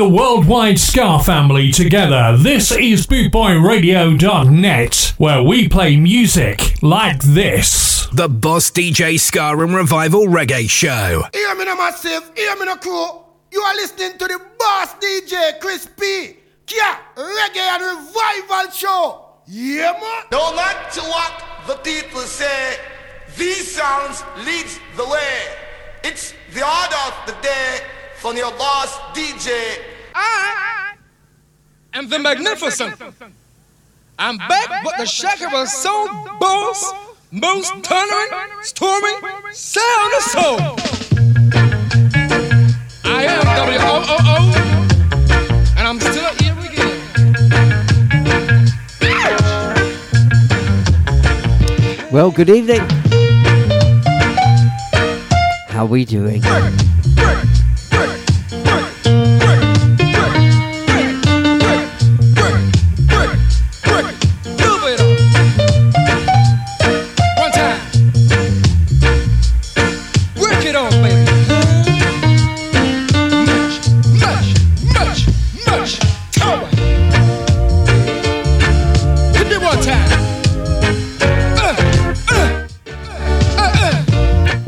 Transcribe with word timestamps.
the 0.00 0.08
worldwide 0.08 0.78
Ska 0.78 1.18
family 1.18 1.70
together, 1.70 2.34
this 2.38 2.72
is 2.72 3.06
BootboyRadio.net, 3.06 5.12
where 5.18 5.42
we 5.42 5.68
play 5.68 5.98
music 5.98 6.82
like 6.82 7.20
this. 7.20 8.06
The 8.10 8.26
Boss 8.26 8.70
DJ 8.70 9.20
Ska 9.20 9.58
and 9.58 9.74
Revival 9.74 10.24
Reggae 10.24 10.70
Show. 10.70 11.24
Hear 11.34 11.54
me 11.54 11.66
no 11.66 11.76
massive, 11.76 12.32
hear 12.34 12.56
me 12.56 12.64
no 12.64 12.76
crew. 12.76 13.08
You 13.52 13.60
are 13.60 13.74
listening 13.74 14.16
to 14.16 14.26
the 14.26 14.40
Boss 14.58 14.94
DJ 14.94 15.60
Chris 15.60 15.86
P. 15.86 16.38
Yeah, 16.74 16.96
Reggae 17.14 17.58
and 17.58 17.98
Revival 17.98 18.70
Show. 18.72 19.26
Yeah, 19.48 19.92
man. 20.00 20.22
Don't 20.30 20.56
like 20.56 20.90
to 20.92 21.02
what 21.02 21.44
the 21.66 21.74
people 21.74 22.22
say. 22.22 22.78
These 23.36 23.72
sounds 23.72 24.24
leads 24.46 24.80
the 24.96 25.04
way. 25.04 25.42
It's 26.04 26.32
the 26.54 26.66
order 26.66 26.96
of 27.06 27.26
the 27.26 27.34
day 27.42 27.82
from 28.20 28.36
your 28.36 28.50
boss 28.52 28.98
DJ. 29.14 29.48
I 30.14 30.92
ah, 30.94 30.94
am 31.94 32.08
the 32.10 32.18
magnificent. 32.18 32.94
I'm 34.18 34.36
back 34.36 34.84
with 34.84 34.96
the 34.98 35.06
shaker 35.06 35.46
Shakira 35.46 35.66
Soul 35.66 36.06
Boss, 36.38 36.92
most 37.32 37.72
thundering, 37.82 38.28
storming, 38.60 39.16
sound 39.52 40.14
of 40.14 40.22
soul. 40.22 40.58
I 43.04 43.24
am 43.24 43.42
W-O-O-O, 43.56 44.52
and 45.78 45.88
I'm 45.88 45.98
still 45.98 46.34
here 46.34 46.58
again. 46.68 47.00
Well, 52.12 52.30
good 52.30 52.50
evening. 52.50 52.86
How 55.68 55.86
we 55.86 56.04
doing? 56.04 56.42
One 56.42 56.90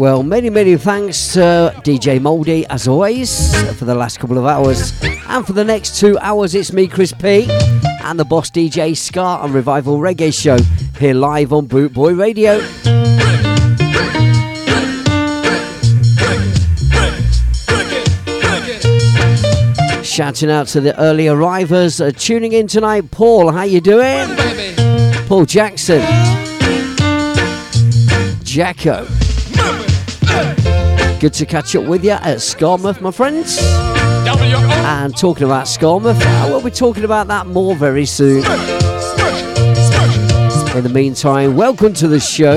Well, 0.03 0.25
many, 0.25 0.51
many 0.51 0.77
thanks 0.77 1.35
to 1.35 1.73
DJ 1.85 2.21
Moldy, 2.21 2.67
as 2.67 2.89
always, 2.89 3.55
for 3.79 3.85
the 3.85 3.95
last 3.95 4.19
couple 4.19 4.37
of 4.37 4.45
hours. 4.45 4.93
And 5.29 5.47
for 5.47 5.53
the 5.53 5.63
next 5.63 6.01
two 6.01 6.19
hours, 6.19 6.57
it's 6.57 6.73
me, 6.73 6.89
Chris 6.89 7.13
P, 7.13 7.47
and 8.03 8.19
the 8.19 8.25
boss 8.25 8.51
DJ 8.51 8.97
Ska 8.97 9.39
and 9.43 9.55
Revival 9.55 9.99
Reggae 9.99 10.35
Show 10.35 10.59
here 10.99 11.15
live 11.15 11.53
on 11.53 11.67
Boot 11.67 11.93
Boy 11.93 12.15
Radio. 12.15 12.59
Shouting 20.03 20.51
out 20.51 20.67
to 20.67 20.81
the 20.81 20.97
early 20.99 21.29
arrivers 21.29 22.01
uh, 22.01 22.11
tuning 22.11 22.55
in 22.55 22.67
tonight. 22.67 23.13
Paul, 23.13 23.53
how 23.53 23.63
you 23.63 23.81
doing? 23.81 24.27
Paul 25.29 25.45
Jackson. 25.45 26.01
Jacko. 28.43 29.07
Good 31.23 31.35
to 31.35 31.47
catch 31.47 31.77
up 31.77 31.85
with 31.85 32.05
you 32.05 32.11
at 32.11 32.39
Skamouth, 32.39 33.01
my 33.01 33.13
friends. 33.13 33.57
And 33.63 35.17
talking 35.17 35.45
about 35.45 35.67
Skamouth, 35.67 36.19
we'll 36.51 36.61
be 36.61 36.73
talking 36.73 37.05
about 37.05 37.29
that 37.29 37.47
more 37.47 37.77
very 37.77 38.07
soon. 38.07 38.39
In 40.77 40.83
the 40.83 40.91
meantime, 40.93 41.55
welcome 41.55 41.93
to 41.95 42.09
the 42.09 42.19
show. 42.19 42.57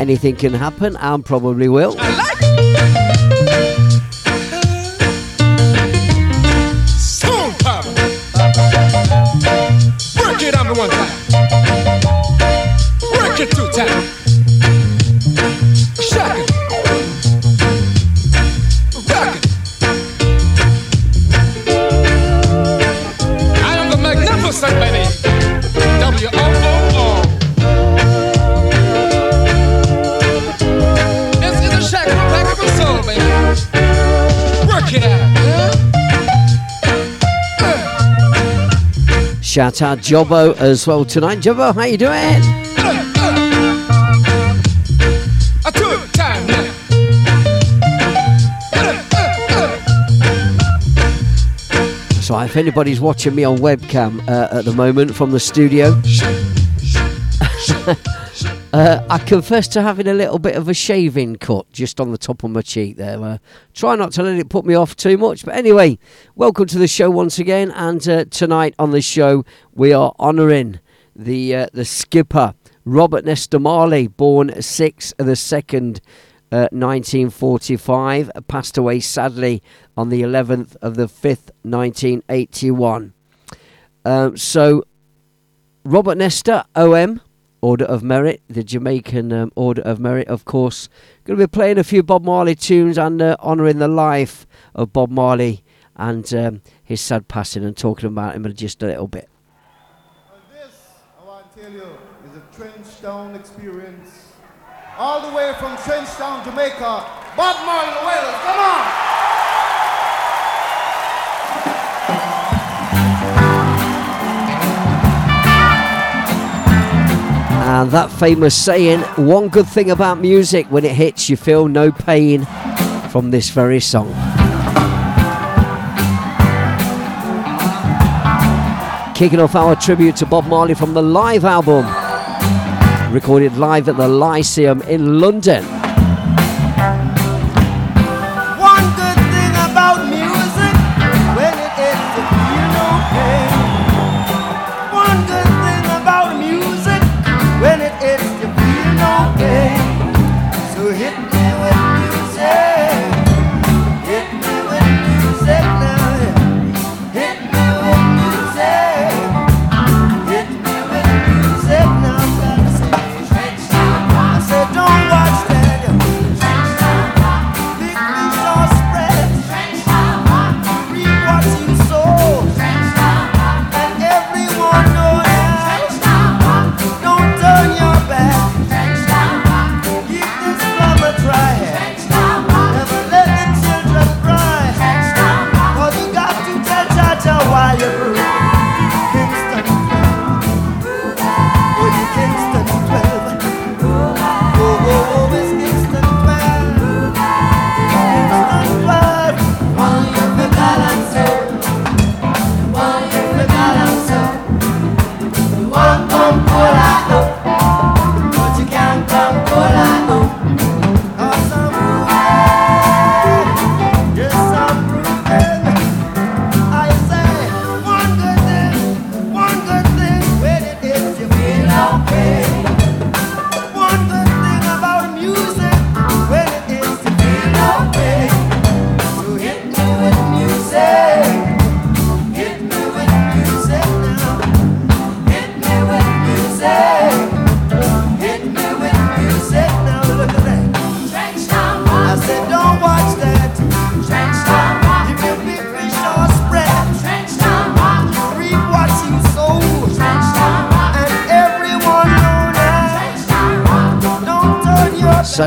Anything 0.00 0.34
can 0.34 0.52
happen 0.52 0.96
and 0.96 1.24
probably 1.24 1.68
will. 1.68 1.94
Shout 39.54 39.82
out 39.82 39.98
Jobbo 39.98 40.56
as 40.56 40.84
well 40.84 41.04
tonight. 41.04 41.38
Jobbo, 41.38 41.72
how 41.72 41.84
you 41.84 41.96
doing? 41.96 42.42
A 45.64 45.70
two 45.70 45.96
time 46.12 46.44
now. 46.48 46.64
So 52.20 52.36
if 52.40 52.56
anybody's 52.56 53.00
watching 53.00 53.36
me 53.36 53.44
on 53.44 53.58
webcam 53.58 54.28
uh, 54.28 54.48
at 54.58 54.64
the 54.64 54.72
moment 54.72 55.14
from 55.14 55.30
the 55.30 55.38
studio, 55.38 55.92
uh, 58.74 59.06
I 59.08 59.18
confess 59.18 59.68
to 59.68 59.82
having 59.82 60.08
a 60.08 60.14
little 60.14 60.40
bit 60.40 60.56
of 60.56 60.68
a 60.68 60.74
shaving 60.74 61.36
cut 61.36 61.70
just 61.70 62.00
on 62.00 62.10
the 62.10 62.18
top 62.18 62.42
of 62.42 62.50
my 62.50 62.60
cheek 62.60 62.96
there. 62.96 63.22
Uh, 63.22 63.38
try 63.72 63.94
not 63.94 64.10
to 64.14 64.24
let 64.24 64.36
it 64.36 64.48
put 64.48 64.66
me 64.66 64.74
off 64.74 64.96
too 64.96 65.16
much. 65.16 65.44
But 65.44 65.54
anyway, 65.54 65.96
welcome 66.34 66.66
to 66.66 66.78
the 66.80 66.88
show 66.88 67.08
once 67.08 67.38
again. 67.38 67.70
And 67.70 68.06
uh, 68.08 68.24
tonight 68.24 68.74
on 68.76 68.90
the 68.90 69.00
show, 69.00 69.44
we 69.74 69.92
are 69.92 70.12
honouring 70.18 70.80
the 71.14 71.54
uh, 71.54 71.66
the 71.72 71.84
skipper 71.84 72.54
Robert 72.84 73.24
Nesta 73.24 73.60
Marley, 73.60 74.08
born 74.08 74.60
sixth 74.60 75.14
of 75.20 75.26
the 75.26 75.36
second. 75.36 76.00
Uh, 76.52 76.68
1945 76.70 78.30
passed 78.46 78.78
away 78.78 79.00
sadly 79.00 79.60
on 79.96 80.08
the 80.08 80.22
11th 80.22 80.76
of 80.82 80.94
the 80.94 81.06
5th 81.06 81.50
1981 81.62 83.12
um, 84.04 84.36
so 84.36 84.84
Robert 85.84 86.16
Nesta 86.16 86.64
OM 86.76 87.20
Order 87.64 87.86
of 87.86 88.02
Merit 88.02 88.42
the 88.46 88.62
Jamaican 88.62 89.32
um, 89.32 89.50
Order 89.54 89.80
of 89.80 89.98
Merit 89.98 90.28
of 90.28 90.44
course 90.44 90.90
going 91.24 91.38
to 91.38 91.46
be 91.46 91.50
playing 91.50 91.78
a 91.78 91.84
few 91.84 92.02
Bob 92.02 92.22
Marley 92.22 92.54
tunes 92.54 92.98
and 92.98 93.22
uh, 93.22 93.38
honouring 93.40 93.78
the 93.78 93.88
life 93.88 94.46
of 94.74 94.92
Bob 94.92 95.10
Marley 95.10 95.64
and 95.96 96.34
um, 96.34 96.60
his 96.82 97.00
sad 97.00 97.26
passing 97.26 97.64
and 97.64 97.74
talking 97.74 98.06
about 98.06 98.34
him 98.36 98.52
just 98.54 98.82
a 98.82 98.86
little 98.86 99.08
bit 99.08 99.30
This 100.52 100.74
I 101.18 101.24
want 101.24 101.50
to 101.54 101.58
tell 101.58 101.72
you, 101.72 101.88
is 102.28 102.36
a 102.36 102.44
Trenchtown 102.54 103.34
experience. 103.40 104.32
All 104.98 105.28
the 105.28 105.34
way 105.34 105.54
from 105.58 105.74
Trenchtown, 105.78 106.44
Jamaica. 106.44 107.06
Bob 107.34 107.56
Marley, 107.64 108.06
Wailers, 108.06 108.40
come 108.44 108.60
on! 108.60 109.23
And 117.66 117.90
that 117.92 118.10
famous 118.10 118.54
saying, 118.54 119.00
one 119.16 119.48
good 119.48 119.66
thing 119.66 119.90
about 119.90 120.18
music, 120.18 120.66
when 120.66 120.84
it 120.84 120.92
hits, 120.94 121.30
you 121.30 121.36
feel 121.38 121.66
no 121.66 121.90
pain 121.90 122.44
from 123.08 123.30
this 123.30 123.48
very 123.48 123.80
song. 123.80 124.08
Kicking 129.14 129.40
off 129.40 129.54
our 129.54 129.74
tribute 129.76 130.14
to 130.16 130.26
Bob 130.26 130.46
Marley 130.46 130.74
from 130.74 130.92
the 130.92 131.00
live 131.00 131.46
album, 131.46 131.86
recorded 133.14 133.56
live 133.56 133.88
at 133.88 133.96
the 133.96 134.08
Lyceum 134.08 134.82
in 134.82 135.18
London. 135.18 135.64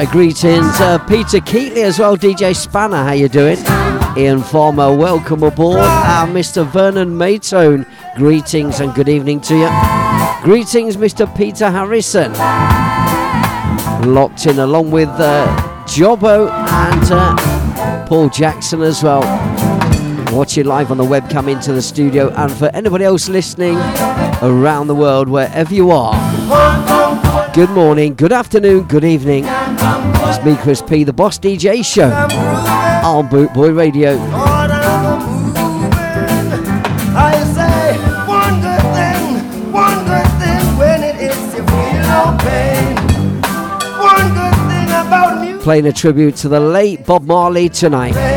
Greetings, 0.06 0.80
uh, 0.80 1.00
Peter 1.08 1.40
Keatley 1.40 1.84
as 1.84 1.98
well, 1.98 2.16
DJ 2.16 2.56
Spanner, 2.56 2.98
how 3.04 3.14
you 3.14 3.28
doing? 3.28 3.58
Ian 4.16 4.44
Farmer, 4.44 4.96
welcome 4.96 5.42
aboard. 5.44 5.80
And 5.80 6.36
Mr. 6.36 6.66
Vernon 6.66 7.10
Maytone, 7.10 7.86
greetings 8.16 8.80
and 8.80 8.94
good 8.94 9.10
evening 9.10 9.42
to 9.42 9.56
you. 9.56 9.70
Greetings, 10.44 10.98
Mr. 10.98 11.26
Peter 11.36 11.70
Harrison. 11.72 12.32
Locked 14.14 14.46
in 14.46 14.60
along 14.60 14.92
with 14.92 15.10
uh, 15.10 15.48
Jobbo 15.88 16.50
and 16.52 17.12
uh, 17.12 18.08
Paul 18.08 18.30
Jackson 18.30 18.84
as 18.84 19.02
well. 19.02 19.22
Watching 20.32 20.66
live 20.66 20.92
on 20.92 20.98
the 20.98 21.06
webcam 21.06 21.52
into 21.52 21.74
the 21.74 21.82
studio, 21.82 22.30
and 22.36 22.52
for 22.52 22.68
anybody 22.74 23.06
else 23.06 23.30
listening 23.30 23.78
around 24.42 24.88
the 24.88 24.96
world, 24.96 25.28
wherever 25.28 25.74
you 25.74 25.90
are, 25.92 26.14
good 27.54 27.70
morning, 27.72 28.14
good 28.14 28.32
afternoon, 28.32 28.84
good 28.84 29.04
evening. 29.04 29.46
It's 30.30 30.44
me, 30.44 30.58
Chris 30.58 30.82
P, 30.82 31.06
the 31.06 31.14
Boss 31.14 31.40
DJ 31.40 31.86
Show 31.86 32.10
on 32.10 33.30
Bootboy 33.30 33.76
Radio. 33.76 34.18
Playing 45.62 45.88
a 45.88 45.94
tribute 45.94 46.36
to 46.38 46.50
the 46.50 46.60
late 46.60 47.06
Bob 47.06 47.24
Marley 47.24 47.70
tonight. 47.70 48.37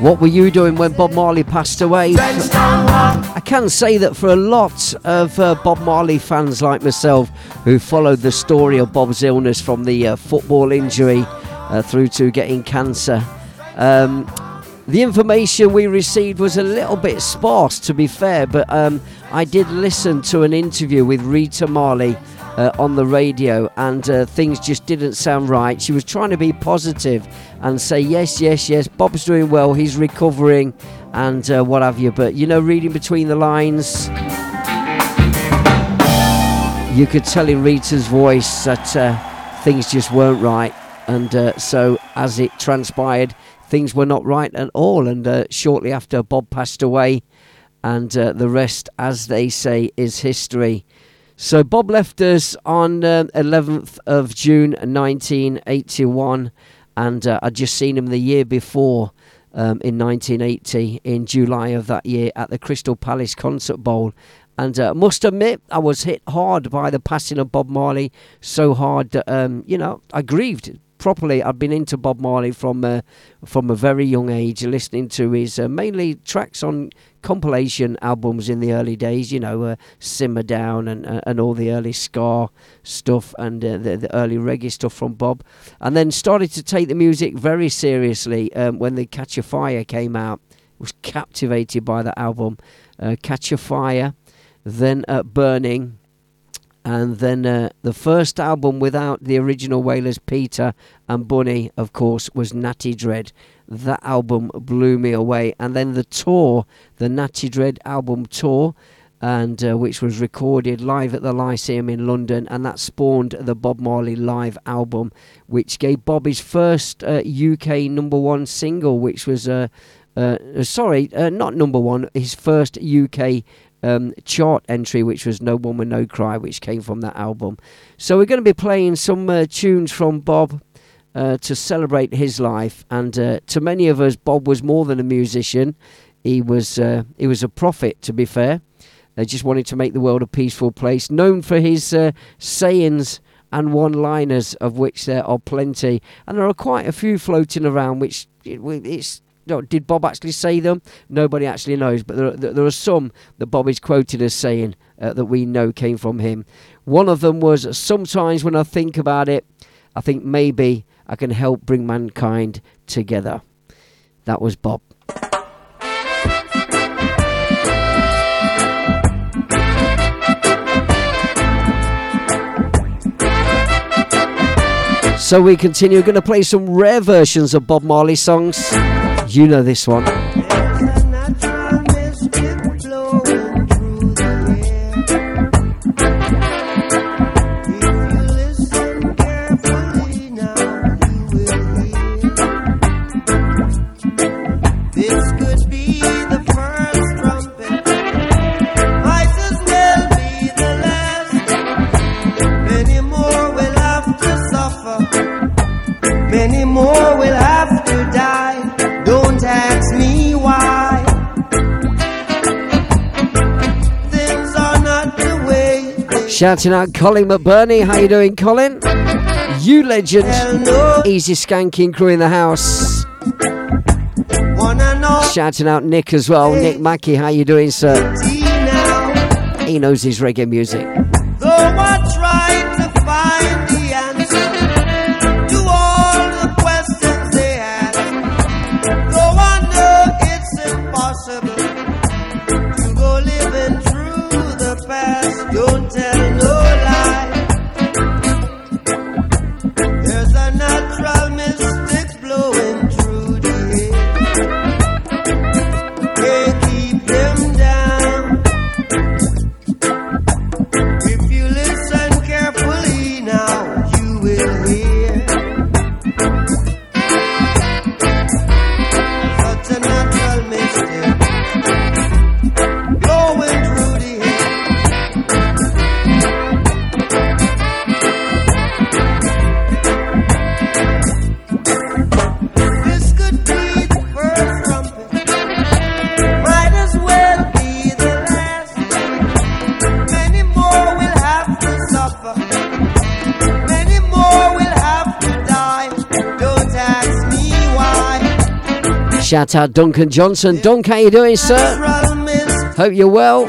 What 0.00 0.20
were 0.20 0.28
you 0.28 0.52
doing 0.52 0.76
when 0.76 0.92
Bob 0.92 1.12
Marley 1.12 1.42
passed 1.42 1.80
away? 1.80 2.14
I 2.16 3.42
can 3.44 3.68
say 3.68 3.96
that 3.98 4.16
for 4.16 4.28
a 4.28 4.36
lot 4.36 4.94
of 5.04 5.36
uh, 5.40 5.56
Bob 5.64 5.80
Marley 5.80 6.18
fans 6.18 6.62
like 6.62 6.82
myself 6.82 7.28
who 7.64 7.80
followed 7.80 8.20
the 8.20 8.30
story 8.30 8.78
of 8.78 8.92
Bob's 8.92 9.24
illness 9.24 9.60
from 9.60 9.82
the 9.82 10.06
uh, 10.06 10.16
football 10.16 10.70
injury 10.70 11.24
uh, 11.26 11.82
through 11.82 12.08
to 12.08 12.30
getting 12.30 12.62
cancer, 12.62 13.24
um, 13.74 14.24
the 14.86 15.02
information 15.02 15.72
we 15.72 15.88
received 15.88 16.38
was 16.38 16.56
a 16.56 16.62
little 16.62 16.96
bit 16.96 17.20
sparse, 17.20 17.80
to 17.80 17.92
be 17.92 18.06
fair, 18.06 18.46
but 18.46 18.72
um, 18.72 19.02
I 19.32 19.44
did 19.44 19.68
listen 19.68 20.22
to 20.22 20.44
an 20.44 20.52
interview 20.52 21.04
with 21.04 21.20
Rita 21.22 21.66
Marley 21.66 22.16
uh, 22.56 22.70
on 22.78 22.96
the 22.96 23.04
radio, 23.04 23.70
and 23.76 24.08
uh, 24.08 24.24
things 24.26 24.58
just 24.58 24.86
didn't 24.86 25.12
sound 25.12 25.48
right. 25.48 25.80
She 25.80 25.92
was 25.92 26.04
trying 26.04 26.30
to 26.30 26.36
be 26.36 26.52
positive 26.52 27.28
and 27.60 27.80
say, 27.80 28.00
Yes, 28.00 28.40
yes, 28.40 28.68
yes, 28.68 28.88
Bob's 28.88 29.24
doing 29.24 29.50
well, 29.50 29.74
he's 29.74 29.96
recovering, 29.96 30.74
and 31.12 31.50
uh, 31.50 31.64
what 31.64 31.82
have 31.82 31.98
you. 31.98 32.12
But 32.12 32.34
you 32.34 32.46
know, 32.46 32.60
reading 32.60 32.92
between 32.92 33.28
the 33.28 33.36
lines, 33.36 34.08
you 36.96 37.06
could 37.06 37.24
tell 37.24 37.48
in 37.48 37.62
Rita's 37.62 38.06
voice 38.06 38.64
that 38.64 38.96
uh, 38.96 39.62
things 39.62 39.90
just 39.90 40.12
weren't 40.12 40.42
right. 40.42 40.74
And 41.06 41.34
uh, 41.34 41.56
so, 41.58 41.98
as 42.16 42.38
it 42.38 42.50
transpired, 42.58 43.34
things 43.68 43.94
were 43.94 44.06
not 44.06 44.24
right 44.24 44.54
at 44.54 44.70
all. 44.74 45.08
And 45.08 45.26
uh, 45.26 45.44
shortly 45.50 45.90
after, 45.90 46.22
Bob 46.22 46.50
passed 46.50 46.82
away, 46.82 47.22
and 47.82 48.10
the 48.10 48.48
rest, 48.48 48.88
as 48.98 49.28
they 49.28 49.48
say, 49.48 49.90
is 49.96 50.20
history. 50.20 50.84
So 51.40 51.62
Bob 51.62 51.88
left 51.88 52.20
us 52.20 52.56
on 52.66 53.04
uh, 53.04 53.26
11th 53.32 54.00
of 54.08 54.34
June 54.34 54.72
1981, 54.72 56.50
and 56.98 57.28
uh, 57.28 57.38
I'd 57.44 57.54
just 57.54 57.76
seen 57.76 57.96
him 57.96 58.08
the 58.08 58.18
year 58.18 58.44
before 58.44 59.12
um, 59.54 59.80
in 59.82 59.96
1980, 59.98 61.00
in 61.04 61.26
July 61.26 61.68
of 61.68 61.86
that 61.86 62.04
year 62.04 62.32
at 62.34 62.50
the 62.50 62.58
Crystal 62.58 62.96
Palace 62.96 63.36
Concert 63.36 63.76
Bowl. 63.76 64.12
And 64.58 64.78
uh, 64.80 64.92
must 64.94 65.24
admit, 65.24 65.62
I 65.70 65.78
was 65.78 66.02
hit 66.02 66.22
hard 66.28 66.70
by 66.70 66.90
the 66.90 66.98
passing 66.98 67.38
of 67.38 67.52
Bob 67.52 67.68
Marley, 67.68 68.10
so 68.40 68.74
hard 68.74 69.10
that, 69.10 69.30
um, 69.32 69.62
you 69.64 69.78
know, 69.78 70.02
I 70.12 70.22
grieved 70.22 70.66
properly. 70.98 71.42
I've 71.42 71.58
been 71.58 71.72
into 71.72 71.96
Bob 71.96 72.20
Marley 72.20 72.50
from 72.50 72.84
uh, 72.84 73.00
from 73.44 73.70
a 73.70 73.74
very 73.74 74.04
young 74.04 74.30
age, 74.30 74.64
listening 74.64 75.08
to 75.10 75.30
his 75.32 75.58
uh, 75.58 75.68
mainly 75.68 76.16
tracks 76.16 76.62
on 76.62 76.90
compilation 77.22 77.96
albums 78.02 78.48
in 78.48 78.60
the 78.60 78.72
early 78.72 78.96
days. 78.96 79.32
You 79.32 79.40
know, 79.40 79.62
uh, 79.62 79.76
Simmer 79.98 80.42
Down 80.42 80.88
and 80.88 81.06
uh, 81.06 81.20
and 81.26 81.40
all 81.40 81.54
the 81.54 81.70
early 81.70 81.92
ska 81.92 82.48
stuff 82.82 83.34
and 83.38 83.64
uh, 83.64 83.78
the, 83.78 83.96
the 83.96 84.14
early 84.14 84.36
reggae 84.36 84.70
stuff 84.70 84.92
from 84.92 85.14
Bob, 85.14 85.42
and 85.80 85.96
then 85.96 86.10
started 86.10 86.52
to 86.52 86.62
take 86.62 86.88
the 86.88 86.94
music 86.94 87.36
very 87.36 87.68
seriously 87.68 88.52
um, 88.54 88.78
when 88.78 88.94
the 88.94 89.06
Catch 89.06 89.38
a 89.38 89.42
Fire 89.42 89.84
came 89.84 90.16
out. 90.16 90.40
Was 90.78 90.92
captivated 91.02 91.84
by 91.84 92.04
that 92.04 92.16
album, 92.16 92.56
Catch 93.22 93.50
a 93.50 93.56
Fire, 93.56 94.14
then 94.64 95.04
Burning 95.24 95.97
And 96.84 97.18
then 97.18 97.44
uh, 97.44 97.70
the 97.82 97.92
first 97.92 98.40
album 98.40 98.78
without 98.80 99.24
the 99.24 99.38
original 99.38 99.82
Wailers, 99.82 100.18
Peter 100.18 100.74
and 101.08 101.28
Bunny, 101.28 101.70
of 101.76 101.92
course, 101.92 102.30
was 102.34 102.54
Natty 102.54 102.94
Dread. 102.94 103.32
That 103.68 104.00
album 104.02 104.50
blew 104.54 104.98
me 104.98 105.12
away. 105.12 105.54
And 105.58 105.76
then 105.76 105.92
the 105.92 106.04
tour, 106.04 106.64
the 106.96 107.08
Natty 107.08 107.48
Dread 107.48 107.78
album 107.84 108.26
tour, 108.26 108.74
and 109.20 109.64
uh, 109.64 109.76
which 109.76 110.00
was 110.00 110.20
recorded 110.20 110.80
live 110.80 111.14
at 111.14 111.22
the 111.22 111.32
Lyceum 111.32 111.90
in 111.90 112.06
London, 112.06 112.46
and 112.48 112.64
that 112.64 112.78
spawned 112.78 113.34
the 113.40 113.54
Bob 113.54 113.80
Marley 113.80 114.14
live 114.14 114.56
album, 114.64 115.12
which 115.46 115.78
gave 115.78 116.04
Bob 116.04 116.26
his 116.26 116.40
first 116.40 117.02
uh, 117.02 117.22
UK 117.26 117.90
number 117.90 118.18
one 118.18 118.46
single, 118.46 119.00
which 119.00 119.26
was 119.26 119.48
uh, 119.48 119.68
uh 120.16 120.62
sorry, 120.62 121.12
uh, 121.14 121.30
not 121.30 121.54
number 121.54 121.80
one, 121.80 122.08
his 122.14 122.34
first 122.34 122.78
UK 122.78 123.42
um, 123.82 124.12
chart 124.24 124.64
entry, 124.68 125.02
which 125.02 125.26
was 125.26 125.40
No 125.40 125.56
Woman 125.56 125.88
No 125.88 126.06
Cry, 126.06 126.36
which 126.36 126.60
came 126.60 126.80
from 126.80 127.00
that 127.00 127.16
album. 127.16 127.58
So 127.96 128.16
we're 128.16 128.26
going 128.26 128.44
to 128.44 128.50
be 128.50 128.54
playing 128.54 128.96
some 128.96 129.28
uh, 129.28 129.46
tunes 129.48 129.92
from 129.92 130.20
Bob. 130.20 130.60
to 131.14 131.54
celebrate 131.54 132.14
his 132.14 132.38
life, 132.38 132.84
and 132.90 133.14
to 133.14 133.60
many 133.60 133.88
of 133.88 134.00
us, 134.00 134.16
Bob 134.16 134.46
was 134.46 134.62
more 134.62 134.84
than 134.84 135.00
a 135.00 135.04
musician. 135.04 135.74
He 136.22 136.40
was 136.42 136.76
he 137.16 137.26
was 137.26 137.42
a 137.42 137.48
prophet, 137.48 138.00
to 138.02 138.12
be 138.12 138.24
fair. 138.24 138.60
They 139.18 139.24
just 139.24 139.42
wanted 139.42 139.66
to 139.66 139.74
make 139.74 139.94
the 139.94 140.00
world 140.00 140.22
a 140.22 140.28
peaceful 140.28 140.70
place. 140.70 141.10
Known 141.10 141.42
for 141.42 141.58
his 141.58 141.92
uh, 141.92 142.12
sayings 142.38 143.20
and 143.50 143.72
one 143.72 143.92
liners, 143.92 144.54
of 144.60 144.78
which 144.78 145.06
there 145.06 145.24
are 145.26 145.40
plenty. 145.40 146.00
And 146.28 146.38
there 146.38 146.46
are 146.46 146.54
quite 146.54 146.86
a 146.86 146.92
few 146.92 147.18
floating 147.18 147.66
around, 147.66 147.98
which 147.98 148.28
it's. 148.44 149.20
Did 149.48 149.86
Bob 149.86 150.04
actually 150.04 150.32
say 150.32 150.60
them? 150.60 150.82
Nobody 151.08 151.46
actually 151.46 151.76
knows, 151.76 152.02
but 152.02 152.40
there, 152.40 152.52
there 152.52 152.64
are 152.64 152.70
some 152.70 153.12
that 153.38 153.46
Bob 153.46 153.68
is 153.68 153.80
quoted 153.80 154.22
as 154.22 154.34
saying 154.34 154.74
uh, 155.00 155.12
that 155.12 155.26
we 155.26 155.44
know 155.46 155.72
came 155.72 155.96
from 155.96 156.18
him. 156.18 156.44
One 156.84 157.08
of 157.08 157.20
them 157.20 157.40
was 157.40 157.76
Sometimes 157.76 158.44
when 158.44 158.56
I 158.56 158.62
think 158.62 158.96
about 158.96 159.28
it, 159.28 159.44
I 159.96 160.00
think 160.00 160.24
maybe 160.24 160.84
I 161.06 161.16
can 161.16 161.30
help 161.30 161.62
bring 161.62 161.86
mankind 161.86 162.60
together. 162.86 163.42
That 164.24 164.40
was 164.42 164.56
Bob. 164.56 164.82
So 175.18 175.42
we 175.42 175.56
continue. 175.56 175.98
We're 175.98 176.04
going 176.04 176.14
to 176.14 176.22
play 176.22 176.40
some 176.40 176.70
rare 176.70 177.02
versions 177.02 177.52
of 177.52 177.66
Bob 177.66 177.82
Marley 177.82 178.14
songs. 178.14 178.72
You 179.28 179.46
know 179.46 179.62
this 179.62 179.86
one. 179.86 180.47
Shouting 216.38 216.72
out 216.72 216.94
Colin 216.94 217.24
McBurney. 217.24 217.84
How 217.84 217.98
you 217.98 218.06
doing, 218.06 218.36
Colin? 218.36 218.78
You 219.58 219.82
legend. 219.82 220.28
Easy 221.04 221.34
skanking 221.34 221.92
crew 221.92 222.06
in 222.06 222.20
the 222.20 222.28
house. 222.28 223.04
Shouting 225.34 225.66
out 225.66 225.82
Nick 225.82 226.14
as 226.14 226.30
well. 226.30 226.52
Nick 226.52 226.78
Mackey, 226.78 227.16
how 227.16 227.26
you 227.26 227.44
doing, 227.44 227.72
sir? 227.72 228.14
He 229.66 229.80
knows 229.80 230.00
his 230.00 230.20
reggae 230.20 230.48
music. 230.48 230.86
Shout 299.28 299.54
out 299.54 299.74
Duncan 299.74 300.08
Johnson. 300.08 300.58
Dunk, 300.62 300.86
how 300.86 300.96
you 300.96 301.10
doing, 301.10 301.36
sir? 301.36 301.58
Hope 302.78 302.94
you're 302.94 303.08
well. 303.08 303.44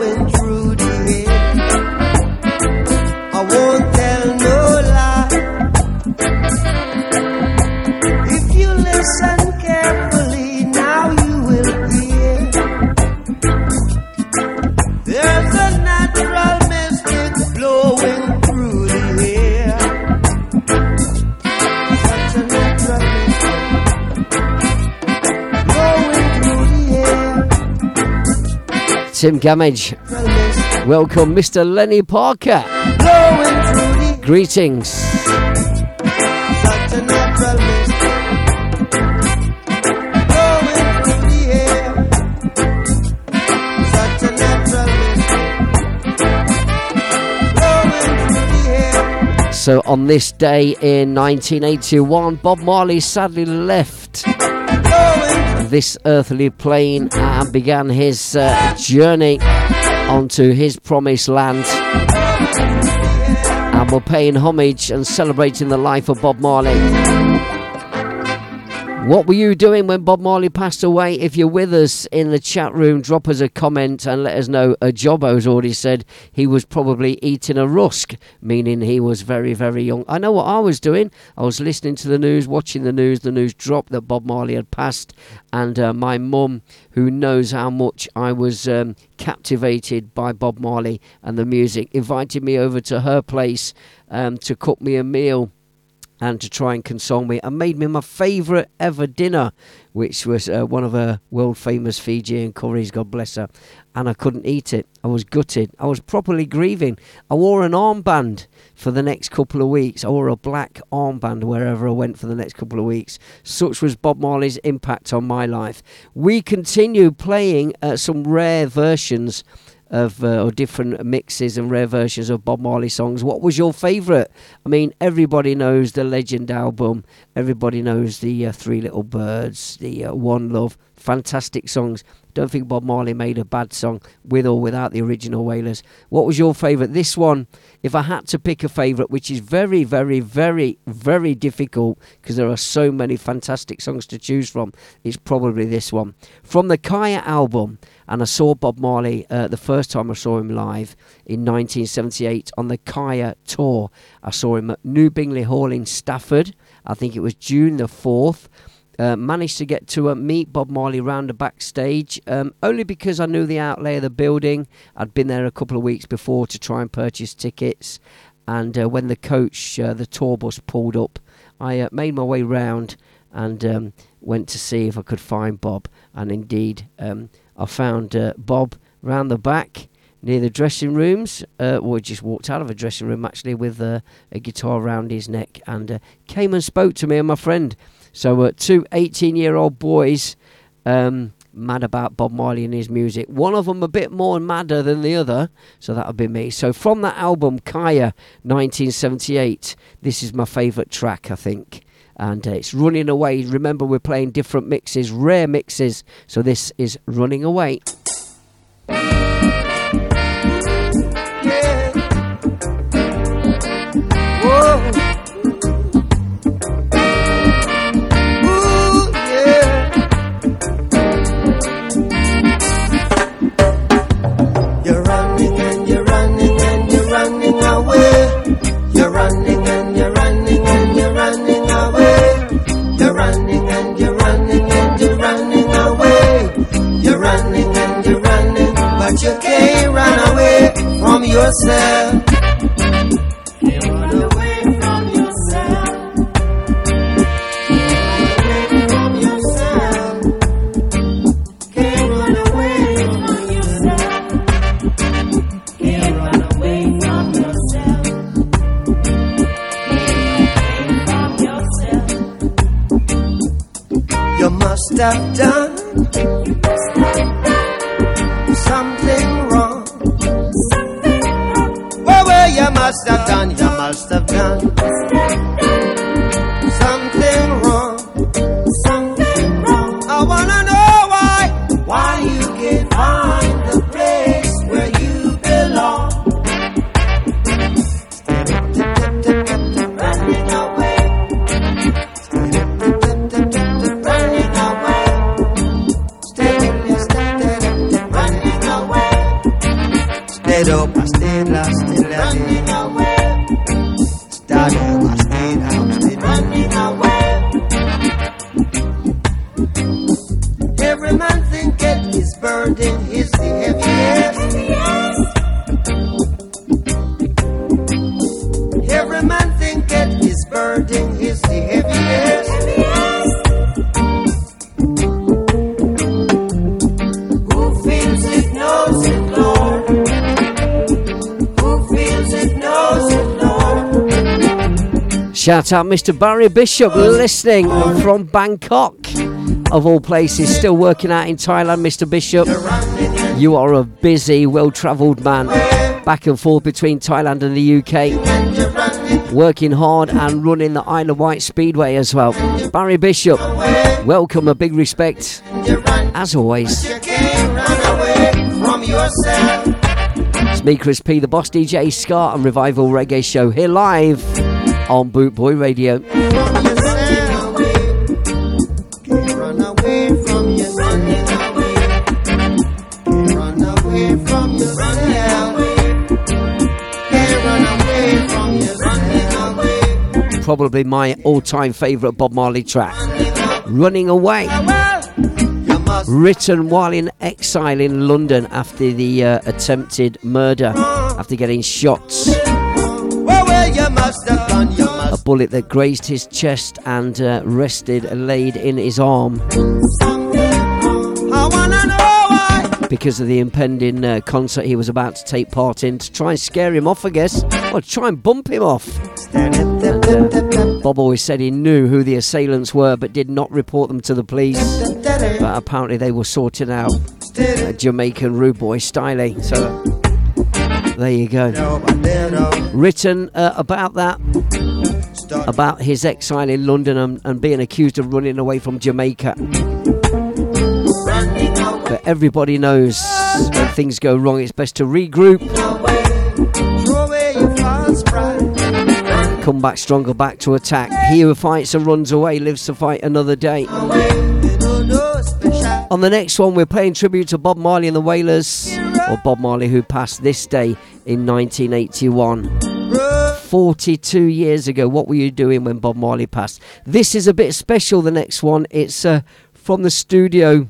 Tim 29.20 29.38
Gamage. 29.38 29.98
Welcome, 30.88 31.36
Mr. 31.36 31.70
Lenny 31.70 32.02
Parker. 32.02 32.64
Greetings. 34.22 34.88
So, 49.52 49.82
on 49.86 50.08
this 50.08 50.32
day 50.32 50.78
in 50.80 51.14
1981, 51.14 52.36
Bob 52.36 52.60
Marley 52.60 53.02
sadly 53.02 53.44
left 53.44 53.99
this 55.70 55.98
earthly 56.06 56.50
plane 56.50 57.10
and 57.14 57.52
began 57.54 57.90
his 57.90 58.36
uh, 58.36 58.76
journey 58.78 59.40
onto 60.10 60.52
his 60.52 60.80
promised 60.80 61.28
land. 61.28 61.66
And 63.76 63.92
we're 63.92 64.02
paying 64.02 64.36
homage 64.36 64.92
and 64.92 65.06
celebrating 65.06 65.70
the 65.70 65.78
life 65.78 66.10
of 66.10 66.22
Bob 66.22 66.40
Marley. 66.40 67.19
What 69.10 69.26
were 69.26 69.34
you 69.34 69.56
doing 69.56 69.88
when 69.88 70.04
Bob 70.04 70.20
Marley 70.20 70.50
passed 70.50 70.84
away? 70.84 71.16
If 71.16 71.36
you're 71.36 71.48
with 71.48 71.74
us 71.74 72.06
in 72.12 72.30
the 72.30 72.38
chat 72.38 72.72
room, 72.76 73.02
drop 73.02 73.28
us 73.28 73.42
a 73.42 73.50
comment 73.50 74.06
and 74.06 74.22
let 74.24 74.38
us 74.38 74.48
know. 74.48 74.76
A 74.84 74.92
Jobbo's 74.92 75.48
already 75.48 75.74
said 75.74 76.06
he 76.32 76.46
was 76.46 76.64
probably 76.64 77.18
eating 77.24 77.58
a 77.58 77.66
rusk, 77.66 78.14
meaning 78.40 78.82
he 78.82 79.00
was 79.00 79.24
very, 79.24 79.56
very 79.56 79.82
young. 79.82 80.06
I 80.08 80.20
know 80.20 80.32
what 80.32 80.44
I 80.44 80.60
was 80.60 80.80
doing. 80.80 81.10
I 81.36 81.42
was 81.42 81.60
listening 81.60 81.96
to 81.96 82.08
the 82.08 82.20
news, 82.20 82.48
watching 82.48 82.84
the 82.84 82.94
news. 82.94 83.22
The 83.22 83.32
news 83.32 83.56
dropped 83.56 83.92
that 83.94 84.02
Bob 84.02 84.28
Marley 84.28 84.54
had 84.54 84.70
passed, 84.70 85.16
and 85.52 85.80
uh, 85.80 85.92
my 85.92 86.20
mum, 86.20 86.62
who 86.92 87.10
knows 87.10 87.50
how 87.50 87.72
much 87.72 88.08
I 88.16 88.32
was 88.32 88.68
um, 88.68 88.96
captivated 89.18 90.14
by 90.14 90.34
Bob 90.34 90.60
Marley 90.60 91.02
and 91.24 91.36
the 91.36 91.46
music, 91.46 91.90
invited 91.96 92.44
me 92.44 92.60
over 92.60 92.80
to 92.82 93.02
her 93.02 93.24
place 93.24 93.74
um, 94.12 94.38
to 94.38 94.56
cook 94.56 94.80
me 94.82 94.98
a 94.98 95.04
meal 95.04 95.52
and 96.22 96.40
to 96.42 96.50
try 96.50 96.74
and 96.74 96.84
console 96.84 97.26
me 97.26 97.40
and 97.44 97.58
made 97.58 97.78
me 97.78 97.88
my 97.88 98.02
favourite 98.02 98.68
ever 98.80 99.08
dinner, 99.08 99.52
which 99.94 100.26
was 100.26 100.50
uh, 100.50 100.66
one 100.66 100.84
of 100.84 100.92
her 100.92 101.20
world 101.32 101.58
famous 101.58 102.00
Fijian 102.00 102.54
curries, 102.54 102.92
God 102.92 103.10
bless 103.10 103.36
her. 103.36 103.48
And 103.96 104.08
I 104.08 104.14
couldn't 104.14 104.46
eat 104.46 104.72
it. 104.72 104.88
I 105.04 105.08
was 105.08 105.24
gutted. 105.24 105.72
I 105.80 105.88
was 105.88 106.00
properly 106.00 106.46
grieving. 106.46 106.98
I 107.30 107.36
wore 107.36 107.64
an 107.64 107.72
armband 107.72 108.48
for 108.76 108.92
the 108.92 109.02
next 109.02 109.30
couple 109.30 109.62
of 109.62 109.68
weeks. 109.68 110.06
I 110.06 110.10
wore 110.10 110.28
a 110.28 110.36
black 110.36 110.80
armband 110.92 111.44
wherever 111.44 111.88
I 111.88 111.92
went 111.92 112.18
for 112.18 112.28
the 112.28 112.36
next 112.36 112.54
couple 112.54 112.80
of 112.80 112.86
weeks. 112.86 113.18
Such 113.44 113.82
was 113.82 113.96
Bob 113.96 114.20
Marley's 114.20 114.58
impact 114.58 115.12
on 115.12 115.26
my 115.26 115.46
life. 115.46 115.82
We 116.14 116.42
continue 116.42 117.12
playing 117.12 117.74
uh, 117.82 117.96
some 117.98 118.24
rare 118.26 118.68
versions 118.68 119.44
of 119.90 120.24
uh, 120.24 120.44
or 120.44 120.52
different 120.52 121.04
mixes 121.04 121.58
and 121.58 121.72
rare 121.72 121.88
versions 121.88 122.30
of 122.30 122.46
Bob 122.46 122.60
Marley 122.60 122.90
songs. 122.90 123.24
What 123.24 123.42
was 123.42 123.58
your 123.58 123.74
favourite? 123.74 124.28
I 124.66 124.70
mean, 124.70 124.94
everybody 125.02 125.56
knows 125.56 125.94
the 125.94 126.04
Legend 126.04 126.52
album. 126.52 127.04
Everybody 127.36 127.82
knows 127.82 128.20
the 128.20 128.46
uh, 128.46 128.52
Three 128.52 128.82
Little 128.82 129.04
Birds, 129.04 129.78
the 129.78 130.06
uh, 130.06 130.14
One 130.14 130.50
Love. 130.50 130.78
Fantastic 130.96 131.70
songs. 131.70 132.04
Don't 132.40 132.50
think 132.50 132.70
Bob 132.70 132.86
Marley 132.86 133.14
made 133.14 133.38
a 133.38 133.44
bad 133.44 133.74
song 133.74 134.02
with 134.24 134.48
or 134.48 134.62
without 134.62 134.94
the 134.94 135.02
original 135.02 135.44
Wailers. 135.44 135.84
What 136.08 136.26
was 136.26 136.40
your 136.40 136.56
favourite? 136.56 136.94
This 136.94 137.18
one, 137.18 137.48
if 137.84 137.94
I 137.94 138.04
had 138.04 138.28
to 138.28 138.40
pick 138.40 138.64
a 138.64 138.70
favourite, 138.70 139.12
which 139.12 139.30
is 139.30 139.40
very, 139.40 139.84
very, 139.84 140.22
very, 140.22 140.80
very 140.88 141.36
difficult 141.36 142.00
because 142.22 142.38
there 142.38 142.48
are 142.48 142.56
so 142.56 142.94
many 142.94 143.18
fantastic 143.18 143.82
songs 143.82 144.08
to 144.08 144.18
choose 144.18 144.50
from, 144.50 144.72
it's 145.04 145.18
probably 145.18 145.66
this 145.66 145.92
one. 145.92 146.16
From 146.42 146.70
the 146.70 146.78
Kaya 146.78 147.24
album, 147.26 147.78
and 148.08 148.22
I 148.22 148.26
saw 148.26 148.56
Bob 148.56 148.80
Marley 148.80 149.26
uh, 149.30 149.50
the 149.50 149.58
first 149.58 149.92
time 149.92 150.10
I 150.10 150.14
saw 150.14 150.38
him 150.38 150.48
live 150.48 150.96
in 151.26 151.44
1978 151.44 152.52
on 152.58 152.70
the 152.70 152.78
Kaya 152.78 153.36
tour. 153.46 153.92
I 154.24 154.32
saw 154.32 154.56
him 154.56 154.70
at 154.70 154.80
New 154.86 155.10
Bingley 155.10 155.44
Hall 155.44 155.74
in 155.74 155.86
Stafford. 155.86 156.56
I 156.86 156.94
think 156.94 157.18
it 157.18 157.20
was 157.20 157.34
June 157.34 157.76
the 157.76 157.88
4th. 157.88 158.48
Uh, 159.00 159.16
managed 159.16 159.58
to 159.58 159.66
get 159.66 159.88
to 159.88 160.10
uh, 160.10 160.16
meet 160.16 160.52
Bob 160.52 160.70
Marley 160.70 161.00
round 161.00 161.30
the 161.30 161.34
backstage 161.34 162.20
um, 162.28 162.54
only 162.62 162.84
because 162.84 163.22
I 163.22 163.28
knew 163.28 163.46
the 163.46 163.58
outlay 163.58 163.96
of 163.96 164.02
the 164.02 164.10
building. 164.10 164.68
I'd 164.94 165.14
been 165.14 165.28
there 165.28 165.46
a 165.46 165.52
couple 165.52 165.78
of 165.78 165.84
weeks 165.84 166.06
before 166.06 166.48
to 166.48 166.60
try 166.60 166.82
and 166.82 166.92
purchase 166.92 167.34
tickets. 167.34 168.02
And 168.46 168.78
uh, 168.78 168.90
when 168.90 169.08
the 169.08 169.16
coach, 169.16 169.80
uh, 169.80 169.94
the 169.94 170.06
tour 170.06 170.38
bus 170.38 170.60
pulled 170.60 170.98
up, 170.98 171.18
I 171.62 171.80
uh, 171.80 171.88
made 171.94 172.14
my 172.14 172.24
way 172.24 172.42
round 172.42 172.98
and 173.32 173.64
um, 173.64 173.94
went 174.20 174.50
to 174.50 174.60
see 174.60 174.88
if 174.88 174.98
I 174.98 175.02
could 175.02 175.22
find 175.22 175.62
Bob. 175.62 175.88
And 176.14 176.30
indeed, 176.30 176.90
um, 177.00 177.30
I 177.56 177.68
found 177.68 178.18
Bob 178.38 178.76
round 179.02 179.32
the 179.32 179.38
back 179.38 179.88
near 180.22 180.42
the 180.42 180.50
dressing 180.50 180.94
rooms. 180.94 181.46
Uh, 181.58 181.80
well, 181.82 182.02
just 182.02 182.22
walked 182.22 182.50
out 182.50 182.62
of 182.62 182.70
a 182.70 182.76
dressing 182.76 183.08
room 183.08 183.24
actually 183.24 183.56
with 183.56 183.80
a 183.80 184.04
guitar 184.42 184.82
around 184.82 185.10
his 185.10 185.30
neck 185.30 185.62
and 185.68 186.02
came 186.28 186.54
and 186.54 186.64
spoke 186.66 186.96
to 186.96 187.08
me 187.08 187.18
and 187.18 187.28
my 187.30 187.36
friend. 187.36 187.78
So, 188.14 188.42
uh, 188.42 188.52
two 188.56 188.86
18 188.92 189.36
year 189.36 189.56
old 189.56 189.80
boys. 189.80 190.36
Um, 190.86 191.34
mad 191.54 191.84
about 191.84 192.16
Bob 192.16 192.32
Marley 192.32 192.64
and 192.64 192.74
his 192.74 192.90
music. 192.90 193.28
One 193.28 193.54
of 193.54 193.66
them 193.66 193.84
a 193.84 193.88
bit 193.88 194.12
more 194.12 194.40
madder 194.40 194.82
than 194.82 195.02
the 195.02 195.16
other, 195.16 195.50
so 195.80 195.94
that'll 195.94 196.14
be 196.14 196.28
me. 196.28 196.50
So 196.50 196.72
from 196.72 197.02
that 197.02 197.18
album, 197.18 197.60
Kaya, 197.60 198.14
1978, 198.44 199.76
this 200.02 200.24
is 200.24 200.34
my 200.34 200.46
favourite 200.46 200.90
track, 200.90 201.30
I 201.32 201.36
think 201.36 201.84
and 202.20 202.46
uh, 202.46 202.52
it's 202.52 202.74
running 202.74 203.10
away. 203.10 203.44
Remember, 203.46 203.86
we're 203.86 203.98
playing 203.98 204.32
different 204.32 204.68
mixes, 204.68 205.10
rare 205.10 205.48
mixes, 205.48 206.04
so 206.28 206.42
this 206.42 206.72
is 206.78 207.00
running 207.06 207.44
away. 207.46 207.80
Yourself. 241.40 242.26
Can't 243.62 243.86
run 243.88 244.22
away 244.28 244.56
from 244.80 245.04
yourself. 245.20 245.88
Can't 247.68 247.92
run 248.12 248.36
away 248.44 248.84
from 248.90 249.12
yourself. 249.26 250.16
Can't 251.76 252.04
run 252.12 252.36
away 252.46 252.76
from 253.24 253.44
yourself. 253.56 254.22
Can't 255.80 256.16
run 256.20 256.40
away 256.52 256.82
from 257.04 257.26
yourself. 257.42 258.04
Run 259.70 260.08
away 260.58 260.84
from 261.08 261.30
yourself. 261.48 262.10
You 264.40 264.50
must 264.50 264.90
have 264.98 265.22
done 265.38 265.72
you 272.56 272.72
must 272.72 273.08
have 273.08 273.28
done, 273.28 273.50
you 273.52 273.70
must 273.84 274.10
have 274.10 274.26
done 274.28 274.60
something 276.82 277.50
wrong. 277.64 277.98
Something 278.86 279.62
wrong. 279.64 279.92
I 280.10 280.24
wanna 280.32 280.60
know 280.70 280.92
why. 281.14 281.40
Why 281.86 282.12
you 282.32 282.46
can't 282.60 282.94
find 282.94 283.58
the 283.70 283.78
place 283.94 284.56
where 284.72 284.92
you 285.02 285.16
belong. 285.48 286.10
Running 290.02 290.50
away. 290.64 291.00
Running 294.08 294.56
away. 294.68 295.06
Steadily, 296.30 296.96
steadily, 297.08 297.98
running 298.18 298.64
away. 298.78 299.14
Stayed 300.28 300.70
up, 300.70 300.90
Shout 335.50 335.74
out 335.74 335.88
Mr. 335.88 336.14
Barry 336.18 336.48
Bishop 336.48 336.94
listening 336.94 337.68
from 338.02 338.26
Bangkok, 338.26 338.94
of 339.72 339.88
all 339.88 340.00
places, 340.00 340.56
still 340.56 340.78
working 340.78 341.12
out 341.12 341.28
in 341.28 341.38
Thailand, 341.38 341.82
Mr. 341.82 342.08
Bishop. 342.08 342.48
You 343.36 343.56
are 343.56 343.74
a 343.74 343.84
busy, 343.84 344.46
well 344.46 344.70
travelled 344.70 345.24
man, 345.24 345.48
back 346.06 346.28
and 346.28 346.40
forth 346.40 346.64
between 346.64 347.00
Thailand 347.00 347.42
and 347.42 347.58
the 347.58 347.78
UK, 347.78 349.34
working 349.34 349.72
hard 349.72 350.12
and 350.12 350.46
running 350.46 350.76
the 350.76 350.84
Isle 350.84 351.10
of 351.10 351.18
Wight 351.18 351.42
Speedway 351.42 351.96
as 351.96 352.14
well. 352.14 352.34
Barry 352.70 352.98
Bishop, 352.98 353.40
welcome, 354.06 354.48
a 354.48 354.54
big 354.54 354.76
respect, 354.76 355.42
as 356.14 356.36
always. 356.36 356.86
It's 360.52 360.64
me, 360.64 360.78
Chris 360.78 361.02
P, 361.02 361.18
the 361.18 361.28
boss 361.28 361.50
DJ, 361.50 361.92
Ska 361.92 362.34
and 362.36 362.46
Revival 362.46 362.90
Reggae 362.90 363.26
Show 363.26 363.50
here 363.50 363.68
live 363.68 364.59
on 364.90 365.12
Bootboy 365.12 365.60
Radio. 365.60 366.00
Probably 380.44 380.84
my 380.84 381.16
all 381.24 381.42
time 381.42 381.74
favourite 381.74 382.18
Bob 382.18 382.34
Marley 382.34 382.64
track, 382.64 382.96
Running 383.68 384.10
Away. 384.10 384.48
Written 386.08 386.70
while 386.70 386.94
in 386.94 387.12
exile 387.22 387.80
in 387.80 388.08
London 388.08 388.48
after 388.48 388.92
the 388.92 389.24
uh, 389.24 389.40
attempted 389.46 390.18
murder, 390.24 390.74
after 390.76 391.36
getting 391.36 391.62
shot. 391.62 392.59
A 393.78 395.18
bullet 395.24 395.52
that 395.52 395.70
grazed 395.70 396.06
his 396.06 396.28
chest 396.28 396.80
and 396.86 397.20
uh, 397.22 397.42
rested 397.46 398.04
laid 398.18 398.56
in 398.56 398.78
his 398.78 399.00
arm 399.00 399.40
I 400.02 401.48
wanna 401.52 401.86
know 401.88 401.96
why. 401.98 402.88
because 402.90 403.20
of 403.20 403.28
the 403.28 403.40
impending 403.40 404.04
uh, 404.04 404.22
concert 404.22 404.66
he 404.66 404.76
was 404.76 404.90
about 404.90 405.16
to 405.18 405.24
take 405.24 405.52
part 405.52 405.84
in 405.84 405.98
to 406.00 406.12
try 406.12 406.32
and 406.32 406.40
scare 406.40 406.74
him 406.74 406.88
off, 406.88 407.06
I 407.06 407.10
guess, 407.10 407.44
or 407.74 407.82
try 407.82 408.08
and 408.08 408.22
bump 408.22 408.50
him 408.50 408.64
off. 408.64 408.88
And, 409.36 409.56
uh, 409.84 410.80
Bob 410.82 410.98
always 410.98 411.22
said 411.22 411.40
he 411.40 411.52
knew 411.52 411.88
who 411.88 412.04
the 412.04 412.16
assailants 412.16 412.74
were 412.74 412.98
but 412.98 413.14
did 413.14 413.30
not 413.30 413.52
report 413.52 413.90
them 413.90 414.02
to 414.02 414.14
the 414.16 414.24
police. 414.24 414.60
But 415.40 415.58
apparently 415.58 415.98
they 415.98 416.12
were 416.12 416.24
sorted 416.24 416.70
out. 416.70 416.92
A 417.38 417.74
Jamaican 417.74 418.36
rude 418.36 418.58
boy 418.58 418.80
styling. 418.80 419.42
So 419.44 420.02
there 421.00 421.12
you 421.12 421.30
go. 421.30 421.50
Written 422.74 423.30
uh, 423.34 423.54
about 423.56 423.94
that, 423.94 424.20
about 425.48 425.82
his 425.82 426.04
exile 426.04 426.50
in 426.50 426.68
London 426.68 426.98
and, 426.98 427.22
and 427.24 427.40
being 427.40 427.62
accused 427.62 427.98
of 428.00 428.14
running 428.14 428.38
away 428.38 428.60
from 428.60 428.80
Jamaica. 428.80 429.36
But 431.88 432.02
everybody 432.06 432.58
knows 432.58 433.02
when 433.54 433.68
things 433.70 434.00
go 434.00 434.16
wrong, 434.18 434.42
it's 434.42 434.52
best 434.52 434.76
to 434.76 434.84
regroup, 434.84 435.40
come 439.42 439.62
back 439.62 439.78
stronger, 439.78 440.14
back 440.14 440.40
to 440.40 440.56
attack. 440.56 440.92
He 441.12 441.22
who 441.22 441.34
fights 441.34 441.74
and 441.74 441.86
runs 441.86 442.12
away 442.12 442.40
lives 442.40 442.66
to 442.66 442.76
fight 442.76 443.04
another 443.04 443.36
day. 443.38 443.66
On 445.92 446.02
the 446.02 446.10
next 446.10 446.38
one, 446.38 446.54
we're 446.54 446.66
paying 446.68 446.94
tribute 446.94 447.30
to 447.30 447.38
Bob 447.38 447.58
Marley 447.58 447.88
and 447.88 447.96
the 447.96 448.02
Wailers, 448.02 448.78
or 449.10 449.18
Bob 449.18 449.40
Marley, 449.40 449.68
who 449.68 449.82
passed 449.82 450.24
this 450.24 450.46
day 450.46 450.76
in 451.06 451.26
1981. 451.26 452.60
42 453.50 454.22
years 454.22 454.68
ago, 454.68 454.88
what 454.88 455.08
were 455.08 455.16
you 455.16 455.32
doing 455.32 455.64
when 455.64 455.80
Bob 455.80 455.96
Marley 455.96 456.28
passed? 456.28 456.62
This 456.86 457.16
is 457.16 457.28
a 457.28 457.34
bit 457.34 457.54
special, 457.56 458.02
the 458.02 458.12
next 458.12 458.44
one. 458.44 458.68
It's 458.70 459.04
uh, 459.04 459.22
from 459.54 459.82
the 459.82 459.90
studio 459.90 460.70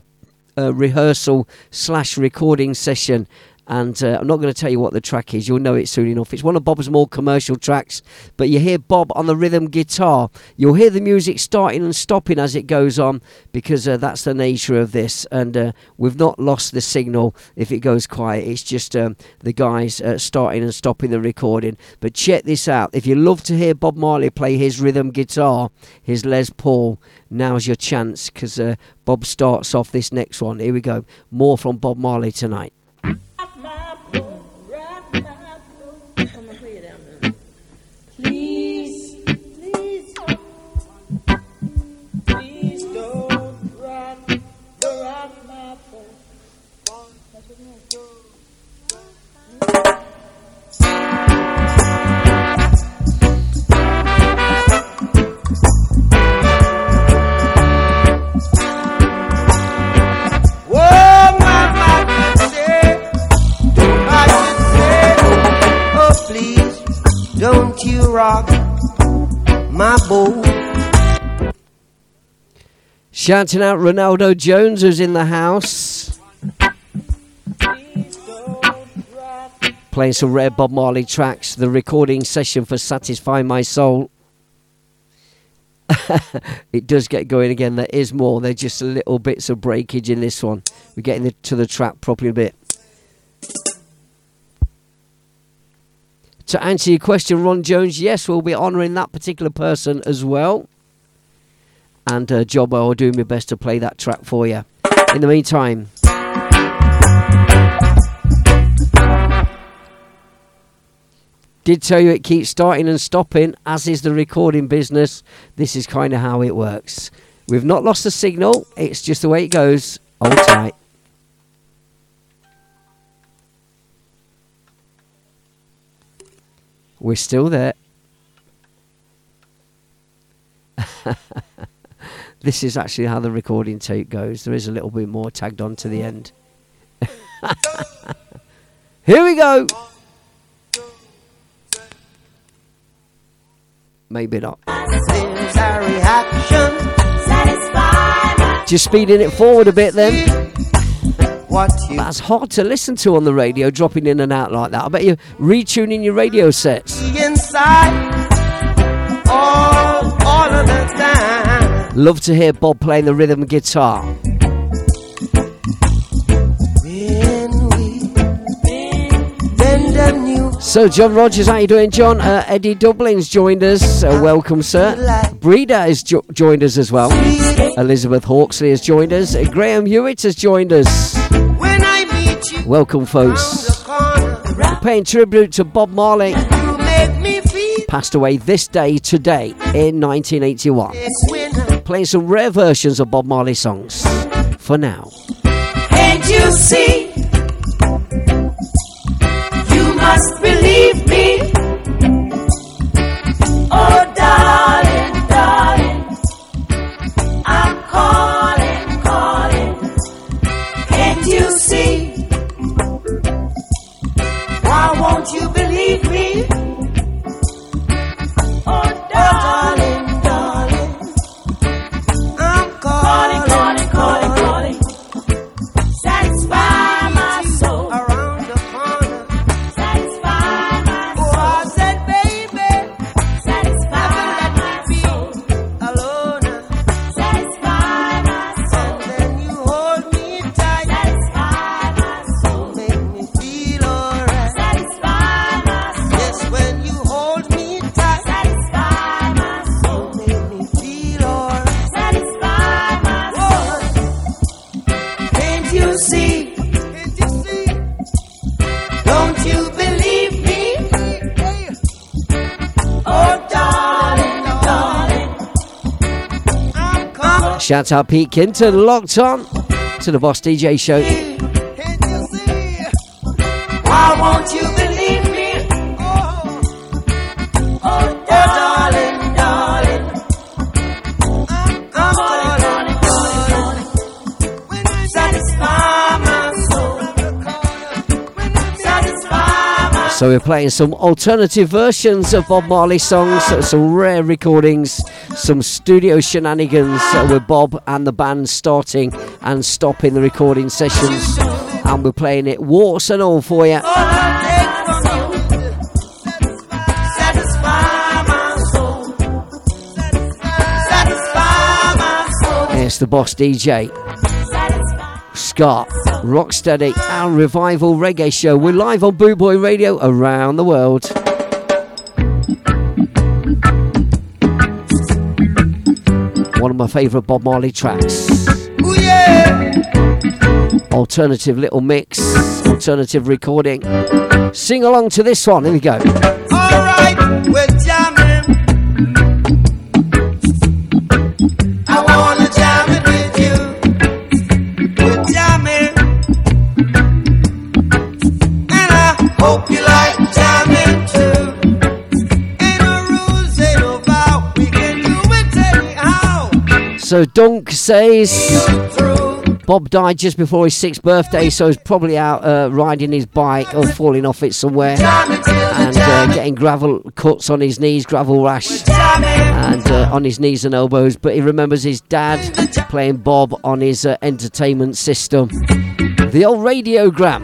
uh, 0.58 0.74
rehearsal 0.74 1.48
slash 1.72 2.18
recording 2.18 2.74
session. 2.74 3.28
And 3.70 4.04
uh, 4.04 4.18
I'm 4.20 4.26
not 4.26 4.38
going 4.38 4.52
to 4.52 4.60
tell 4.60 4.72
you 4.72 4.80
what 4.80 4.94
the 4.94 5.00
track 5.00 5.36
is. 5.36 5.48
You'll 5.48 5.60
know 5.60 5.76
it 5.76 5.88
soon 5.88 6.08
enough. 6.08 6.34
It's 6.34 6.44
one 6.44 6.56
of 6.56 6.66
Bob's 6.66 6.90
more 6.90 7.08
commercial 7.08 7.56
tracks, 7.56 8.02
but 8.36 8.50
you 8.50 8.60
hear 8.60 8.80
Bob 8.80 9.12
on 9.16 9.28
the 9.28 9.36
rhythm 9.36 9.70
guitar. 9.70 10.32
You'll 10.58 10.74
hear 10.74 10.90
the 10.90 11.00
music 11.00 11.40
starting 11.40 11.84
and 11.84 11.96
stopping 11.96 12.40
as 12.40 12.56
it 12.56 12.64
goes 12.64 12.98
on 12.98 13.22
because 13.52 13.88
uh, 13.88 13.98
that's 13.98 14.24
the 14.24 14.34
nature 14.34 14.80
of 14.80 14.92
this. 14.92 15.26
And 15.32 15.56
uh, 15.56 15.72
we've 15.98 16.18
not 16.18 16.40
lost 16.40 16.72
the 16.72 16.82
signal 16.82 17.36
if 17.56 17.72
it 17.72 17.82
goes 17.82 18.08
quiet. 18.08 18.48
It's 18.48 18.64
just 18.64 18.96
um, 18.96 19.16
the 19.42 19.54
guys 19.54 20.02
uh, 20.02 20.18
starting 20.18 20.64
and 20.64 20.74
stopping 20.74 21.12
the 21.12 21.22
recording. 21.22 21.78
But 22.00 22.16
check 22.16 22.46
this 22.46 22.68
out. 22.68 22.90
If 22.94 23.06
you 23.06 23.14
love 23.14 23.44
to 23.44 23.56
hear 23.56 23.76
Bob 23.76 23.96
Marley 23.96 24.32
play 24.32 24.58
his 24.58 24.82
rhythm 24.82 25.12
guitar, 25.12 25.70
his 26.02 26.26
Les 26.26 26.50
Paul, 26.50 27.00
now's 27.30 27.68
your 27.68 27.76
chance 27.76 28.32
because 28.32 28.60
uh, 28.60 28.74
Bob 29.06 29.26
starts 29.26 29.76
off 29.76 29.92
this 29.92 30.12
next 30.12 30.42
one. 30.42 30.58
Here 30.58 30.74
we 30.74 30.82
go. 30.82 31.06
More 31.30 31.56
from 31.56 31.78
Bob 31.78 32.00
Marley 32.00 32.32
tonight. 32.32 32.74
Rock 68.10 68.50
my 69.72 69.98
boat. 70.10 70.46
Shouting 73.12 73.62
out 73.62 73.80
Ronaldo 73.80 74.36
Jones, 74.36 74.82
who's 74.82 75.00
in 75.00 75.14
the 75.14 75.26
house. 75.26 76.20
Playing 79.92 80.14
some 80.14 80.34
rare 80.34 80.50
Bob 80.50 80.72
Marley 80.72 81.04
tracks. 81.06 81.56
The 81.56 81.70
recording 81.70 82.24
session 82.24 82.66
for 82.66 82.78
Satisfy 82.78 83.42
My 83.42 83.62
Soul. 83.62 84.12
it 86.74 86.86
does 86.86 87.08
get 87.08 87.28
going 87.28 87.52
again. 87.52 87.76
There 87.76 87.88
is 87.92 88.14
more. 88.14 88.42
There's 88.42 88.56
just 88.56 88.82
little 88.82 89.20
bits 89.20 89.50
of 89.50 89.60
breakage 89.62 90.10
in 90.10 90.22
this 90.22 90.44
one. 90.44 90.64
We're 90.96 91.04
getting 91.04 91.34
to 91.44 91.56
the 91.56 91.66
track 91.66 92.02
properly 92.02 92.30
a 92.30 92.34
bit. 92.34 92.56
To 96.50 96.64
answer 96.64 96.90
your 96.90 96.98
question, 96.98 97.44
Ron 97.44 97.62
Jones, 97.62 98.02
yes, 98.02 98.28
we'll 98.28 98.42
be 98.42 98.56
honouring 98.56 98.96
that 98.96 99.12
particular 99.12 99.52
person 99.52 100.02
as 100.08 100.26
well. 100.26 100.68
And 102.08 102.32
uh, 102.32 102.44
Jobbo, 102.44 102.74
I'll 102.74 102.94
do 102.96 103.12
my 103.16 103.22
best 103.22 103.50
to 103.50 103.58
play 103.58 103.78
that 103.78 104.00
track 104.00 104.26
for 104.26 104.48
you. 104.48 104.66
In 105.14 105.22
the 105.22 105.28
meantime, 105.28 105.90
did 111.66 111.84
tell 111.84 112.00
you 112.00 112.10
it 112.10 112.24
keeps 112.24 112.50
starting 112.50 112.90
and 112.90 113.00
stopping, 113.00 113.54
as 113.68 113.88
is 113.88 114.02
the 114.02 114.12
recording 114.12 114.68
business. 114.68 115.22
This 115.56 115.76
is 115.76 115.86
kind 115.86 116.14
of 116.14 116.20
how 116.20 116.42
it 116.42 116.56
works. 116.56 117.12
We've 117.48 117.64
not 117.64 117.84
lost 117.84 118.04
the 118.04 118.10
signal, 118.10 118.66
it's 118.76 119.04
just 119.04 119.22
the 119.22 119.30
way 119.30 119.44
it 119.44 119.50
goes. 119.50 120.00
Hold 120.20 120.36
tight. 120.48 120.74
We're 127.00 127.16
still 127.16 127.50
there. 127.50 127.74
this 132.42 132.64
is 132.64 132.76
actually 132.78 133.06
how 133.08 133.20
the 133.20 133.32
recording 133.32 133.80
tape 133.80 134.10
goes. 134.10 134.44
There 134.44 134.54
is 134.54 134.68
a 134.68 134.72
little 134.72 134.90
bit 134.90 135.08
more 135.08 135.32
tagged 135.32 135.62
on 135.62 135.76
to 135.78 135.88
the 135.88 136.02
end. 136.02 136.32
Here 139.06 139.24
we 139.24 139.36
go. 139.36 139.66
Maybe 144.10 144.40
not. 144.40 144.60
Since 144.68 145.58
our 145.58 145.82
reaction, 145.82 146.90
Just 148.68 148.86
speeding 148.86 149.22
it 149.22 149.32
forward 149.32 149.68
a 149.68 149.74
bit 149.74 149.94
then. 149.94 150.49
What 151.50 151.72
you 151.90 151.98
That's 151.98 152.20
hard 152.20 152.50
to 152.52 152.64
listen 152.64 152.96
to 152.98 153.16
on 153.16 153.24
the 153.24 153.34
radio, 153.34 153.70
dropping 153.70 154.06
in 154.08 154.20
and 154.20 154.32
out 154.32 154.52
like 154.52 154.72
that. 154.72 154.84
I 154.86 154.90
bet 154.90 155.04
you're 155.04 155.18
retuning 155.40 156.04
your 156.04 156.14
radio 156.14 156.52
sets. 156.52 157.02
inside, 157.16 158.28
all, 159.28 160.06
all 160.26 160.54
of 160.54 160.68
the 160.68 160.94
time. 160.98 161.96
Love 161.96 162.22
to 162.22 162.36
hear 162.36 162.54
Bob 162.54 162.80
playing 162.80 163.06
the 163.06 163.14
rhythm 163.16 163.46
guitar. 163.46 164.04
When 166.84 167.52
we 167.70 168.08
bend 169.58 169.96
a 169.98 170.12
new 170.18 170.52
So, 170.62 170.88
John 170.88 171.14
Rogers, 171.14 171.48
how 171.48 171.58
you 171.58 171.68
doing, 171.68 171.90
John? 171.92 172.22
Uh, 172.22 172.44
Eddie 172.48 172.76
Dublin's 172.76 173.28
joined 173.28 173.64
us. 173.64 174.04
Uh, 174.04 174.20
welcome, 174.24 174.62
sir. 174.62 174.96
Breeder 175.40 175.80
has 175.80 176.04
jo- 176.04 176.24
joined 176.32 176.64
us 176.64 176.78
as 176.78 176.92
well. 176.92 177.12
Elizabeth 177.78 178.24
Hawksley 178.24 178.70
has 178.70 178.82
joined 178.82 179.12
us. 179.14 179.36
Uh, 179.36 179.44
Graham 179.52 179.86
Hewitt 179.86 180.22
has 180.24 180.36
joined 180.36 180.72
us. 180.74 181.29
Welcome, 182.66 183.06
folks. 183.06 183.84
Paying 184.82 185.04
tribute 185.04 185.52
to 185.54 185.64
Bob 185.64 185.90
Marley, 185.90 186.34
passed 187.88 188.16
away 188.16 188.38
this 188.38 188.68
day 188.68 188.98
today 188.98 189.50
in 189.76 190.00
1981. 190.00 190.96
Playing 191.84 192.06
some 192.06 192.28
rare 192.28 192.50
versions 192.50 193.00
of 193.00 193.12
Bob 193.12 193.26
Marley 193.26 193.54
songs 193.54 194.06
for 194.58 194.78
now. 194.78 195.10
Can't 195.44 196.30
you 196.30 196.52
see? 196.52 197.12
You 199.74 199.94
must 199.96 200.42
believe 200.42 201.08
me. 201.08 201.19
Shout 267.70 267.92
out 267.92 268.08
Pete 268.08 268.32
Kinton, 268.32 268.84
locked 268.84 269.20
on 269.20 269.46
to 270.00 270.12
the 270.12 270.18
Boss 270.18 270.42
DJ 270.42 270.80
show. 270.80 271.29
So 290.20 290.28
we're 290.28 290.42
playing 290.42 290.72
some 290.72 290.94
alternative 290.96 291.70
versions 291.70 292.34
of 292.34 292.46
Bob 292.50 292.66
Marley 292.66 292.98
songs, 292.98 293.42
some 293.66 293.94
rare 293.94 294.22
recordings, 294.22 295.02
some 295.34 295.62
studio 295.62 296.20
shenanigans 296.20 297.02
with 297.30 297.48
Bob 297.48 297.82
and 297.88 298.06
the 298.06 298.12
band 298.12 298.50
starting 298.50 299.14
and 299.44 299.64
stopping 299.64 300.16
the 300.16 300.20
recording 300.20 300.68
sessions. 300.68 301.38
And 301.86 302.04
we're 302.04 302.12
playing 302.12 302.48
it 302.48 302.62
warts 302.62 303.10
and 303.10 303.22
all 303.22 303.42
for 303.42 303.66
you. 303.66 303.80
It's 312.76 312.98
the 312.98 313.08
Boss 313.08 313.34
DJ. 313.36 314.09
Ska, 315.60 315.86
Rocksteady, 316.24 316.98
and 317.10 317.36
Revival 317.36 317.96
Reggae 317.96 318.32
Show. 318.32 318.56
We're 318.56 318.72
live 318.72 319.04
on 319.04 319.18
Boot 319.18 319.40
Boy 319.40 319.58
Radio 319.58 319.98
around 320.02 320.56
the 320.56 320.64
world. 320.64 321.04
One 326.62 326.72
of 326.72 326.78
my 326.78 326.88
favourite 326.88 327.28
Bob 327.28 327.44
Marley 327.44 327.74
tracks. 327.74 328.30
Ooh, 328.86 328.96
yeah. 329.02 329.82
Alternative 330.94 331.58
little 331.58 331.82
mix, 331.82 332.66
alternative 332.66 333.28
recording. 333.28 333.82
Sing 334.54 334.86
along 334.86 335.10
to 335.10 335.24
this 335.24 335.46
one. 335.46 335.66
Here 335.66 335.74
we 335.74 335.82
go. 335.82 336.00
So 357.10 357.26
Dunk 357.26 357.72
says 357.72 358.30
Bob 359.66 359.90
died 359.90 360.20
just 360.20 360.38
before 360.38 360.66
his 360.66 360.76
sixth 360.76 361.02
birthday, 361.02 361.50
so 361.50 361.66
he's 361.66 361.76
probably 361.76 362.20
out 362.20 362.46
uh, 362.46 362.70
riding 362.72 363.12
his 363.12 363.26
bike 363.26 363.74
or 363.74 363.88
falling 363.88 364.28
off 364.28 364.44
it 364.44 364.54
somewhere 364.54 364.96
Jamming 364.96 365.42
till 365.42 365.56
the 365.56 365.60
and 365.74 365.98
uh, 365.98 366.28
getting 366.28 366.54
gravel 366.54 367.00
cuts 367.16 367.50
on 367.50 367.62
his 367.62 367.80
knees, 367.80 368.06
gravel 368.06 368.44
rash. 368.44 368.88
and 368.88 369.88
uh, 369.88 370.12
on 370.14 370.24
his 370.24 370.40
knees 370.40 370.66
and 370.66 370.76
elbows, 370.76 371.18
but 371.18 371.34
he 371.34 371.42
remembers 371.42 371.82
his 371.82 372.00
dad 372.00 372.40
playing 372.90 373.18
Bob 373.18 373.60
on 373.64 373.82
his 373.82 374.06
uh, 374.06 374.16
entertainment 374.22 374.96
system. 374.96 375.48
The 375.48 376.44
old 376.46 376.60
radiogram. 376.60 377.44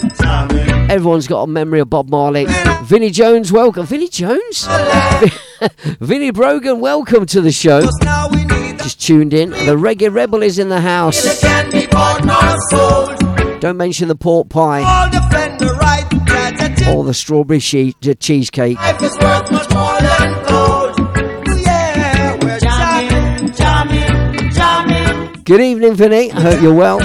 Everyone's 0.92 1.26
got 1.26 1.42
a 1.42 1.48
memory 1.48 1.80
of 1.80 1.90
Bob 1.90 2.10
Marley. 2.10 2.46
Vinnie 2.84 3.10
Jones, 3.10 3.52
welcome. 3.52 3.88
Vinnie 3.88 4.10
Jones? 4.10 4.68
Vinnie 6.00 6.30
Brogan, 6.30 6.80
welcome 6.82 7.26
to 7.26 7.42
the 7.42 7.52
show. 7.52 7.82
Now 8.86 8.92
we 8.92 8.94
need 8.94 8.94
the 8.94 8.96
Just 8.96 9.02
tuned 9.02 9.34
in. 9.34 9.50
The 9.52 9.76
Reggae 9.76 10.14
Rebel 10.14 10.44
is 10.44 10.60
in 10.60 10.70
the 10.70 10.82
house. 10.82 11.40
can 11.42 11.72
be 11.72 11.88
bought 11.88 12.24
nor 12.24 12.60
sold. 12.70 13.60
Don't 13.62 13.78
mention 13.78 14.08
the 14.08 14.16
pork 14.16 14.50
pie 14.50 14.82
All 14.84 15.10
defend 15.10 15.60
the 15.60 15.74
right. 15.82 16.06
Tragedy. 16.28 16.92
or 16.92 17.04
the 17.04 17.14
strawberry 17.14 17.60
she- 17.60 17.96
uh, 18.08 18.14
cheesecake. 18.14 18.78
Life 18.78 19.02
is 19.02 19.18
worth 19.18 19.52
much 19.52 19.70
more 19.74 20.00
than 20.00 20.46
gold. 20.46 21.00
Yeah, 21.62 22.38
we're 22.44 22.60
jamming, 22.60 23.52
jamming, 23.54 24.52
jamming 24.52 25.44
Good 25.46 25.62
evening, 25.62 25.96
Vinnie. 25.96 26.32
I 26.32 26.42
hope 26.42 26.62
you're 26.62 26.74
well. 26.74 27.00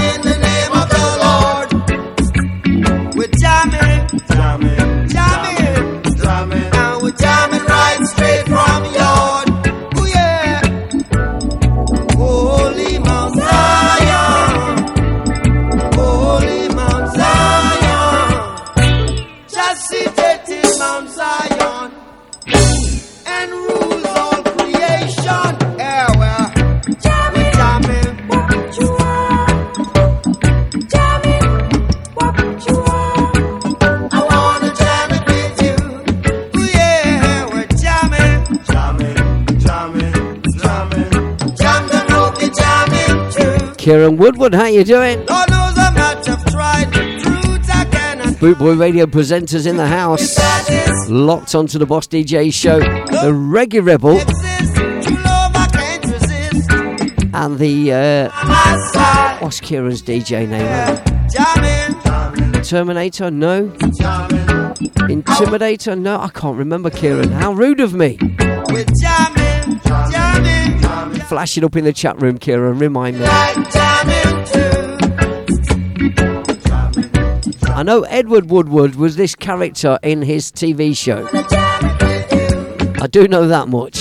Kieran 43.91 44.19
Woodward, 44.19 44.55
how 44.55 44.67
you 44.67 44.85
doing? 44.85 45.19
Lord 45.27 45.51
knows 45.51 45.77
how 45.77 45.91
much 45.91 46.29
I've 46.29 46.45
tried. 46.45 46.93
Fruits 47.25 47.69
I 47.69 47.85
cannot 47.87 48.35
Bootboy 48.37 48.79
Radio 48.79 49.05
presenters 49.07 49.67
in 49.67 49.77
the 49.77 49.87
house. 49.89 50.39
Locked 51.11 51.57
onto 51.57 51.77
the 51.77 51.87
Boss 51.87 52.07
DJ 52.07 52.55
show. 52.55 52.79
The 52.79 53.33
Reggae 53.33 53.85
Rebel 53.85 54.21
Exist. 54.21 54.77
True 54.77 55.17
love 55.25 55.57
I 55.57 55.67
can't 55.73 56.05
resist. 56.07 56.71
and 57.35 57.59
the 57.59 57.93
uh, 57.93 59.39
what's 59.41 59.59
Kieran's 59.61 60.03
DJ 60.03 60.49
name? 60.49 60.69
Terminator? 62.63 63.33
No. 63.33 63.71
Intimidator? 65.11 65.99
No, 65.99 66.21
I 66.21 66.29
can't 66.29 66.57
remember 66.57 66.91
Kieran. 66.91 67.33
How 67.33 67.55
rude 67.55 67.81
of 67.81 67.93
me. 67.93 68.19
Flash 71.29 71.57
it 71.59 71.65
up 71.65 71.75
in 71.77 71.85
the 71.85 71.93
chat 71.93 72.21
room, 72.21 72.39
Kieran. 72.39 72.79
Remind 72.79 73.19
me. 73.19 73.27
I 77.67 77.83
know 77.83 78.03
Edward 78.03 78.51
Woodward 78.51 78.95
was 78.95 79.17
this 79.17 79.35
character 79.35 79.99
in 80.03 80.23
his 80.23 80.53
TV 80.53 80.97
show. 80.97 81.29
I 83.03 83.07
do 83.07 83.27
know 83.27 83.49
that 83.49 83.69
much. 83.69 83.95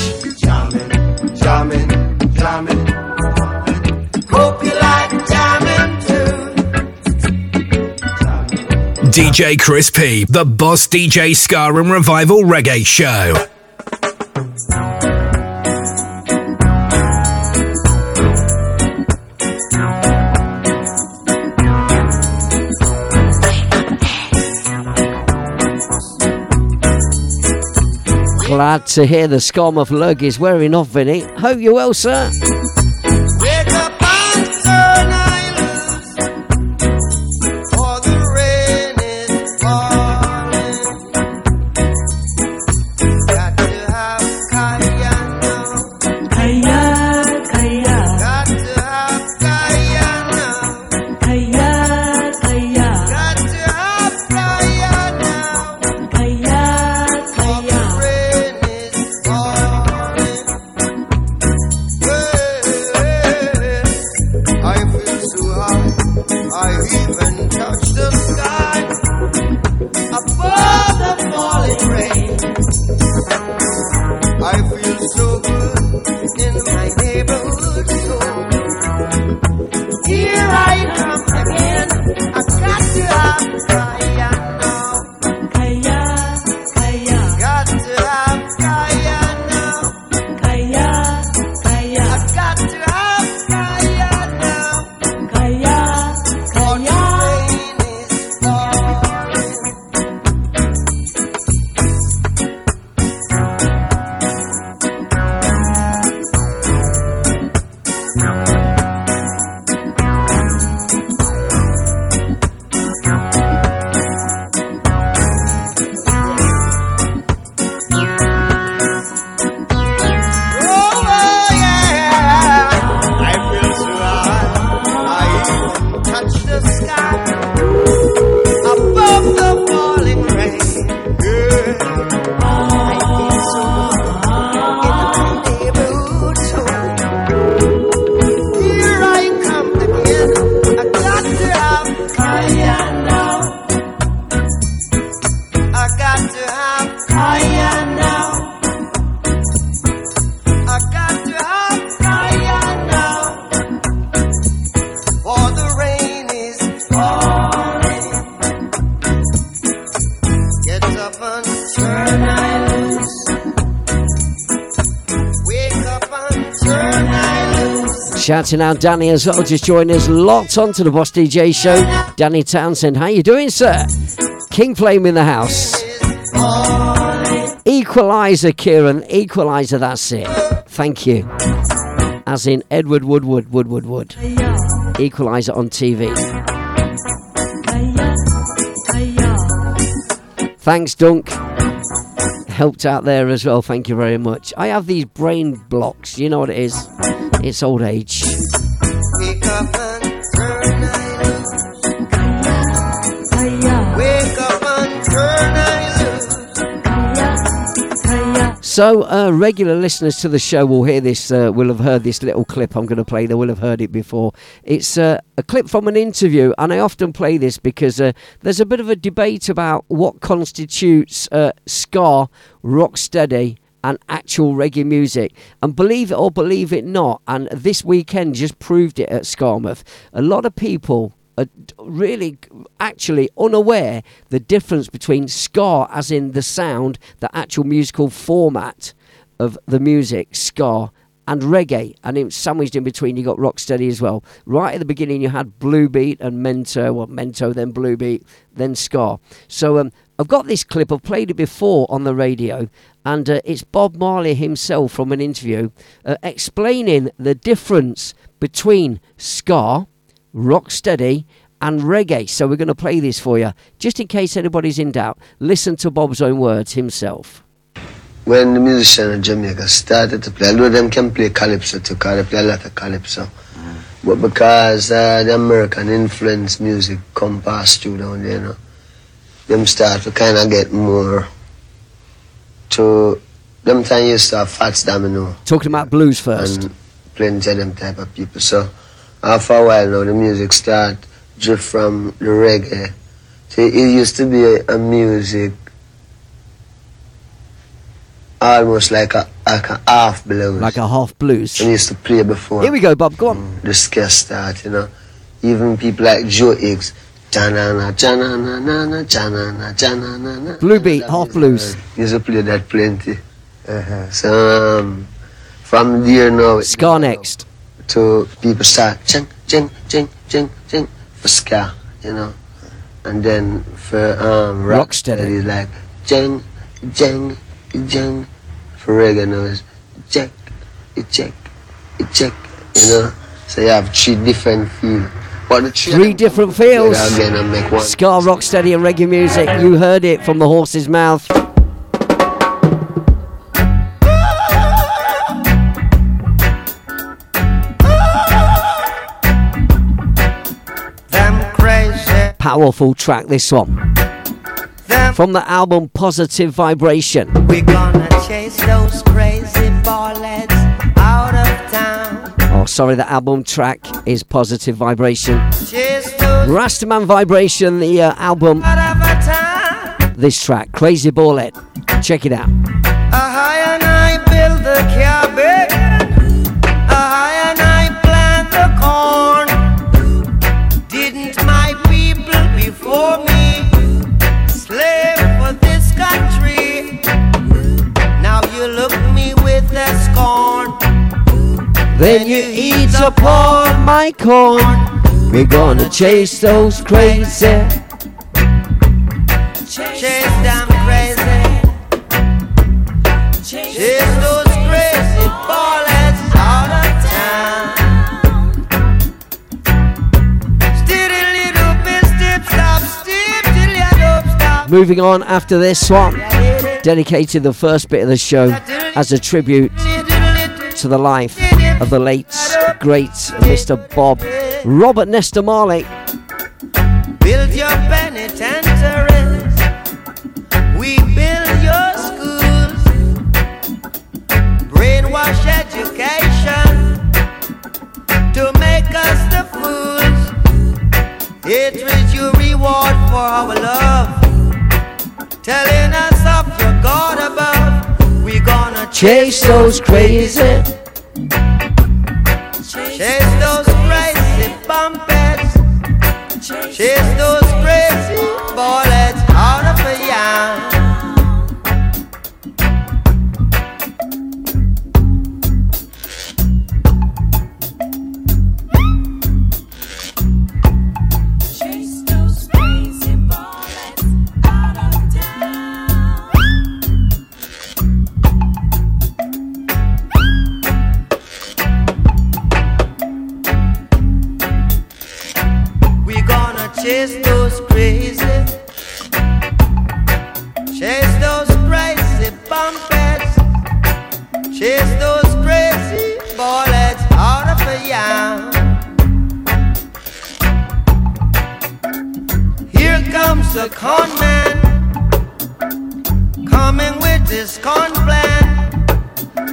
DJ 9.11 9.59
Chris 9.59 9.89
P, 9.89 10.25
the 10.25 10.45
Boss 10.45 10.87
DJ 10.87 11.35
Ska 11.35 11.73
and 11.73 11.91
Revival 11.91 12.43
Reggae 12.43 12.85
Show. 12.85 13.33
Glad 28.59 28.87
to 28.87 29.05
hear 29.05 29.25
the 29.25 29.39
scum 29.39 29.77
of 29.77 29.89
lug 29.89 30.21
is 30.21 30.37
wearing 30.37 30.75
off, 30.75 30.87
Vinny. 30.87 31.21
Hope 31.21 31.59
you're 31.59 31.73
well, 31.73 31.93
sir. 31.93 32.29
Out 168.57 168.79
Danny 168.79 169.09
as 169.09 169.27
well, 169.27 169.43
just 169.43 169.63
joining 169.63 169.95
us 169.95 170.09
locked 170.09 170.57
onto 170.57 170.83
the 170.83 170.89
Boss 170.89 171.11
DJ 171.11 171.53
show. 171.53 171.77
Danny 172.15 172.41
Townsend, 172.41 172.97
how 172.97 173.05
you 173.05 173.21
doing, 173.21 173.51
sir? 173.51 173.85
King 174.49 174.73
Flame 174.73 175.05
in 175.05 175.13
the 175.13 175.23
house. 175.23 175.83
Equalizer, 177.65 178.51
Kieran. 178.51 179.05
Equalizer, 179.07 179.77
that's 179.77 180.11
it. 180.11 180.27
Thank 180.67 181.05
you. 181.05 181.29
As 182.25 182.47
in 182.47 182.63
Edward 182.71 183.03
Woodward, 183.03 183.51
Woodward, 183.51 183.85
Wood. 183.85 184.15
Equalizer 184.99 185.53
on 185.53 185.69
TV. 185.69 186.09
Thanks, 190.57 190.95
Dunk. 190.95 191.29
Helped 192.49 192.85
out 192.85 193.03
there 193.03 193.29
as 193.29 193.45
well. 193.45 193.61
Thank 193.61 193.87
you 193.87 193.95
very 193.95 194.17
much. 194.17 194.55
I 194.57 194.67
have 194.67 194.87
these 194.87 195.05
brain 195.05 195.53
blocks. 195.69 196.17
You 196.17 196.29
know 196.29 196.39
what 196.39 196.49
it 196.49 196.57
is? 196.57 196.87
It's 197.43 197.61
old 197.63 197.83
age. 197.83 198.18
So, 208.79 209.03
uh, 209.03 209.31
regular 209.31 209.75
listeners 209.75 210.21
to 210.21 210.29
the 210.29 210.39
show 210.39 210.65
will 210.65 210.85
hear 210.85 211.01
this, 211.01 211.33
uh, 211.33 211.51
will 211.53 211.67
have 211.67 211.81
heard 211.81 212.05
this 212.05 212.23
little 212.23 212.45
clip 212.45 212.77
I'm 212.77 212.85
going 212.85 212.95
to 212.95 213.03
play. 213.03 213.25
They 213.25 213.33
will 213.33 213.49
have 213.49 213.59
heard 213.59 213.81
it 213.81 213.91
before. 213.91 214.31
It's 214.63 214.97
uh, 214.97 215.19
a 215.37 215.43
clip 215.43 215.67
from 215.67 215.89
an 215.89 215.97
interview, 215.97 216.53
and 216.57 216.71
I 216.71 216.79
often 216.79 217.11
play 217.11 217.37
this 217.37 217.57
because 217.57 217.99
uh, 217.99 218.13
there's 218.39 218.61
a 218.61 218.65
bit 218.65 218.79
of 218.79 218.87
a 218.87 218.95
debate 218.95 219.49
about 219.49 219.83
what 219.89 220.21
constitutes 220.21 221.27
uh, 221.33 221.51
ska, 221.65 222.29
rocksteady, 222.63 223.57
and 223.83 223.97
actual 224.07 224.53
reggae 224.53 224.85
music. 224.85 225.33
And 225.61 225.75
believe 225.75 226.13
it 226.13 226.15
or 226.15 226.31
believe 226.31 226.71
it 226.71 226.85
not, 226.85 227.21
and 227.27 227.49
this 227.51 227.83
weekend 227.83 228.35
just 228.35 228.59
proved 228.59 228.97
it 228.97 229.09
at 229.09 229.23
Skamouth, 229.23 229.83
a 230.13 230.21
lot 230.21 230.45
of 230.45 230.55
people 230.55 231.13
really 231.77 232.37
actually 232.79 233.29
unaware 233.37 234.01
the 234.29 234.39
difference 234.39 234.89
between 234.89 235.27
ska 235.27 235.87
as 235.91 236.11
in 236.11 236.31
the 236.31 236.41
sound 236.41 236.97
the 237.19 237.35
actual 237.35 237.63
musical 237.63 238.09
format 238.09 238.93
of 239.39 239.57
the 239.65 239.79
music 239.79 240.35
ska 240.35 240.91
and 241.27 241.43
reggae 241.43 241.95
and 242.03 242.17
it's 242.17 242.35
sandwiched 242.35 242.75
in 242.75 242.83
between 242.83 243.15
you 243.15 243.23
got 243.23 243.37
rocksteady 243.37 243.87
as 243.87 244.01
well. 244.01 244.23
Right 244.45 244.73
at 244.73 244.79
the 244.79 244.85
beginning 244.85 245.21
you 245.21 245.29
had 245.29 245.59
blue 245.59 245.87
beat 245.87 246.19
and 246.19 246.43
mento 246.43 246.93
well 246.93 247.07
mento 247.07 247.53
then 247.53 247.71
blue 247.71 247.95
beat 247.95 248.23
then 248.53 248.73
ska. 248.75 249.19
So 249.47 249.77
um, 249.77 249.91
i've 250.19 250.27
got 250.27 250.47
this 250.47 250.63
clip 250.63 250.91
i've 250.91 251.01
played 251.01 251.31
it 251.31 251.35
before 251.35 251.87
on 251.89 252.03
the 252.03 252.13
radio 252.13 252.69
and 253.05 253.29
uh, 253.29 253.39
it's 253.45 253.63
bob 253.63 253.95
marley 253.95 254.35
himself 254.35 254.91
from 254.91 255.11
an 255.11 255.21
interview 255.21 255.69
uh, 256.05 256.17
explaining 256.21 257.09
the 257.17 257.33
difference 257.33 258.13
between 258.39 258.99
ska 259.17 259.87
rocksteady 260.33 261.25
and 261.61 261.81
reggae. 261.81 262.29
So 262.29 262.47
we're 262.47 262.55
going 262.55 262.67
to 262.69 262.75
play 262.75 262.99
this 262.99 263.19
for 263.19 263.37
you, 263.37 263.51
just 263.79 263.99
in 263.99 264.07
case 264.07 264.37
anybody's 264.37 264.79
in 264.79 264.91
doubt. 264.91 265.17
Listen 265.39 265.75
to 265.77 265.91
Bob's 265.91 266.21
own 266.21 266.39
words 266.39 266.73
himself. 266.73 267.43
when 268.25 268.53
the 268.53 268.59
musician 268.59 269.09
in 269.11 269.23
Jamaica 269.23 269.67
started 269.67 270.21
to 270.23 270.29
play, 270.31 270.49
although 270.49 270.69
them 270.69 270.89
can 270.91 271.11
play 271.11 271.29
calypso 271.31 271.79
too, 271.79 271.95
because 271.95 272.23
they 272.23 272.29
play 272.29 272.39
a 272.39 272.43
lot 272.43 272.63
of 272.63 272.75
calypso. 272.75 273.27
But 274.03 274.15
because 274.21 274.91
uh, 274.91 275.23
the 275.23 275.35
American 275.35 275.89
influence 275.89 276.59
music 276.59 276.99
come 277.15 277.41
past 277.41 277.81
through 277.81 277.97
down 277.97 278.23
there, 278.23 278.33
you 278.37 278.41
know, 278.41 278.55
them 279.47 279.65
start 279.65 280.03
to 280.03 280.11
kind 280.11 280.37
of 280.37 280.49
get 280.49 280.71
more 280.71 281.27
to, 282.69 283.19
them 283.63 283.83
time 283.83 284.05
used 284.05 284.29
to 284.29 284.37
have 284.37 284.49
Fats 284.49 284.83
Domino 284.83 285.35
Talking 285.43 285.71
about 285.71 285.89
blues 285.89 286.19
first. 286.19 286.63
and 286.63 286.75
plenty 287.15 287.49
of 287.51 287.57
them 287.57 287.75
type 287.75 287.97
of 287.97 288.13
people. 288.13 288.39
So 288.39 288.69
after 289.23 289.53
a 289.53 289.65
while 289.65 289.87
now, 289.89 290.03
the 290.03 290.13
music 290.13 290.53
start 290.53 290.97
drift 291.37 291.63
from 291.63 292.13
the 292.19 292.25
reggae. 292.25 292.93
See, 293.49 293.67
it 293.67 293.93
used 293.93 294.15
to 294.17 294.25
be 294.25 294.43
a, 294.43 294.75
a 294.75 294.77
music 294.77 295.53
almost 298.41 298.91
like 298.91 299.13
a 299.15 299.27
like 299.45 299.69
a 299.69 299.81
half 299.87 300.23
blues. 300.25 300.61
Like 300.61 300.77
a 300.77 300.87
half 300.87 301.17
blues. 301.17 301.59
And 301.59 301.71
used 301.71 301.89
to 301.89 301.95
play 301.95 302.23
before 302.23 302.61
Here 302.61 302.71
we 302.71 302.79
go, 302.79 302.95
Bob. 302.95 303.17
Go 303.17 303.29
on. 303.29 303.59
the 303.63 303.73
ska 303.73 304.09
start, 304.09 304.63
you 304.63 304.71
know. 304.71 304.87
Even 305.41 305.77
people 305.77 306.05
like 306.05 306.27
Joe 306.27 306.55
Higgs. 306.55 306.93
Janana, 307.31 307.93
janana, 307.93 308.59
nana, 308.59 309.03
janana, 309.03 309.73
janana, 309.73 310.41
na. 310.41 310.57
Blue 310.57 310.79
beat, 310.79 311.03
half 311.03 311.29
blues. 311.31 311.75
Used 311.95 312.13
to 312.13 312.19
play 312.19 312.41
that 312.41 312.67
plenty. 312.67 313.17
So 314.11 314.79
um, 314.79 315.07
from 315.63 316.03
there 316.05 316.31
now, 316.31 316.61
Ska 316.61 316.97
next. 316.97 317.45
To 317.89 318.27
people 318.41 318.63
start 318.63 318.99
ching, 319.05 319.27
ching, 319.47 319.69
ching, 319.87 320.09
ching, 320.27 320.49
ching 320.67 320.87
for 321.13 321.27
ska, 321.27 321.73
you 322.03 322.13
know. 322.13 322.33
And 323.03 323.23
then 323.23 323.63
for 323.75 324.17
um, 324.19 324.65
rock 324.65 324.89
Rocksteady. 324.89 325.43
like 325.45 325.69
jing, 326.05 326.43
jing, 326.93 327.37
jing. 327.87 328.27
For 328.77 328.93
reggae 328.93 329.27
now 329.27 329.43
it's 329.43 329.63
check, 330.09 330.29
it 330.95 331.09
check, 331.09 331.33
it 331.99 332.11
check, 332.13 332.33
you 332.75 332.87
know. 332.89 333.13
So 333.47 333.61
you 333.61 333.67
have 333.69 333.93
three 333.93 334.15
different 334.15 334.69
the 335.49 335.71
three, 335.71 336.13
different 336.13 336.53
feels. 336.53 336.95
again 337.13 337.35
and 337.35 337.51
make 337.51 337.71
one. 337.71 337.81
Ska, 337.81 338.05
rocksteady, 338.05 338.75
and 338.75 338.83
reggae 338.83 339.09
music. 339.09 339.49
You 339.61 339.77
heard 339.77 340.05
it 340.05 340.23
from 340.23 340.37
the 340.37 340.47
horse's 340.47 340.87
mouth. 340.87 341.27
Powerful 352.49 352.95
track, 352.95 353.27
this 353.27 353.51
one. 353.51 353.75
Them 354.87 355.13
From 355.13 355.33
the 355.33 355.47
album 355.47 355.87
Positive 355.89 356.49
Vibration. 356.49 357.31
We're 357.45 357.61
gonna 357.61 358.09
chase 358.27 358.57
those 358.65 359.03
crazy 359.03 359.69
baldheads 359.85 360.51
out 360.97 361.35
of 361.35 361.71
town. 361.71 362.33
Oh, 362.51 362.65
sorry, 362.65 362.95
the 362.95 363.07
album 363.07 363.43
track 363.43 363.85
is 364.07 364.23
Positive 364.23 364.75
Vibration. 364.75 365.37
Rastaman 366.49 367.05
Vibration, 367.05 367.79
the 367.81 368.01
uh, 368.01 368.15
album, 368.17 368.63
out 368.63 368.97
of 368.97 369.23
town. 369.23 370.15
this 370.17 370.43
track, 370.43 370.71
Crazy 370.71 371.11
Baldhead. 371.11 371.53
Check 372.03 372.25
it 372.25 372.31
out. 372.31 372.49
A 373.13 373.29
Then 391.99 392.27
you 392.27 392.37
eat 392.37 392.95
up 392.95 393.21
all 393.21 393.65
my 393.79 394.13
corn. 394.17 394.63
We're 395.33 395.45
gonna 395.45 395.89
chase 395.89 396.39
those 396.39 396.79
crazy. 396.79 397.59
Chase 399.67 400.23
them 400.39 400.67
crazy. 400.85 401.43
Chase 403.43 403.99
those 404.23 404.47
crazy 404.69 405.27
baldheads 405.43 406.21
out 406.37 406.71
of 406.79 406.87
town. 407.03 407.67
Steady 410.85 411.21
little 411.35 411.75
bit, 411.83 412.05
step, 412.15 412.41
stop, 412.45 412.81
step 412.81 413.43
till 413.43 413.75
you 413.75 413.91
don't 413.99 414.25
stop. 414.39 414.69
Moving 414.69 415.01
on 415.01 415.21
after 415.23 415.59
this 415.59 415.89
one, 415.89 416.17
dedicated 416.81 417.43
the 417.43 417.51
first 417.51 417.89
bit 417.89 418.03
of 418.03 418.07
the 418.07 418.15
show 418.15 418.51
as 418.95 419.11
a 419.11 419.19
tribute 419.19 419.73
to 420.77 420.87
the 420.87 420.97
life 420.97 421.58
of 421.81 421.89
the 421.89 421.99
late, 421.99 422.27
great 422.79 423.09
Mr. 423.41 423.77
Bob 423.95 424.21
Robert 424.65 425.07
Nestor 425.07 425.41
Marley. 425.41 425.83
Build 427.19 427.49
your 427.51 427.69
penitentiaries. 427.87 429.53
We 430.77 430.97
build 431.15 431.59
your 431.63 431.89
schools. 431.95 432.81
Brainwash 434.67 435.45
education 435.45 437.11
to 438.33 438.51
make 438.59 438.93
us 438.93 439.19
the 439.33 439.43
fools. 439.53 440.21
Hatred 441.45 442.13
you 442.13 442.31
reward 442.31 442.95
for 443.09 443.25
our 443.37 443.55
love. 443.55 444.09
Telling 445.43 445.93
us 445.93 446.19
of 446.25 446.47
your 446.59 446.81
God 446.81 447.19
above. 447.31 448.23
We 448.23 448.39
gonna 448.39 448.89
Chase 448.91 449.41
those 449.45 449.79
crazy. 449.79 450.61
Chase 452.69 453.25
those 453.41 453.65
crazy 453.65 454.53
bumpets. 454.67 455.55
Chase 456.77 457.17
those 457.17 457.41
crazy 457.63 458.21
bullets 458.53 459.23
out 459.33 459.65
of 459.65 459.79
a 459.87 459.97
yam. 460.05 460.78
Crazy 495.49 496.17
of 497.53 497.61
a 497.73 497.77
yam. 497.87 498.51
Here 502.69 503.01
comes 503.11 503.53
the 503.55 503.67
con 503.69 504.09
man, 504.19 504.55
coming 506.45 506.95
with 507.05 507.27
his 507.27 507.57
con 507.57 507.91
plan. 508.05 508.45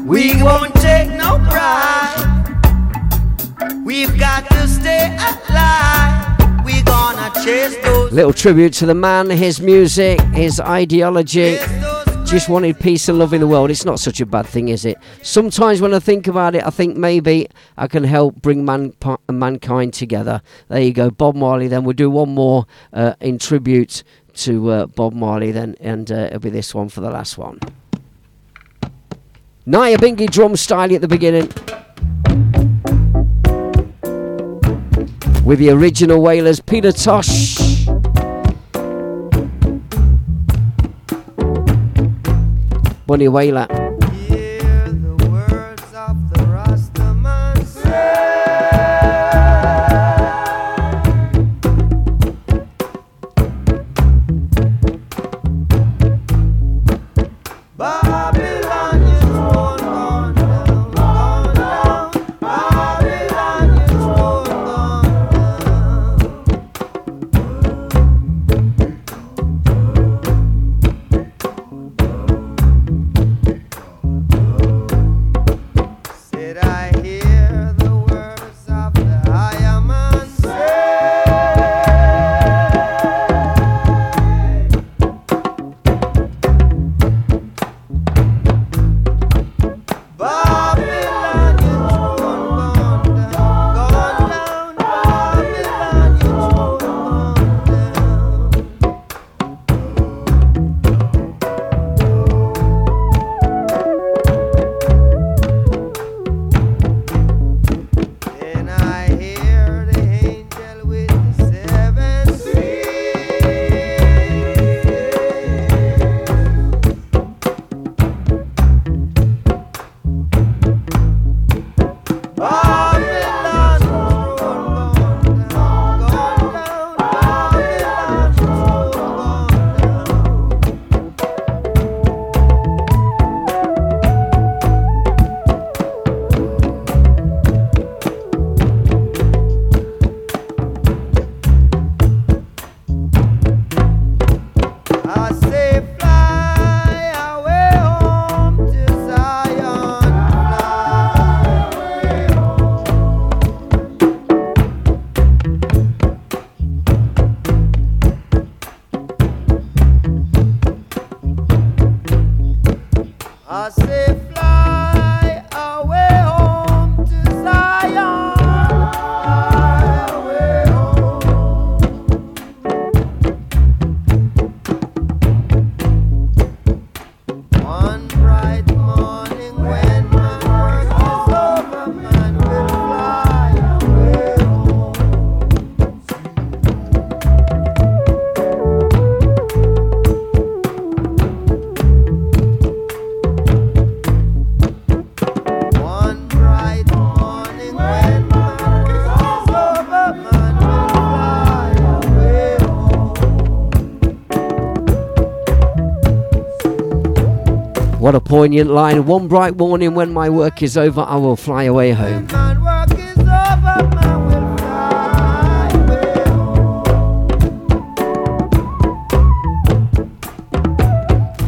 We 0.04 0.42
won't 0.42 0.74
take 0.74 1.08
no 1.24 1.38
pride. 1.48 2.24
We've 3.86 4.18
got 4.18 4.42
to 4.50 4.68
stay 4.68 5.16
alive. 5.16 6.64
We 6.66 6.82
gonna 6.82 7.30
chase 7.42 7.76
those. 7.82 8.12
Little 8.12 8.34
tribute 8.34 8.74
to 8.74 8.86
the 8.86 8.94
man, 8.94 9.30
his 9.30 9.62
music, 9.62 10.20
his 10.44 10.60
ideology. 10.60 11.58
Just 12.26 12.48
wanted 12.48 12.78
peace 12.80 13.08
and 13.08 13.18
love 13.18 13.32
in 13.32 13.40
the 13.40 13.46
world. 13.46 13.70
It's 13.70 13.84
not 13.84 14.00
such 14.00 14.20
a 14.20 14.26
bad 14.26 14.46
thing, 14.46 14.68
is 14.68 14.84
it? 14.84 14.98
Sometimes 15.22 15.80
when 15.80 15.94
I 15.94 16.00
think 16.00 16.26
about 16.26 16.54
it, 16.54 16.66
I 16.66 16.70
think 16.70 16.96
maybe 16.96 17.48
I 17.78 17.86
can 17.86 18.02
help 18.04 18.42
bring 18.42 18.64
man, 18.64 18.94
mankind 19.30 19.94
together. 19.94 20.42
There 20.68 20.80
you 20.80 20.92
go, 20.92 21.10
Bob 21.10 21.36
Marley. 21.36 21.68
Then 21.68 21.84
we'll 21.84 21.94
do 21.94 22.10
one 22.10 22.34
more 22.34 22.66
uh, 22.92 23.14
in 23.20 23.38
tribute 23.38 24.02
to 24.34 24.70
uh, 24.70 24.86
Bob 24.86 25.14
Marley, 25.14 25.50
then, 25.52 25.76
and 25.80 26.10
uh, 26.10 26.26
it'll 26.26 26.40
be 26.40 26.50
this 26.50 26.74
one 26.74 26.88
for 26.88 27.00
the 27.00 27.10
last 27.10 27.38
one. 27.38 27.60
Nyabinghi 29.66 30.28
drum 30.28 30.56
style 30.56 30.94
at 30.94 31.00
the 31.00 31.08
beginning. 31.08 31.46
With 35.44 35.60
the 35.60 35.70
original 35.70 36.20
Wailers, 36.20 36.60
Peter 36.60 36.92
Tosh. 36.92 37.65
Bunny 43.06 43.28
Wailer. 43.28 43.68
Hear 43.70 43.85
poignant 208.36 208.68
line. 208.68 209.06
One 209.06 209.28
bright 209.28 209.56
morning 209.56 209.94
when 209.94 210.12
my 210.12 210.28
work 210.28 210.62
is 210.62 210.76
over, 210.76 211.00
I 211.00 211.16
will 211.16 211.36
fly 211.36 211.62
away 211.62 211.92
home. 211.92 212.28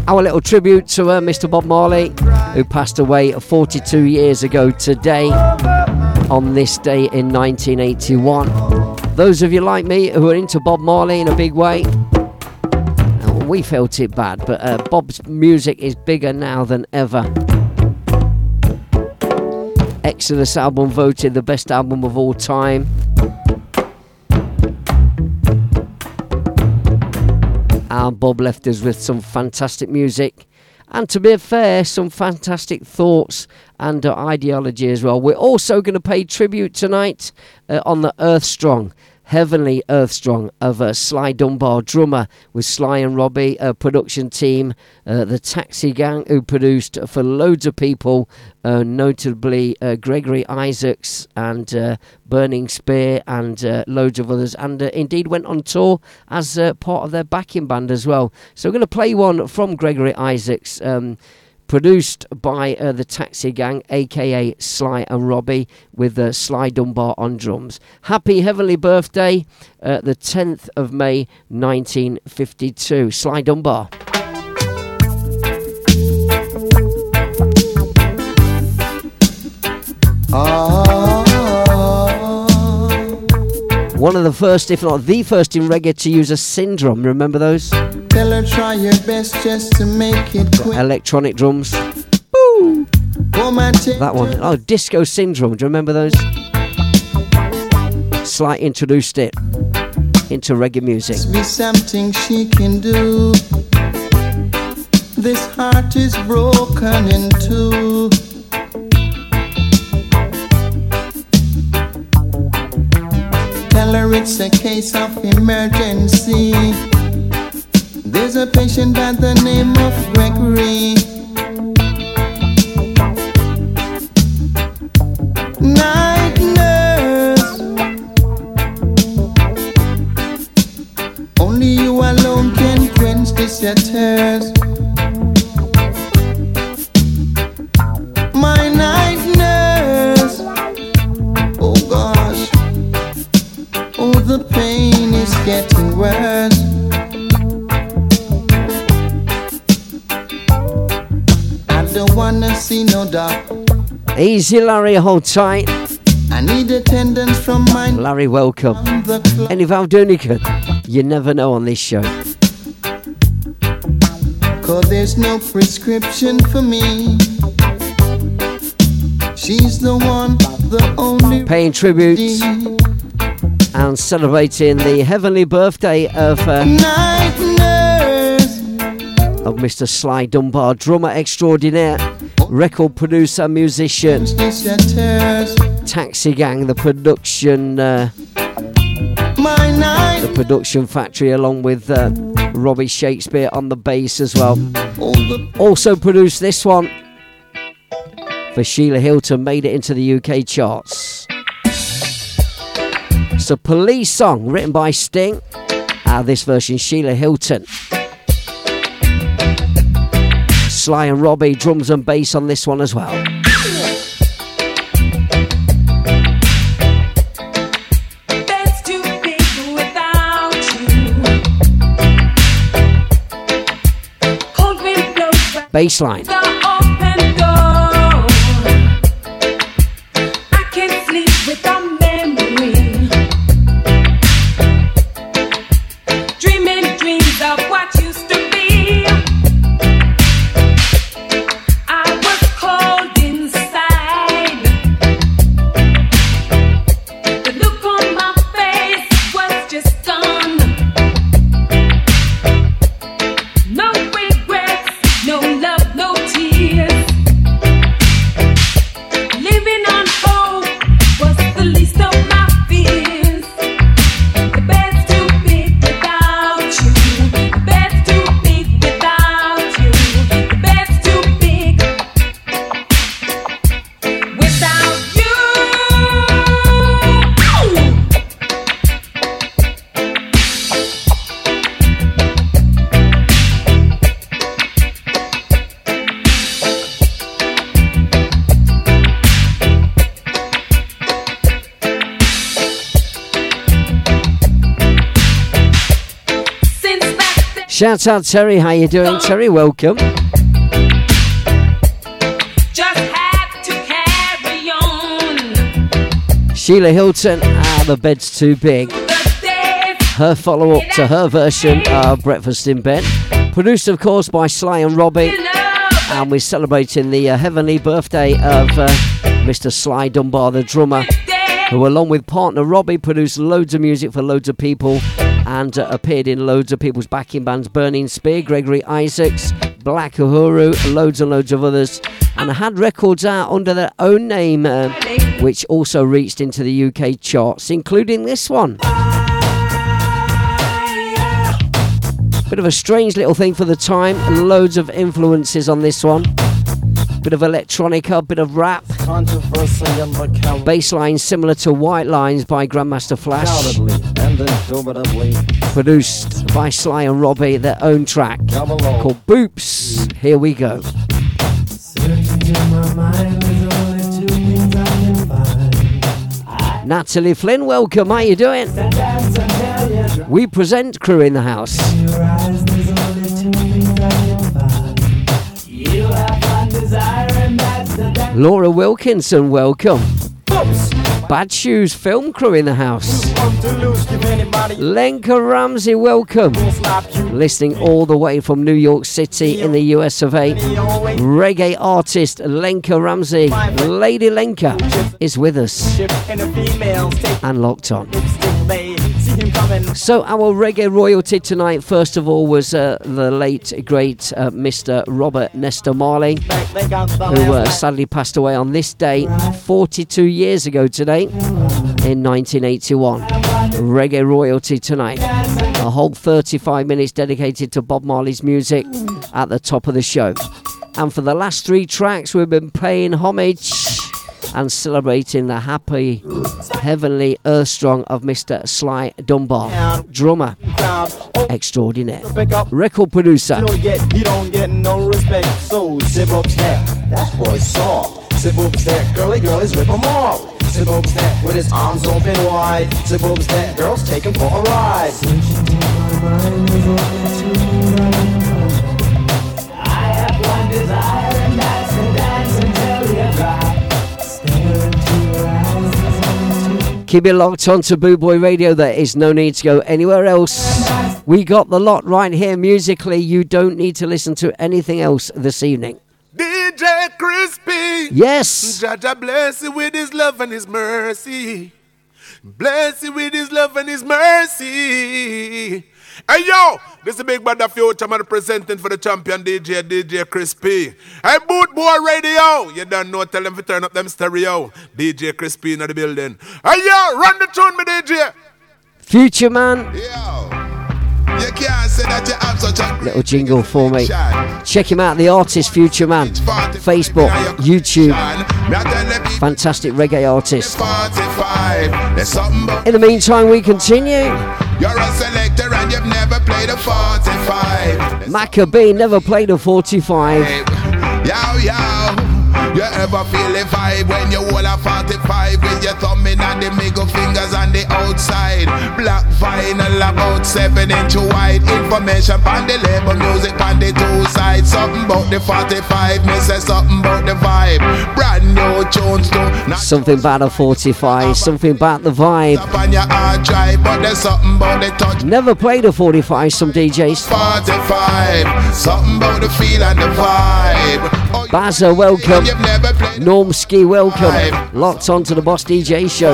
Our 0.09 0.23
little 0.23 0.41
tribute 0.41 0.87
to 0.97 1.11
uh, 1.11 1.21
Mr. 1.21 1.51
Bob 1.51 1.67
Marley, 1.67 2.09
who 2.55 2.65
passed 2.65 2.99
away 2.99 3.33
42 3.33 4.05
years 4.05 4.43
ago 4.43 4.71
today, 4.71 5.27
on 6.31 6.55
this 6.55 6.79
day 6.79 7.01
in 7.13 7.29
1981. 7.29 8.97
Those 9.15 9.43
of 9.43 9.53
you 9.53 9.61
like 9.61 9.85
me 9.85 10.09
who 10.09 10.31
are 10.31 10.35
into 10.35 10.59
Bob 10.59 10.81
Marley 10.81 11.21
in 11.21 11.29
a 11.29 11.37
big 11.37 11.53
way, 11.53 11.85
we 13.49 13.63
felt 13.63 13.99
it 13.99 14.15
bad, 14.15 14.45
but 14.45 14.61
uh, 14.63 14.77
Bob's 14.91 15.27
music 15.27 15.79
is 15.79 15.95
bigger 15.95 16.35
now 16.35 16.65
than 16.65 16.87
ever. 16.93 17.23
Exodus 20.05 20.57
album 20.57 20.91
voted 20.91 21.33
the 21.33 21.43
best 21.43 21.73
album 21.73 22.05
of 22.05 22.19
all 22.19 22.35
time. 22.35 22.87
And 27.91 28.21
Bob 28.21 28.41
left 28.43 28.67
us 28.67 28.83
with 28.83 29.01
some 29.01 29.21
fantastic 29.23 29.89
music. 29.89 30.47
And 30.91 31.09
to 31.09 31.21
be 31.21 31.37
fair, 31.39 31.85
some 31.85 32.11
fantastic 32.11 32.85
thoughts 32.85 33.47
and 33.81 34.05
uh, 34.05 34.15
ideology 34.15 34.91
as 34.91 35.03
well. 35.03 35.21
We're 35.21 35.35
also 35.35 35.81
going 35.81 35.95
to 35.95 36.01
pay 36.01 36.25
tribute 36.25 36.75
tonight 36.75 37.33
uh, 37.69 37.81
on 37.85 38.03
the 38.03 38.15
Earth 38.19 38.45
Strong, 38.45 38.93
Heavenly 39.29 39.83
Earth 39.91 40.11
Strong 40.11 40.49
of 40.59 40.81
uh, 40.81 40.95
Sly 40.95 41.33
Dunbar, 41.33 41.83
drummer 41.83 42.29
with 42.55 42.65
Sly 42.65 42.97
and 42.97 43.15
Robbie, 43.15 43.61
uh, 43.61 43.75
production 43.75 44.31
team, 44.31 44.73
uh, 45.07 45.27
the 45.27 45.39
Taxi 45.39 45.93
Gang, 45.93 46.25
who 46.29 46.41
produced 46.41 46.97
for 47.07 47.23
loads 47.23 47.67
of 47.67 47.77
people, 47.77 48.31
uh, 48.65 48.83
notably 48.83 49.77
uh, 49.83 49.97
Gregory 49.97 50.49
Isaacs 50.49 51.29
and 51.37 51.75
uh, 51.75 51.99
Burning 52.25 52.69
Spear 52.69 53.23
and 53.27 53.63
loads 53.87 54.19
of 54.19 54.31
others, 54.31 54.55
and 54.55 54.81
indeed 54.81 55.27
went 55.27 55.45
on 55.45 55.63
tour 55.63 56.01
as 56.29 56.59
part 56.81 57.05
of 57.05 57.11
their 57.11 57.23
backing 57.23 57.67
band 57.67 57.91
as 57.91 58.07
well. 58.07 58.33
So 58.55 58.71
we're 58.71 58.73
going 58.73 58.81
to 58.81 58.87
play 58.87 59.13
one 59.13 59.47
from 59.47 59.77
Gregory 59.77 60.15
Isaacs. 60.15 60.81
Um, 60.81 61.19
Produced 61.69 62.27
by 62.35 62.75
uh, 62.77 62.93
the 62.93 63.05
Taxi 63.05 63.53
Gang, 63.53 63.83
aka 63.91 64.55
Sly 64.59 65.05
and 65.09 65.29
Robbie, 65.29 65.69
with 65.95 66.19
uh, 66.19 66.33
Sly 66.33 66.71
Dunbar 66.71 67.15
on 67.19 67.37
drums. 67.37 67.79
Happy 68.03 68.41
Heavenly 68.41 68.77
Birthday, 68.77 69.45
uh, 69.83 70.01
the 70.01 70.17
10th 70.17 70.71
of 70.77 70.95
May 70.95 71.29
1952. 71.51 73.11
Sly 73.11 73.43
Dunbar. 73.43 73.91
One 83.99 84.15
of 84.15 84.23
the 84.23 84.33
first, 84.33 84.71
if 84.71 84.85
not 84.85 85.07
the 85.07 85.25
first 85.25 85.57
in 85.57 85.65
reggae 85.65 85.93
to 86.03 86.09
use 86.09 86.31
a 86.31 86.35
Syndrum. 86.35 87.05
Remember 87.05 87.37
those? 87.37 87.69
Tell 88.11 88.31
her 88.31 88.47
try 88.47 88.75
your 88.75 88.97
best 89.05 89.35
just 89.43 89.73
to 89.73 89.85
make 89.85 90.37
it 90.37 90.57
quick. 90.57 90.79
Electronic 90.79 91.35
drums. 91.35 91.73
That 91.73 92.07
one. 94.15 94.39
Oh, 94.41 94.55
Disco 94.55 95.01
Syndrum. 95.01 95.57
Do 95.57 95.65
you 95.65 95.67
remember 95.67 95.93
those? 95.93 96.13
Slight 98.29 98.61
introduced 98.61 99.19
it 99.19 99.35
into 100.31 100.55
reggae 100.55 100.81
music. 100.81 101.17
be 101.33 101.43
something 101.43 102.13
she 102.13 102.49
can 102.49 102.79
do. 102.79 103.33
This 105.21 105.45
heart 105.57 105.97
is 105.97 106.17
broken 106.19 107.11
in 107.11 107.31
two. 107.41 108.11
Tell 113.79 113.93
her 113.93 114.13
it's 114.13 114.41
a 114.41 114.51
case 114.51 114.93
of 114.97 115.25
emergency. 115.25 116.51
There's 118.05 118.35
a 118.35 118.45
patient 118.45 118.97
by 118.97 119.13
the 119.13 119.35
name 119.45 119.71
of 119.87 119.95
Gregory. 120.15 120.97
Night 125.61 126.39
nurse. 126.59 127.61
Only 131.39 131.69
you 131.69 131.93
alone 132.01 132.57
can 132.57 132.89
quench 132.97 133.31
this 133.31 133.63
your 133.63 133.77
Easy, 154.19 154.61
Larry. 154.61 154.95
Hold 154.95 155.25
tight. 155.25 155.69
I 156.31 156.41
need 156.41 156.71
attendance 156.71 157.39
from 157.39 157.65
my 157.67 157.91
Larry, 157.91 158.27
welcome. 158.27 158.77
Any 159.49 159.65
Valdunican? 159.65 160.41
You 160.87 161.03
never 161.03 161.33
know 161.35 161.53
on 161.53 161.65
this 161.65 161.79
show. 161.79 162.03
Cause 164.63 164.89
there's 164.91 165.17
no 165.17 165.39
prescription 165.39 166.39
for 166.41 166.61
me. 166.61 167.17
She's 169.37 169.79
the 169.79 169.97
one, 169.97 170.37
the 170.69 170.95
only. 170.99 171.45
Paying 171.45 171.73
tribute 171.73 172.19
and 173.75 173.99
celebrating 173.99 174.77
the 174.79 175.03
heavenly 175.05 175.45
birthday 175.45 176.09
of 176.09 176.41
uh, 176.49 176.65
Night 176.65 177.39
nurse. 177.59 178.59
of 179.47 179.55
Mr. 179.57 179.89
Sly 179.89 180.27
Dunbar, 180.27 180.75
drummer 180.75 181.11
extraordinaire, 181.11 181.97
record 182.49 182.97
producer, 182.97 183.49
musician. 183.49 184.27
Taxi 185.87 186.35
Gang, 186.35 186.67
the 186.67 186.75
production, 186.75 187.79
uh, 187.79 188.11
the 189.37 190.33
production 190.35 190.87
factory, 190.87 191.31
along 191.31 191.63
with 191.63 191.91
uh, 191.91 192.11
Robbie 192.55 192.87
Shakespeare 192.87 193.49
on 193.53 193.69
the 193.69 193.77
bass 193.77 194.21
as 194.21 194.35
well. 194.35 194.59
Also 195.59 195.97
produced 195.97 196.41
this 196.41 196.65
one 196.65 196.91
for 198.55 198.65
Sheila 198.65 199.01
Hylton, 199.01 199.45
made 199.45 199.65
it 199.65 199.75
into 199.75 199.95
the 199.95 200.15
UK 200.15 200.47
charts. 200.47 201.27
It's 203.31 203.51
a 203.51 203.57
police 203.57 204.11
song 204.11 204.47
written 204.47 204.73
by 204.73 204.91
Sting. 204.91 205.41
Ah, 206.07 206.23
this 206.25 206.43
version, 206.45 206.77
Sheila 206.77 207.15
Hylton. 207.15 207.65
Sly 210.89 211.05
and 211.05 211.21
Robbie, 211.21 211.55
drums 211.55 211.91
and 211.91 212.03
bass 212.03 212.35
on 212.35 212.47
this 212.47 212.67
one 212.67 212.81
as 212.81 212.95
well. 212.95 213.13
Bed's 225.71 225.99
Shout 297.79 298.09
out 298.09 298.25
Terry, 298.25 298.59
how 298.59 298.71
you 298.71 298.89
doing? 298.89 299.21
Terry, 299.21 299.49
welcome. 299.49 299.97
just 302.73 302.99
had 302.99 303.63
to 303.63 303.73
carry 303.87 304.69
on. 304.69 306.57
Sheila 306.57 306.91
Hylton, 306.91 307.39
ah, 307.41 307.85
the 307.87 307.97
bed's 307.97 308.37
too 308.37 308.57
big. 308.57 308.91
Her 310.17 310.35
follow 310.35 310.73
up 310.73 310.89
to 310.95 311.07
her 311.07 311.29
version 311.29 311.87
of 311.87 312.25
Breakfast 312.25 312.67
in 312.67 312.81
Bed. 312.83 313.05
Produced, 313.53 313.87
of 313.87 314.01
course, 314.01 314.29
by 314.29 314.49
Sly 314.49 314.81
and 314.81 314.97
Robbie. 314.97 315.33
And 316.11 316.33
we're 316.33 316.41
celebrating 316.41 317.13
the 317.13 317.31
uh, 317.31 317.37
heavenly 317.37 317.79
birthday 317.79 318.33
of 318.33 318.77
uh, 318.77 318.89
Mr. 319.47 319.73
Sly 319.73 320.09
Dunbar, 320.09 320.51
the 320.51 320.65
drummer, 320.65 321.05
who, 321.71 321.87
along 321.87 322.09
with 322.09 322.27
partner 322.27 322.65
Robbie, 322.65 322.99
produced 322.99 323.39
loads 323.39 323.73
of 323.73 323.81
music 323.81 324.13
for 324.13 324.23
loads 324.23 324.49
of 324.49 324.59
people 324.59 324.99
and 325.49 325.79
uh, 325.79 325.89
appeared 325.91 326.29
in 326.29 326.45
loads 326.45 326.73
of 326.73 326.79
people's 326.79 327.07
backing 327.07 327.43
bands 327.43 327.69
Burning 327.69 328.07
Spear, 328.07 328.43
Gregory 328.43 328.85
Isaacs, 328.85 329.53
Black 329.83 330.15
Uhuru, 330.17 330.95
loads 330.95 331.23
and 331.23 331.31
loads 331.31 331.53
of 331.53 331.65
others, 331.65 332.03
and 332.37 332.53
had 332.53 332.79
records 332.79 333.25
out 333.25 333.51
under 333.51 333.73
their 333.73 333.91
own 333.99 334.29
name, 334.29 334.67
uh, 334.67 334.93
which 335.41 335.65
also 335.71 336.05
reached 336.05 336.43
into 336.43 336.63
the 336.63 336.85
UK 336.85 337.19
charts, 337.19 337.71
including 337.71 338.27
this 338.27 338.51
one. 338.51 338.77
Bit 342.51 342.59
of 342.59 342.67
a 342.67 342.73
strange 342.73 343.17
little 343.17 343.35
thing 343.35 343.55
for 343.55 343.65
the 343.65 343.77
time, 343.77 344.17
loads 344.47 344.77
of 344.77 344.91
influences 344.91 345.71
on 345.71 345.81
this 345.81 346.05
one 346.05 346.25
bit 347.29 347.43
of 347.43 347.51
electronica, 347.51 348.27
bit 348.27 348.39
of 348.39 348.57
rap. 348.57 348.83
Bassline 350.65 351.21
similar 351.21 351.55
to 351.55 351.71
White 351.71 352.07
Lines 352.07 352.47
by 352.47 352.67
Grandmaster 352.67 353.19
Flash. 353.19 353.77
Produced 355.75 356.55
by 356.55 356.71
Sly 356.71 357.03
and 357.03 357.21
Robbie, 357.21 357.59
their 357.59 357.77
own 357.83 358.07
track 358.07 358.41
called 358.49 359.27
Boops. 359.27 360.11
Here 360.15 360.39
we 360.39 360.55
go. 360.55 360.81
Natalie 366.87 367.35
Flynn, 367.35 367.67
welcome. 367.67 368.09
How 368.09 368.21
you 368.21 368.37
doing? 368.37 368.75
We 370.31 370.47
present 370.47 370.99
crew 371.01 371.21
in 371.21 371.35
the 371.35 371.43
house. 371.43 371.77
Laura 378.35 378.71
Wilkinson, 378.71 379.51
welcome. 379.51 380.01
Bad 381.29 381.53
Shoes 381.53 381.93
Film 381.93 382.33
Crew 382.33 382.55
in 382.55 382.65
the 382.65 382.75
house. 382.75 383.27
Lenka 384.79 385.41
Ramsey, 385.41 385.95
welcome. 385.95 386.55
Listening 387.37 387.77
all 387.79 388.07
the 388.07 388.17
way 388.17 388.41
from 388.41 388.65
New 388.65 388.73
York 388.73 389.05
City 389.05 389.61
in 389.61 389.73
the 389.73 389.83
US 389.97 390.23
of 390.23 390.35
A. 390.35 390.55
Reggae 391.19 391.77
artist 391.79 392.41
Lenka 392.41 392.99
Ramsey, 392.99 393.49
Lady 393.87 394.31
Lenka, 394.31 394.77
is 395.21 395.37
with 395.37 395.59
us 395.59 396.01
and 397.43 397.61
locked 397.61 397.93
on. 397.93 398.09
So 399.69 400.25
our 400.25 400.55
reggae 400.55 400.91
royalty 400.91 401.39
tonight, 401.41 401.85
first 401.85 402.17
of 402.17 402.27
all, 402.27 402.47
was 402.47 402.73
uh, 402.73 402.97
the 403.03 403.31
late 403.31 403.71
great 403.85 404.33
uh, 404.35 404.49
Mr. 404.49 405.05
Robert 405.07 405.55
Nestor 405.55 405.93
Marley, 405.93 406.37
who 406.37 407.53
uh, 407.53 407.67
sadly 407.67 408.07
passed 408.07 408.39
away 408.39 408.55
on 408.55 408.73
this 408.73 408.95
day 408.95 409.27
42 409.65 410.23
years 410.23 410.67
ago 410.67 410.87
today, 410.87 411.25
in 411.25 412.23
1981. 412.23 413.21
Reggae 413.73 414.27
royalty 414.27 414.79
tonight, 414.79 415.19
a 415.21 415.91
whole 415.91 416.15
35 416.15 416.87
minutes 416.87 417.13
dedicated 417.13 417.71
to 417.73 417.83
Bob 417.83 418.05
Marley's 418.05 418.43
music 418.43 418.87
at 419.35 419.51
the 419.51 419.59
top 419.59 419.87
of 419.87 419.93
the 419.93 420.01
show. 420.01 420.33
And 420.97 421.13
for 421.13 421.21
the 421.21 421.35
last 421.35 421.67
three 421.67 421.85
tracks, 421.85 422.35
we've 422.35 422.49
been 422.49 422.71
paying 422.71 423.13
homage 423.13 423.71
and 424.55 424.71
celebrating 424.71 425.47
the 425.47 425.61
happy, 425.61 426.23
heavenly 426.81 427.39
earth 427.45 427.69
strong 427.69 428.05
of 428.05 428.23
Mr. 428.23 428.67
Sly 428.69 429.13
Dunbar, 429.25 430.03
drummer 430.11 430.57
extraordinaire, 431.51 432.23
record 432.71 433.13
producer. 433.13 433.63
Up 440.87 441.07
snap 441.07 441.45
with 441.45 441.55
his 441.57 441.73
arms 441.73 442.07
open 442.07 442.45
wide. 442.45 442.87
Up 442.95 443.43
snap, 443.43 443.77
girls 443.77 444.09
take 444.09 444.23
for 444.23 444.31
a 444.31 444.63
ride. 444.63 445.13
Keep 457.09 457.27
it 457.27 457.33
locked 457.33 457.67
on 457.69 457.81
to 457.81 457.97
Boot 457.97 458.21
Boy 458.21 458.39
Radio. 458.39 458.75
There 458.75 458.93
is 458.93 459.17
no 459.17 459.33
need 459.33 459.55
to 459.55 459.65
go 459.65 459.79
anywhere 459.87 460.27
else. 460.27 460.87
We 461.25 461.43
got 461.43 461.71
the 461.71 461.81
lot 461.81 462.05
right 462.05 462.31
here 462.31 462.55
musically. 462.55 463.17
You 463.17 463.45
don't 463.45 463.79
need 463.79 463.97
to 463.97 464.07
listen 464.07 464.35
to 464.35 464.53
anything 464.61 465.01
else 465.01 465.31
this 465.35 465.63
evening. 465.63 466.01
DJ 466.37 467.17
Crispy. 467.17 468.15
Yes. 468.15 468.83
Jaja 468.83 469.19
bless 469.19 469.63
you 469.63 469.73
with 469.73 469.95
his 469.95 470.13
love 470.13 470.39
and 470.43 470.53
his 470.53 470.69
mercy. 470.69 471.73
Bless 472.45 473.03
you 473.03 473.13
with 473.13 473.33
his 473.33 473.51
love 473.51 473.75
and 473.79 473.89
his 473.89 474.05
mercy. 474.05 475.87
Hey 476.27 476.47
yo, 476.47 476.79
this 477.05 477.17
is 477.17 477.23
Big 477.23 477.45
Brother 477.45 477.69
Future 477.69 478.09
man 478.09 478.25
presenting 478.25 478.79
for 478.79 478.89
the 478.89 478.97
champion 478.97 479.45
DJ, 479.45 479.83
DJ 479.83 480.29
Crispy. 480.29 480.95
Hey 481.23 481.39
Boot 481.47 481.75
Boy 481.75 481.97
Radio, 482.05 482.71
you 482.71 482.85
don't 482.85 483.11
know, 483.11 483.25
tell 483.25 483.43
them 483.43 483.55
to 483.55 483.63
turn 483.63 483.85
up 483.85 483.93
them 483.93 484.09
stereo. 484.09 484.73
DJ 484.97 485.37
Crispy 485.37 485.75
in 485.75 485.81
the 485.81 485.95
building. 485.95 486.39
Hey 486.65 486.79
yo, 486.85 487.19
run 487.19 487.39
the 487.39 487.49
tune 487.53 487.77
me 487.77 487.85
DJ. 487.85 488.33
Future 488.99 489.49
Man, 489.51 489.95
You 489.95 491.53
can't 491.53 491.91
say 491.91 492.03
that 492.03 492.27
you 492.27 492.35
have 492.35 492.61
such 492.61 492.81
a 492.81 493.05
little 493.05 493.23
jingle 493.23 493.63
for 493.63 493.91
me. 493.91 494.07
Check 494.65 494.91
him 494.91 495.01
out, 495.01 495.17
the 495.17 495.29
artist 495.29 495.73
Future 495.73 496.07
Man. 496.07 496.29
Facebook, 496.29 497.31
YouTube. 497.59 498.13
Fantastic 499.39 499.93
reggae 499.93 500.31
artist. 500.31 500.77
45. 500.77 502.17
There's 502.17 502.29
something 502.29 502.65
about 502.65 502.87
In 502.87 502.93
the 502.93 502.99
meantime, 502.99 503.49
we 503.49 503.63
continue. 503.63 504.68
You're 504.81 504.97
a 504.97 505.13
selector 505.13 505.75
and 505.75 505.91
you've 505.91 506.07
never 506.07 506.39
played 506.41 506.71
a 506.71 506.77
45. 506.77 508.29
Macka 508.29 508.71
B 508.71 508.93
never 508.93 509.21
played 509.21 509.51
a 509.51 509.59
45. 509.59 510.47
Yow, 511.27 511.57
yow. 511.57 511.98
You 512.75 512.83
ever 512.83 513.25
feel 513.31 513.51
the 513.53 513.65
vibe 513.71 514.09
when 514.09 514.31
you 514.31 514.39
hold 514.39 514.65
a 514.65 514.77
45 514.79 515.63
with 515.63 515.83
your 515.83 515.95
thumb 515.95 516.27
in 516.27 516.41
and 516.41 516.63
the 516.63 516.71
middle 516.73 517.07
fingers 517.07 517.55
on 517.55 517.73
the 517.73 517.85
outside? 517.91 518.67
Black 518.97 519.25
vinyl 519.41 519.97
about 519.97 520.45
7 520.47 520.91
inch 520.91 521.17
wide. 521.17 521.63
Information 521.63 522.41
on 522.47 522.67
the 522.67 522.79
label, 522.85 523.15
music 523.15 523.59
on 523.61 523.79
the 523.79 523.93
two 523.93 524.25
sides. 524.31 524.71
Something 524.71 525.05
about 525.05 525.31
the 525.31 525.41
45, 525.41 526.27
me 526.27 526.39
say 526.41 526.59
something 526.61 527.01
about 527.01 527.27
the 527.27 527.35
vibe. 527.35 527.81
Brand 528.15 528.55
new 528.55 528.85
tunes 528.91 529.31
too. 529.31 529.75
Something 529.77 530.19
about 530.19 530.43
a 530.43 530.51
45, 530.51 531.37
something 531.37 531.73
about 531.73 532.03
the 532.03 532.11
vibe. 532.11 532.59
on 532.75 532.93
your 532.93 533.07
drive, 533.45 533.83
but 533.83 534.03
there's 534.03 534.19
something 534.19 534.57
about 534.57 534.81
the 534.81 534.91
touch. 534.99 535.25
Never 535.25 535.55
played 535.55 535.85
a 535.85 535.93
45, 535.93 536.53
some 536.53 536.73
DJs. 536.73 537.29
45, 537.29 538.75
something 538.75 539.17
about 539.17 539.41
the 539.41 539.49
feel 539.51 539.83
and 539.83 539.99
the 539.99 540.07
vibe. 540.07 541.09
Oh, 541.33 541.47
Bazza, 541.51 541.95
welcome. 541.97 542.45
You've 542.49 542.61
never 542.61 542.93
played 542.95 543.23
Norm 543.23 543.53
Ski, 543.53 543.85
welcome. 543.85 544.33
Locked 544.73 545.09
on 545.11 545.23
to 545.25 545.35
the 545.35 545.43
Boss 545.43 545.65
DJ 545.65 546.11
show 546.11 546.33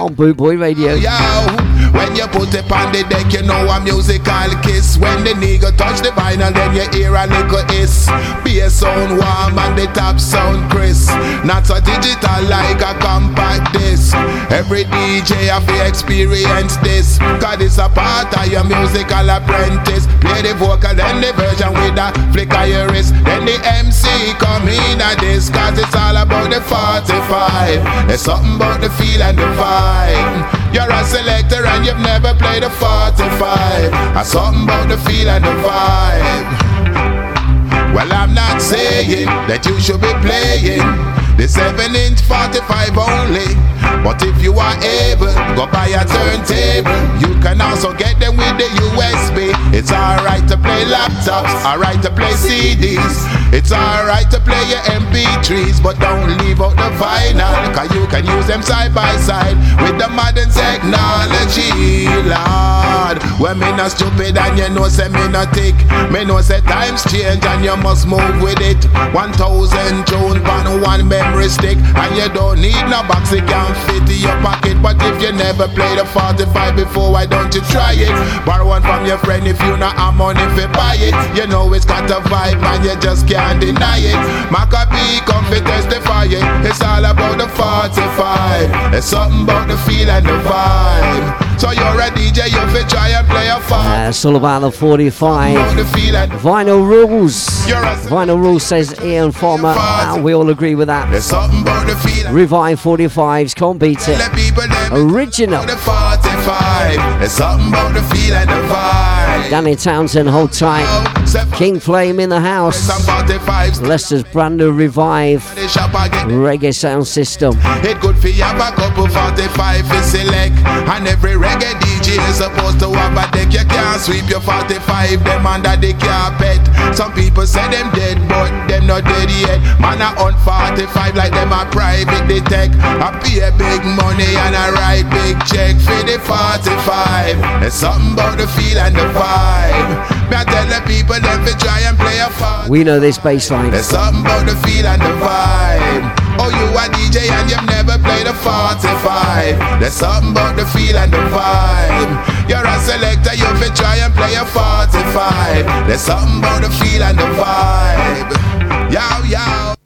on 0.00 0.14
Boot 0.14 0.36
Boy 0.36 0.56
Radio. 0.56 0.94
Yo, 0.94 1.75
when 1.92 2.16
you 2.16 2.26
put 2.28 2.54
it 2.54 2.70
on 2.72 2.92
the 2.92 3.04
deck, 3.08 3.32
you 3.32 3.42
know 3.42 3.68
a 3.68 3.80
musical 3.80 4.50
kiss. 4.62 4.98
When 4.98 5.24
the 5.24 5.32
nigga 5.34 5.76
touch 5.76 6.00
the 6.00 6.10
vinyl, 6.10 6.52
then 6.52 6.74
you 6.74 6.86
hear 6.90 7.14
a 7.14 7.26
little 7.26 7.64
hiss. 7.70 8.06
Bass 8.44 8.80
sound 8.82 9.18
warm 9.18 9.58
and 9.58 9.78
the 9.78 9.86
top 9.94 10.18
sound 10.20 10.70
crisp. 10.70 11.10
Not 11.44 11.66
so 11.66 11.80
digital 11.80 12.42
like 12.50 12.82
a 12.82 12.92
compact 12.98 13.72
disc. 13.72 14.14
Every 14.50 14.84
DJ 14.84 15.48
have 15.48 15.66
to 15.66 15.86
experience 15.86 16.76
this. 16.78 17.18
Cause 17.40 17.60
it's 17.60 17.78
a 17.78 17.88
part 17.88 18.32
of 18.36 18.46
your 18.50 18.64
musical 18.64 19.30
apprentice. 19.30 20.06
Play 20.20 20.42
the 20.42 20.54
vocal, 20.58 20.94
then 20.94 21.20
the 21.20 21.32
version 21.32 21.72
with 21.72 21.98
a 21.98 22.10
flick 22.32 22.52
of 22.52 22.68
your 22.68 22.88
wrist. 22.90 23.14
Then 23.24 23.46
the 23.46 23.56
MC 23.64 24.08
come 24.38 24.68
in 24.68 25.00
at 25.00 25.20
this. 25.20 25.48
Cause 25.50 25.78
it's 25.78 25.94
all 25.94 26.16
about 26.16 26.50
the 26.50 26.60
45. 26.60 28.08
There's 28.08 28.20
something 28.20 28.56
about 28.56 28.80
the 28.80 28.90
feel 28.90 29.22
and 29.22 29.38
the 29.38 29.48
vibe. 29.56 30.74
You're 30.74 30.90
a 30.90 31.04
selector 31.04 31.64
and 31.64 31.85
you've 31.86 31.98
never 32.00 32.34
played 32.34 32.64
a 32.64 32.70
45. 32.70 34.14
There's 34.14 34.26
something 34.26 34.64
about 34.64 34.88
the 34.88 34.98
feel 35.06 35.30
and 35.30 35.44
the 35.44 35.54
vibe. 35.62 36.46
Well, 37.94 38.12
I'm 38.12 38.34
not 38.34 38.60
saying 38.60 39.26
that 39.46 39.64
you 39.64 39.78
should 39.78 40.02
be 40.02 40.12
playing 40.26 40.82
the 41.38 41.46
7 41.46 41.78
inch 41.94 42.20
45 42.26 42.98
only. 42.98 43.54
But 44.02 44.18
if 44.22 44.42
you 44.42 44.58
are 44.58 44.76
able, 44.82 45.30
go 45.54 45.70
buy 45.70 45.94
a 45.94 46.02
turntable. 46.02 46.98
You 47.22 47.38
can 47.40 47.60
also 47.60 47.94
get 47.94 48.18
them 48.18 48.36
with 48.36 48.56
the 48.58 48.68
USB. 48.90 49.54
It's 49.70 49.92
alright 49.92 50.46
to 50.48 50.56
play 50.58 50.82
laptops, 50.90 51.54
alright 51.64 52.02
to 52.02 52.10
play 52.10 52.34
CDs. 52.34 53.45
It's 53.52 53.70
alright 53.70 54.28
to 54.30 54.40
play 54.40 54.58
your 54.68 54.82
MP3s, 54.90 55.82
but 55.82 55.98
don't 56.00 56.26
leave 56.42 56.60
out 56.60 56.74
the 56.74 56.90
vinyl. 56.98 57.74
Cause 57.74 57.92
you 57.94 58.06
can 58.08 58.26
use 58.26 58.46
them 58.46 58.60
side 58.60 58.94
by 58.94 59.14
side 59.22 59.56
with 59.80 59.98
the 60.02 60.08
modern 60.10 60.50
technology, 60.50 62.10
Lord. 62.26 63.22
When 63.38 63.58
me 63.58 63.70
not 63.78 63.92
stupid 63.92 64.36
and 64.36 64.58
you 64.58 64.68
know 64.74 64.88
say 64.88 65.08
me 65.08 65.28
not 65.28 65.54
tick. 65.54 65.76
Me 66.10 66.24
know 66.24 66.40
say 66.40 66.60
times 66.62 67.04
change 67.06 67.44
and 67.46 67.64
you 67.64 67.76
must 67.76 68.06
move 68.06 68.42
with 68.42 68.58
it. 68.60 68.82
1000 69.14 70.06
tune 70.06 70.42
on 70.42 70.80
one 70.82 71.06
memory 71.06 71.48
stick. 71.48 71.78
And 71.94 72.16
you 72.16 72.28
don't 72.34 72.60
need 72.60 72.82
no 72.90 73.06
box, 73.06 73.32
it 73.32 73.46
can 73.46 73.70
fit 73.86 74.10
in 74.10 74.26
your 74.26 74.36
pocket. 74.42 74.82
But 74.82 74.96
if 75.00 75.22
you 75.22 75.32
never 75.32 75.68
played 75.68 75.98
a 75.98 76.04
45 76.04 76.76
before, 76.76 77.12
why 77.12 77.26
don't 77.26 77.54
you 77.54 77.62
try 77.70 77.94
it? 77.94 78.10
Borrow 78.44 78.66
one 78.66 78.82
from 78.82 79.06
your 79.06 79.18
friend 79.18 79.46
if 79.46 79.60
you 79.62 79.76
not 79.76 79.94
have 79.96 80.14
money 80.14 80.42
to 80.58 80.66
buy 80.74 80.98
it. 80.98 81.14
You 81.38 81.46
know 81.46 81.72
it's 81.72 81.84
got 81.84 82.10
a 82.10 82.20
vibe 82.26 82.60
and 82.60 82.84
you 82.84 82.96
just 83.00 83.28
can't 83.28 83.35
deny 83.60 83.98
it. 83.98 84.16
Macka 84.50 84.88
B 84.90 84.96
come 85.26 85.44
fi 85.46 85.60
testify 85.60 86.24
it. 86.24 86.44
It's 86.66 86.80
all 86.82 87.04
about 87.04 87.38
the 87.38 87.48
45. 87.48 88.94
It's 88.94 89.06
something 89.06 89.42
about 89.42 89.68
the 89.68 89.76
feel 89.78 90.10
and 90.10 90.26
the 90.26 90.32
vibe. 90.48 91.60
So 91.60 91.70
you're 91.70 92.00
a 92.00 92.10
DJ, 92.10 92.50
you 92.52 92.64
fi 92.72 92.86
try 92.88 93.08
and 93.10 93.26
play 93.28 93.48
a 93.48 93.58
45. 93.60 93.70
Uh, 93.72 94.08
it's 94.10 94.24
all 94.24 94.36
about 94.36 94.60
the 94.60 94.70
45. 94.70 95.56
Vinyl 96.40 96.86
rules. 96.86 97.46
Vinyl 98.08 98.38
rules 98.38 98.62
says 98.62 98.94
Ian 99.02 99.32
Farmer, 99.32 99.74
and 99.78 100.22
we 100.22 100.34
all 100.34 100.50
agree 100.50 100.74
with 100.74 100.88
that. 100.88 101.08
Revive 102.30 102.80
45s, 102.80 103.54
can't 103.54 103.78
beat 103.78 103.98
it. 104.08 104.20
Original. 104.92 105.64
The 106.22 106.36
45. 106.46 107.22
It's 107.22 107.32
something 107.32 107.68
about 107.68 107.94
the 107.94 108.02
feel 108.14 108.34
and 108.34 108.48
the 108.48 108.54
vibe. 108.72 109.50
Danny 109.50 109.76
Townsend, 109.76 110.28
hold 110.28 110.52
tight. 110.52 110.86
King 111.54 111.80
Flame 111.80 112.20
in 112.20 112.30
the 112.30 112.40
house. 112.40 112.88
Leicester's 113.80 114.22
brand 114.24 114.56
new 114.56 114.72
revive 114.72 115.42
reggae 115.42 116.74
sound 116.74 117.06
system. 117.06 117.54
It 117.82 118.00
good 118.00 118.16
for 118.16 118.28
you 118.28 118.42
have 118.42 118.56
a 118.56 118.74
couple 118.74 119.08
45 119.08 119.88
to 119.88 120.02
select 120.02 120.54
And 120.90 121.06
every 121.06 121.32
reggae 121.32 121.74
DJ 121.82 122.18
is 122.28 122.36
supposed 122.36 122.78
to 122.80 122.90
have 122.92 123.16
a 123.18 123.26
deck 123.32 123.52
You 123.52 123.64
can't 123.68 124.00
sweep 124.00 124.28
your 124.28 124.40
45 124.40 125.24
them 125.24 125.46
under 125.46 125.76
the 125.76 125.92
carpet 125.98 126.62
Some 126.96 127.12
people 127.12 127.46
say 127.46 127.66
them 127.70 127.90
dead 127.92 128.18
but 128.28 128.50
them 128.68 128.86
not 128.86 129.04
dead 129.04 129.30
yet 129.30 129.60
Man 129.80 130.00
I 130.00 130.14
on 130.18 130.34
45 130.42 131.16
like 131.16 131.32
them 131.32 131.52
a 131.52 131.66
private 131.70 132.26
detect 132.26 132.74
I 132.80 133.12
pay 133.22 133.50
big 133.58 133.82
money 133.84 134.30
and 134.46 134.54
I 134.56 134.70
write 134.72 135.06
big 135.10 135.36
check 135.46 135.76
the 136.06 136.18
45 136.22 137.60
There's 137.60 137.74
something 137.74 138.12
about 138.14 138.38
the 138.38 138.46
feel 138.46 138.78
and 138.78 138.94
the 138.94 139.06
vibe 139.12 139.98
Me 140.30 140.36
I 140.36 140.44
tell 140.46 140.66
the 140.70 140.80
people 140.86 141.18
them 141.18 141.44
to 141.44 141.52
try 141.58 141.80
and 141.82 141.98
play 141.98 142.18
a 142.22 142.30
part 142.38 142.70
We 142.70 142.84
know 142.84 142.98
this 143.00 143.18
bass 143.18 143.50
line. 143.50 143.70
there's 143.70 143.86
something 143.86 144.22
about 144.22 144.46
the 144.46 144.56
feel 144.66 144.86
and 144.86 145.02
the 145.02 145.14
vibe. 145.22 146.26
Oh, 146.38 146.50
you 146.52 146.66
a 146.76 146.84
DJ 146.92 147.30
and 147.30 147.50
you've 147.50 147.64
never 147.66 147.96
played 147.98 148.26
a 148.26 148.34
45. 148.34 149.80
There's 149.80 149.94
something 149.94 150.32
about 150.32 150.56
the 150.56 150.66
feel 150.66 150.96
and 150.96 151.12
the 151.12 151.22
vibe. 151.32 152.12
You're 152.48 152.66
a 152.66 152.76
selector, 152.80 153.34
you 153.34 153.48
fi 153.56 153.68
try 153.74 153.96
and 153.96 154.12
play 154.14 154.34
a 154.34 154.44
45. 154.44 155.88
There's 155.88 156.00
something 156.00 156.38
about 156.38 156.62
the 156.62 156.70
feel 156.70 157.02
and 157.02 157.18
the 157.18 157.28
vibe. 157.40 158.92
Yow, 158.92 159.22
yow. 159.24 159.85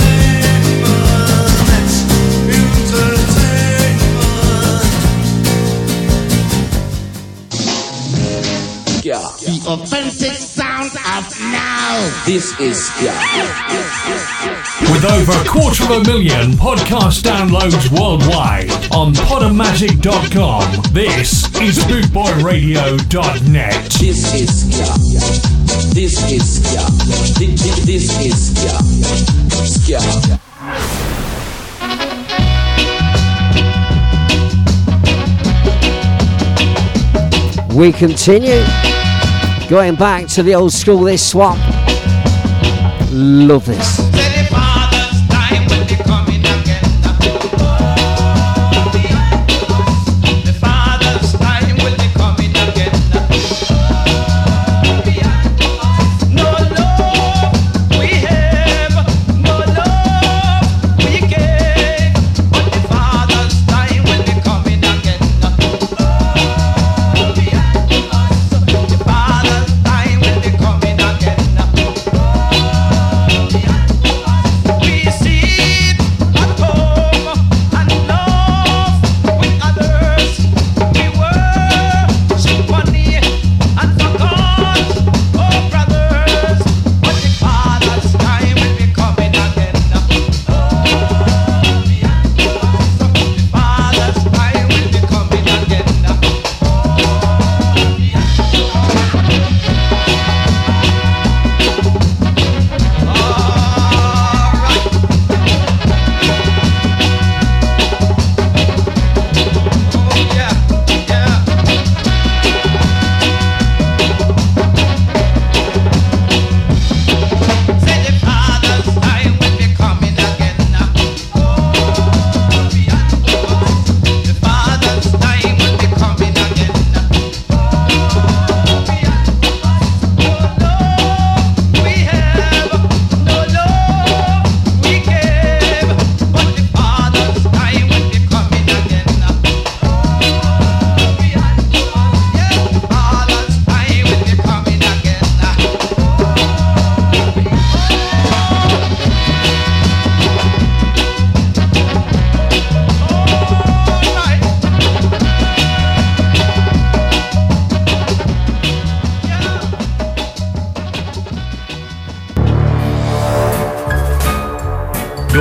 The 9.51 9.59
offensive 9.67 10.31
sound 10.37 10.91
of 10.91 11.39
now. 11.51 12.09
This 12.25 12.57
is 12.61 12.89
yeah. 13.03 13.19
With 14.89 15.03
over 15.03 15.33
a 15.33 15.43
quarter 15.45 15.83
of 15.83 15.91
a 15.91 16.01
million 16.05 16.53
podcast 16.53 17.23
downloads 17.23 17.91
worldwide 17.91 18.71
on 18.93 19.13
podomatic.com, 19.13 20.63
this 20.93 21.49
is 21.59 21.79
bootboyradio.net. 21.79 23.91
This 23.99 24.33
is 24.33 24.69
yeah. 24.79 24.95
This 25.93 26.17
is 26.31 26.61
yeah. 26.73 26.87
This, 27.37 27.85
this 27.85 28.09
is 28.23 28.53
yeah. 28.63 28.79
Yeah. 29.99 30.39
We 37.75 37.91
continue. 37.91 38.63
Going 39.71 39.95
back 39.95 40.27
to 40.27 40.43
the 40.43 40.53
old 40.53 40.73
school, 40.73 40.99
this 41.05 41.25
swap. 41.25 41.57
Love 43.09 43.65
this. 43.65 44.00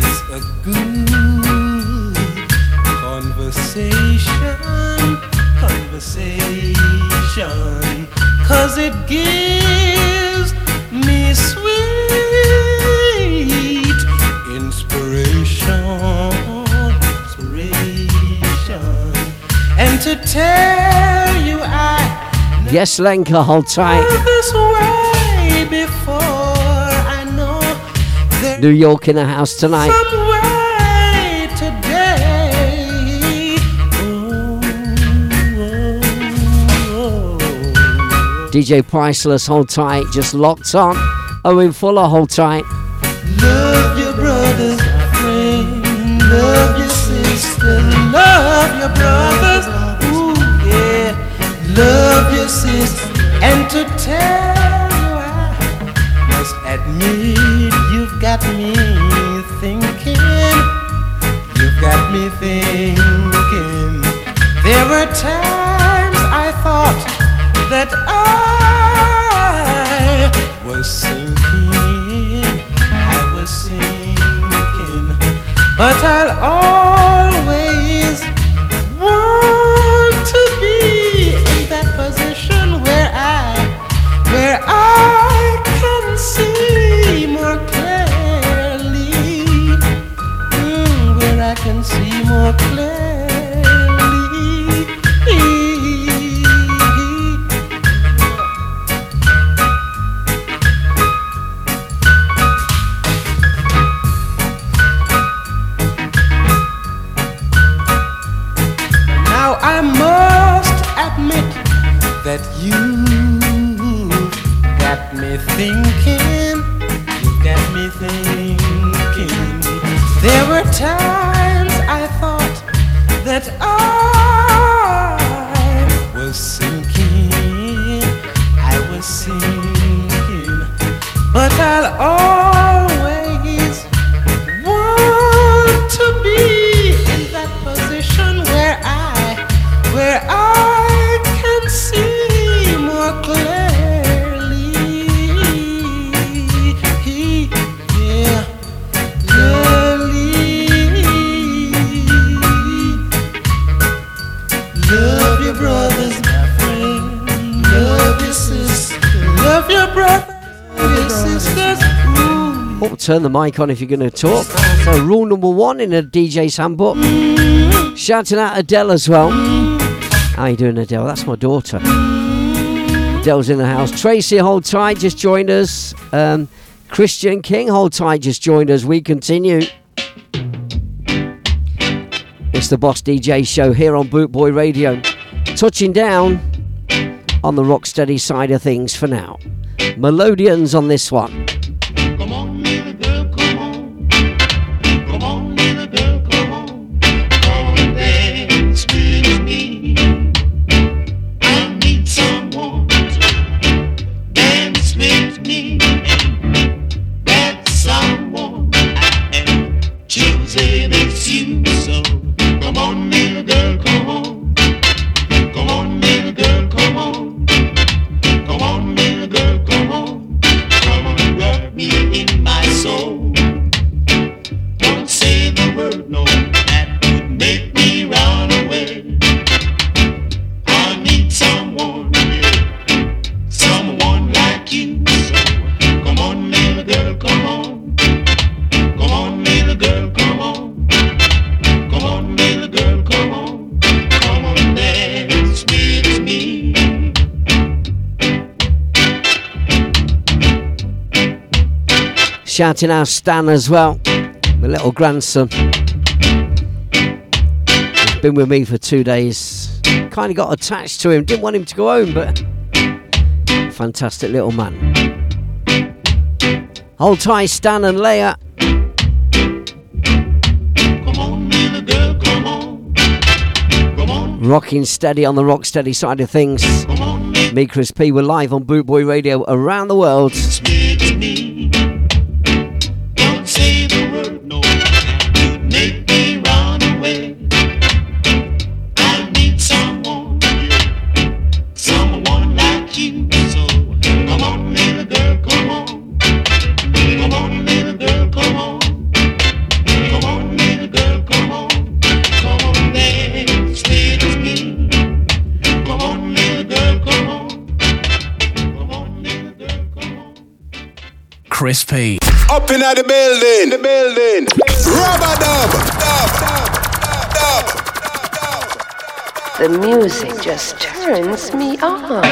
is 0.00 0.20
a 0.32 0.40
good 0.64 2.16
conversation, 3.04 4.56
conversation, 5.60 6.72
cause 8.46 8.78
it 8.78 8.94
gives 9.06 10.54
me 10.90 11.34
sweet 11.34 11.68
inspiration, 14.56 15.84
inspiration. 17.36 18.80
to 20.04 20.16
tell 20.24 21.36
you 21.42 21.58
I 21.60 21.98
Yes, 22.70 22.98
Lenka, 22.98 23.42
hold 23.42 23.66
tight. 23.68 24.34
New 28.60 28.70
York 28.70 29.08
in 29.08 29.14
the 29.16 29.24
house 29.24 29.54
tonight. 29.54 29.92
some 30.10 30.28
way 30.28 31.48
today. 31.56 31.98
DJ 38.50 38.82
Priceless, 38.86 39.46
hold 39.46 39.68
tight. 39.68 40.04
Just 40.12 40.34
locked 40.34 40.74
on. 40.74 40.96
Owen 41.44 41.70
Fuller, 41.72 42.08
hold 42.08 42.30
tight. 42.30 42.64
Love 43.40 43.98
your 43.98 44.14
brothers, 44.14 44.80
friend. 45.20 46.20
Love 46.22 46.78
your 46.78 46.88
sister. 46.88 47.80
Love 48.10 48.78
your 48.80 48.92
brothers. 48.98 49.66
Ooh, 50.10 50.34
yeah. 50.66 51.14
Love 51.76 52.34
your 52.36 52.48
sister. 52.48 53.06
And 53.40 53.70
to 53.70 53.84
tell 54.02 54.90
you, 54.98 55.14
I 55.14 55.54
must 56.30 56.54
admit, 56.66 57.38
you've 58.18 58.22
got 58.22 58.42
me 58.56 58.74
thinking. 59.60 60.16
You've 61.56 61.80
got 61.80 62.12
me 62.12 62.28
thinking. 62.40 64.02
There 64.64 64.86
were 64.90 65.06
times 65.14 66.18
I 66.34 66.50
thought 66.64 66.98
that 67.70 67.90
I 68.08 68.72
was 70.66 70.90
sinking. 70.90 72.42
I 72.90 73.32
was 73.36 73.50
sinking. 73.50 75.16
But 75.76 76.02
I'll 76.02 76.30
always 76.42 76.87
turn 163.08 163.22
the 163.22 163.30
mic 163.30 163.58
on 163.58 163.70
if 163.70 163.80
you're 163.80 163.88
going 163.88 164.00
to 164.00 164.10
talk. 164.10 164.44
So, 164.84 165.02
rule 165.02 165.24
number 165.24 165.48
one 165.48 165.80
in 165.80 165.94
a 165.94 166.02
DJ's 166.02 166.58
handbook. 166.58 166.98
Shouting 167.96 168.38
out 168.38 168.58
Adele 168.58 168.90
as 168.90 169.08
well. 169.08 169.30
How 169.30 170.44
you 170.44 170.58
doing, 170.58 170.76
Adele? 170.76 171.06
That's 171.06 171.24
my 171.24 171.34
daughter. 171.34 171.78
Adele's 171.78 173.48
in 173.48 173.56
the 173.56 173.64
house. 173.64 173.98
Tracy, 173.98 174.36
hold 174.36 174.66
tight. 174.66 174.98
Just 174.98 175.16
joined 175.16 175.48
us. 175.48 175.94
Um, 176.12 176.48
Christian 176.88 177.40
King, 177.40 177.68
hold 177.68 177.94
tight. 177.94 178.20
Just 178.20 178.42
joined 178.42 178.70
us. 178.70 178.84
We 178.84 179.00
continue. 179.00 179.62
It's 182.52 182.68
the 182.68 182.76
Boss 182.76 183.00
DJ 183.00 183.46
show 183.46 183.72
here 183.72 183.96
on 183.96 184.08
Bootboy 184.08 184.54
Radio. 184.54 185.00
Touching 185.56 185.94
down 185.94 186.38
on 187.42 187.54
the 187.54 187.64
rock 187.64 187.86
steady 187.86 188.18
side 188.18 188.50
of 188.50 188.60
things 188.60 188.94
for 188.94 189.06
now. 189.06 189.38
Melodians 189.96 190.74
on 190.74 190.88
this 190.88 191.10
one. 191.10 191.57
Shouting 252.58 252.90
out 252.90 253.06
Stan 253.06 253.48
as 253.48 253.70
well, 253.70 254.00
my 254.04 254.66
little 254.66 254.90
grandson. 254.90 255.48
He's 256.90 258.20
been 258.20 258.34
with 258.34 258.50
me 258.50 258.64
for 258.64 258.76
two 258.76 259.04
days. 259.04 259.80
Kind 260.10 260.32
of 260.32 260.36
got 260.36 260.52
attached 260.52 261.00
to 261.02 261.10
him. 261.10 261.24
Didn't 261.24 261.42
want 261.42 261.54
him 261.54 261.64
to 261.64 261.74
go 261.76 261.86
home, 261.86 262.12
but 262.12 262.44
fantastic 263.74 264.32
little 264.32 264.50
man. 264.50 264.74
Hold 266.98 267.20
tight, 267.20 267.46
Stan 267.46 267.84
and 267.84 267.98
Leia. 267.98 268.34
Come 271.04 271.20
on, 271.20 271.48
many 271.48 271.80
girl, 271.82 272.16
come 272.20 272.44
on. 272.44 272.92
Come 273.96 274.10
on. 274.10 274.40
Rocking 274.40 274.84
steady 274.84 275.24
on 275.24 275.36
the 275.36 275.44
rock 275.44 275.64
steady 275.64 275.92
side 275.92 276.20
of 276.20 276.28
things. 276.28 276.64
Me, 277.52 277.66
Chris 277.66 277.92
P, 277.92 278.10
we're 278.10 278.22
live 278.22 278.52
on 278.52 278.64
Boot 278.64 278.84
Boy 278.84 279.04
Radio 279.06 279.44
around 279.46 279.86
the 279.86 279.94
world. 279.94 280.32
Chris 311.58 311.82
P. 311.84 312.20
Up 312.52 312.70
in 312.70 312.78
the 312.78 313.02
building, 313.04 313.70
the 313.70 313.78
building. 313.82 314.46
Rubber 314.94 315.34
dub, 315.42 315.70
dub, 315.98 316.30
dub, 317.34 317.66
dub. 318.32 318.62
The 319.58 319.68
music 319.80 320.40
just 320.40 320.80
turns 320.80 321.52
me 321.52 321.76
on. 321.78 322.22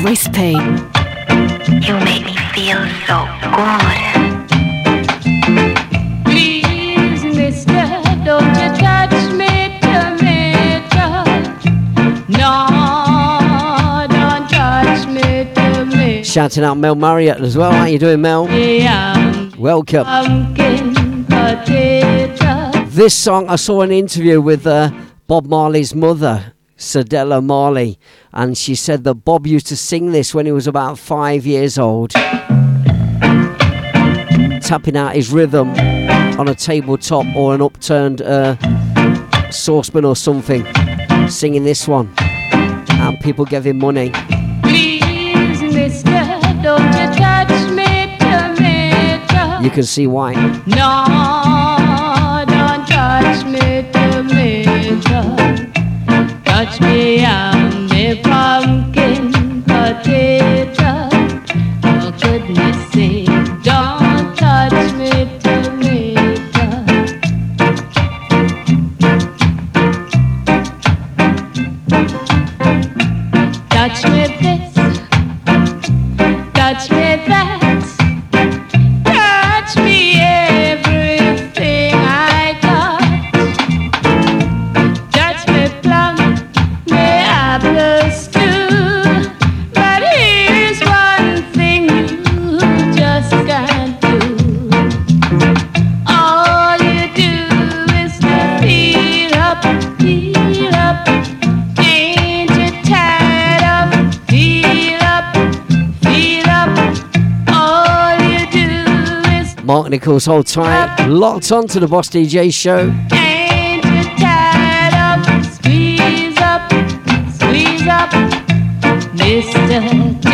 Crispy. 0.00 0.56
You 1.86 1.94
make 2.06 2.24
me 2.24 2.34
feel 2.54 2.80
so 3.06 3.28
good. 3.54 4.01
Shouting 16.32 16.64
out 16.64 16.78
Mel 16.78 16.94
Marriott 16.94 17.42
as 17.42 17.58
well. 17.58 17.72
How 17.72 17.84
you 17.84 17.98
doing, 17.98 18.22
Mel? 18.22 18.48
Yum, 18.50 19.52
Welcome. 19.58 20.06
This 22.88 23.12
song, 23.14 23.50
I 23.50 23.56
saw 23.56 23.82
an 23.82 23.92
interview 23.92 24.40
with 24.40 24.66
uh, 24.66 24.90
Bob 25.26 25.44
Marley's 25.44 25.94
mother, 25.94 26.54
Cedella 26.78 27.44
Marley, 27.44 27.98
and 28.32 28.56
she 28.56 28.74
said 28.74 29.04
that 29.04 29.16
Bob 29.16 29.46
used 29.46 29.66
to 29.66 29.76
sing 29.76 30.12
this 30.12 30.34
when 30.34 30.46
he 30.46 30.52
was 30.52 30.66
about 30.66 30.98
five 30.98 31.44
years 31.44 31.76
old, 31.76 32.12
tapping 34.62 34.96
out 34.96 35.14
his 35.14 35.30
rhythm 35.30 35.68
on 36.40 36.48
a 36.48 36.54
tabletop 36.54 37.26
or 37.36 37.54
an 37.54 37.60
upturned 37.60 38.22
uh, 38.22 38.56
saucepan 39.50 40.06
or 40.06 40.16
something, 40.16 40.64
singing 41.28 41.64
this 41.64 41.86
one, 41.86 42.10
and 42.18 43.20
people 43.20 43.44
gave 43.44 43.66
him 43.66 43.76
money. 43.76 44.10
Please, 46.62 46.68
mister, 46.68 46.78
don't 46.78 46.94
you 46.94 47.06
touch 47.18 47.70
me, 47.70 48.16
tomato. 48.18 49.62
You 49.62 49.70
can 49.70 49.82
see 49.82 50.06
why. 50.06 50.34
No, 50.66 51.04
don't 52.46 52.86
touch 52.86 53.44
me. 53.46 53.62
Touch 56.44 56.80
me 56.80 57.18
the 57.88 58.20
pumpkin 58.22 58.91
Nichols, 109.92 110.24
hold 110.24 110.46
tight. 110.46 111.06
Locked 111.06 111.52
on 111.52 111.68
to 111.68 111.78
the 111.78 111.86
Boss 111.86 112.08
DJ 112.08 112.50
show. 112.50 112.86
Mister, 119.12 120.31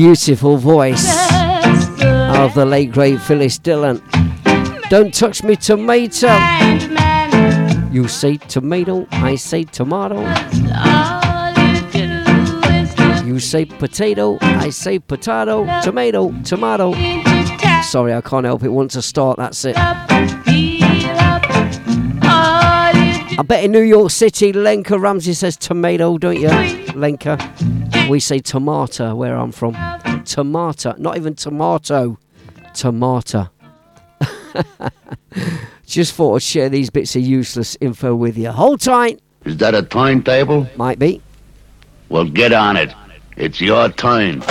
beautiful 0.00 0.56
voice 0.56 1.06
of 2.38 2.54
the 2.54 2.64
late 2.64 2.90
great 2.90 3.20
Phyllis 3.20 3.58
Dillon. 3.58 4.02
Don't 4.88 5.12
touch 5.12 5.42
me, 5.42 5.56
tomato. 5.56 6.28
You 7.92 8.08
say 8.08 8.38
tomato, 8.38 9.06
I 9.10 9.34
say 9.34 9.64
tomato. 9.64 10.20
You 13.26 13.38
say 13.40 13.66
potato, 13.66 14.38
I 14.40 14.70
say 14.70 15.00
potato. 15.00 15.66
Tomato, 15.82 16.32
tomato. 16.44 16.94
Sorry, 17.82 18.14
I 18.14 18.22
can't 18.22 18.46
help 18.46 18.62
it. 18.62 18.70
Once 18.70 18.96
I 18.96 19.00
start, 19.00 19.36
that's 19.36 19.66
it. 19.66 19.76
I 23.40 23.42
bet 23.42 23.64
in 23.64 23.72
New 23.72 23.80
York 23.80 24.10
City, 24.10 24.52
Lenka 24.52 24.98
Ramsey 24.98 25.32
says 25.32 25.56
tomato, 25.56 26.18
don't 26.18 26.38
you? 26.38 26.50
Lenka. 26.94 27.38
We 28.10 28.20
say 28.20 28.38
tomato 28.38 29.14
where 29.14 29.34
I'm 29.34 29.50
from. 29.50 29.74
Tomato, 30.26 30.94
not 30.98 31.16
even 31.16 31.34
tomato. 31.34 32.18
Tomato. 32.74 33.48
Just 35.86 36.12
thought 36.12 36.34
I'd 36.34 36.42
share 36.42 36.68
these 36.68 36.90
bits 36.90 37.16
of 37.16 37.22
useless 37.22 37.78
info 37.80 38.14
with 38.14 38.36
you. 38.36 38.50
Hold 38.50 38.82
tight. 38.82 39.20
Is 39.46 39.56
that 39.56 39.74
a 39.74 39.84
timetable? 39.84 40.68
Might 40.76 40.98
be. 40.98 41.22
Well, 42.10 42.26
get 42.26 42.52
on 42.52 42.76
it. 42.76 42.92
It's 43.38 43.58
your 43.58 43.88
turn. 43.88 44.42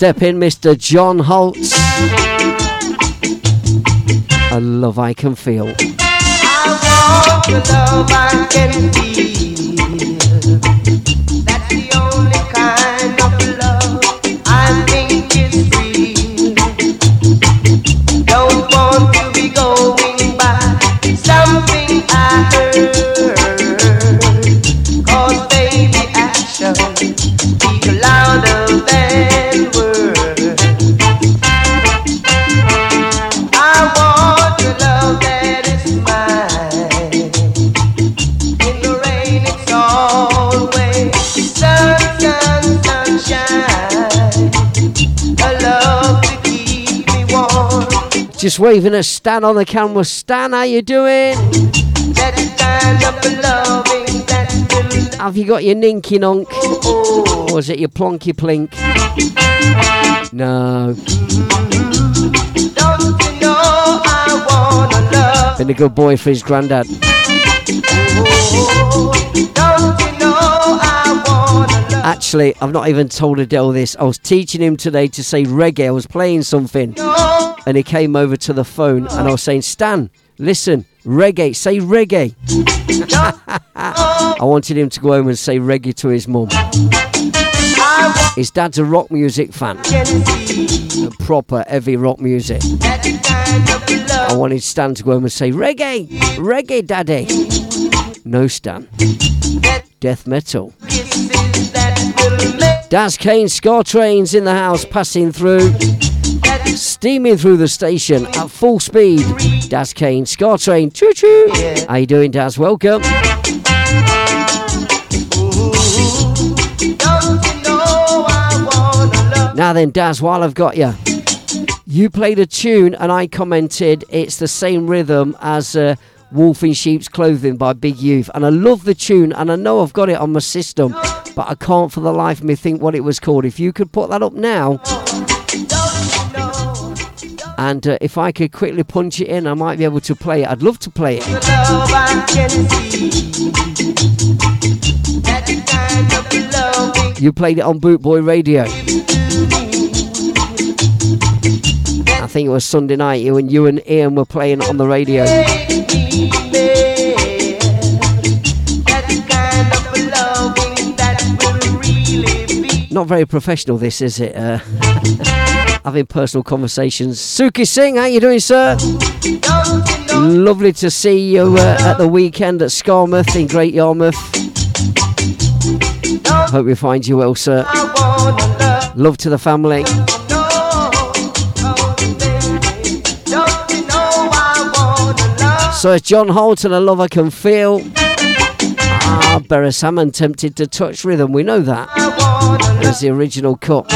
Step 0.00 0.22
in, 0.22 0.40
Mr. 0.40 0.78
John 0.78 1.18
Holt. 1.18 1.58
A 4.50 4.58
love 4.58 4.98
I 4.98 5.12
can 5.12 5.34
feel. 5.34 5.66
want 5.66 5.76
the 7.44 7.60
love 7.68 8.10
I 8.10 8.48
can 8.48 8.72
feel. 8.94 9.76
That's 11.44 11.68
the 11.68 11.92
only 12.00 12.40
kind 12.48 13.20
of 13.20 13.32
love 13.60 14.00
I 14.46 14.82
think 14.88 15.36
is 15.36 15.68
real. 15.76 16.54
Don't 18.24 18.72
want 18.72 19.12
to 19.16 19.22
be 19.34 19.50
going 19.50 20.38
by 20.38 20.56
something 21.12 21.92
I 22.08 22.48
heard. 22.54 22.96
Cause 25.04 25.46
baby 25.48 26.02
action 26.14 26.74
speak 26.96 27.39
Just 48.40 48.58
waving 48.58 48.94
at 48.94 49.04
Stan 49.04 49.44
on 49.44 49.56
the 49.56 49.66
camera. 49.66 50.02
Stan, 50.02 50.52
how 50.52 50.62
you 50.62 50.80
doing? 50.80 51.34
Have 55.18 55.36
you 55.36 55.44
got 55.44 55.62
your 55.62 55.74
ninky 55.74 56.18
nonk? 56.18 56.50
Or 57.52 57.58
is 57.58 57.68
it 57.68 57.78
your 57.78 57.90
plonky 57.90 58.32
plink? 58.32 58.72
No. 60.32 60.94
Been 65.58 65.68
a 65.68 65.74
good 65.74 65.94
boy 65.94 66.16
for 66.16 66.30
his 66.30 66.42
granddad. 66.42 66.86
Actually, 72.20 72.54
I've 72.60 72.70
not 72.70 72.86
even 72.90 73.08
told 73.08 73.40
Adele 73.40 73.72
this. 73.72 73.96
I 73.96 74.02
was 74.02 74.18
teaching 74.18 74.60
him 74.60 74.76
today 74.76 75.06
to 75.06 75.24
say 75.24 75.44
reggae. 75.44 75.86
I 75.86 75.90
was 75.90 76.06
playing 76.06 76.42
something, 76.42 76.94
and 77.64 77.78
he 77.78 77.82
came 77.82 78.14
over 78.14 78.36
to 78.36 78.52
the 78.52 78.62
phone, 78.62 79.06
and 79.06 79.26
I 79.26 79.30
was 79.30 79.42
saying, 79.42 79.62
Stan, 79.62 80.10
listen, 80.36 80.84
reggae, 81.06 81.56
say 81.56 81.78
reggae. 81.78 82.34
I 83.74 84.36
wanted 84.42 84.76
him 84.76 84.90
to 84.90 85.00
go 85.00 85.12
home 85.12 85.28
and 85.28 85.38
say 85.38 85.58
reggae 85.58 85.94
to 85.94 86.08
his 86.08 86.28
mum. 86.28 86.50
His 88.36 88.50
dad's 88.50 88.76
a 88.76 88.84
rock 88.84 89.10
music 89.10 89.54
fan, 89.54 89.78
a 89.78 91.10
proper 91.24 91.64
heavy 91.68 91.96
rock 91.96 92.20
music. 92.20 92.60
I 92.62 94.34
wanted 94.34 94.62
Stan 94.62 94.94
to 94.96 95.02
go 95.02 95.12
home 95.12 95.24
and 95.24 95.32
say 95.32 95.52
reggae, 95.52 96.06
reggae, 96.36 96.86
daddy. 96.86 97.26
No, 98.26 98.46
Stan. 98.46 98.86
Death 100.00 100.26
metal. 100.26 100.74
Daz 102.88 103.16
Kane 103.16 103.48
Ska 103.48 103.82
Trains 103.84 104.34
in 104.34 104.44
the 104.44 104.52
house, 104.52 104.84
passing 104.84 105.30
through, 105.30 105.72
steaming 106.76 107.36
through 107.36 107.56
the 107.56 107.68
station 107.68 108.26
at 108.36 108.50
full 108.50 108.80
speed. 108.80 109.24
Daz 109.68 109.92
Kane 109.92 110.26
Ska 110.26 110.58
Train, 110.58 110.90
choo 110.90 111.12
choo. 111.14 111.52
How 111.88 111.96
you 111.96 112.06
doing, 112.06 112.30
Daz? 112.30 112.58
Welcome. 112.58 113.02
Now 119.54 119.72
then, 119.74 119.90
Daz, 119.90 120.22
while 120.22 120.42
I've 120.42 120.54
got 120.54 120.76
you, 120.76 120.94
you 121.86 122.08
played 122.08 122.38
a 122.38 122.46
tune 122.46 122.94
and 122.94 123.12
I 123.12 123.26
commented 123.26 124.04
it's 124.08 124.38
the 124.38 124.48
same 124.48 124.88
rhythm 124.88 125.36
as 125.40 125.76
uh, 125.76 125.96
Wolf 126.32 126.62
in 126.62 126.72
Sheep's 126.72 127.08
Clothing 127.08 127.56
by 127.56 127.74
Big 127.74 127.98
Youth. 127.98 128.30
And 128.34 128.46
I 128.46 128.48
love 128.48 128.84
the 128.84 128.94
tune 128.94 129.32
and 129.32 129.52
I 129.52 129.56
know 129.56 129.82
I've 129.82 129.92
got 129.92 130.08
it 130.08 130.14
on 130.14 130.32
my 130.32 130.38
system, 130.40 130.94
but 131.40 131.48
I 131.48 131.54
can't 131.54 131.90
for 131.90 132.00
the 132.00 132.12
life 132.12 132.40
of 132.40 132.44
me 132.44 132.54
think 132.54 132.82
what 132.82 132.94
it 132.94 133.00
was 133.00 133.18
called. 133.18 133.46
If 133.46 133.58
you 133.58 133.72
could 133.72 133.92
put 133.92 134.10
that 134.10 134.22
up 134.22 134.34
now. 134.34 134.72
And 137.56 137.86
uh, 137.86 137.96
if 138.02 138.18
I 138.18 138.30
could 138.30 138.52
quickly 138.52 138.84
punch 138.84 139.22
it 139.22 139.28
in, 139.28 139.46
I 139.46 139.54
might 139.54 139.78
be 139.78 139.84
able 139.84 140.00
to 140.00 140.14
play 140.14 140.42
it. 140.42 140.50
I'd 140.50 140.62
love 140.62 140.78
to 140.80 140.90
play 140.90 141.18
it. 141.18 141.26
You 147.18 147.32
played 147.32 147.56
it 147.56 147.62
on 147.62 147.78
Boot 147.78 148.02
Boy 148.02 148.20
Radio. 148.20 148.64
I 152.18 152.26
think 152.28 152.48
it 152.48 152.50
was 152.50 152.66
Sunday 152.66 152.96
night. 152.96 153.22
You 153.22 153.38
and 153.38 153.50
you 153.50 153.64
and 153.64 153.80
Ian 153.88 154.14
were 154.14 154.26
playing 154.26 154.60
on 154.60 154.76
the 154.76 154.86
radio. 154.86 155.24
Not 162.92 163.06
very 163.06 163.24
professional, 163.24 163.78
this 163.78 164.00
is 164.00 164.18
it? 164.18 164.34
Uh, 164.34 164.58
having 165.84 166.06
personal 166.06 166.42
conversations. 166.42 167.20
Suki 167.20 167.64
Singh, 167.66 167.94
how 167.94 168.06
you 168.06 168.18
doing, 168.18 168.40
sir? 168.40 168.76
Lovely 170.14 170.72
to 170.72 170.90
see 170.90 171.32
you 171.32 171.56
uh, 171.56 171.76
at 171.80 171.98
the 171.98 172.08
weekend 172.08 172.62
at 172.62 172.70
Skamouth 172.70 173.36
in 173.38 173.46
Great 173.46 173.74
Yarmouth. 173.74 174.16
Hope 176.50 176.66
we 176.66 176.74
find 176.74 177.06
you 177.06 177.18
well, 177.18 177.36
sir. 177.36 177.62
Love 178.96 179.16
to 179.18 179.30
the 179.30 179.38
family. 179.38 179.84
So 185.74 185.92
it's 185.92 186.06
John 186.06 186.28
Holt 186.28 186.64
and 186.64 186.74
a 186.74 186.80
love 186.80 186.98
I 186.98 187.06
can 187.06 187.30
feel. 187.30 187.80
Ah, 189.12 189.40
Beres 189.42 189.82
Hammond 189.82 190.14
tempted 190.14 190.54
to 190.56 190.68
touch 190.68 191.04
rhythm. 191.04 191.32
We 191.32 191.42
know 191.42 191.60
that. 191.60 191.88
There's 192.80 193.00
the 193.00 193.08
original 193.10 193.56
cut. 193.56 193.90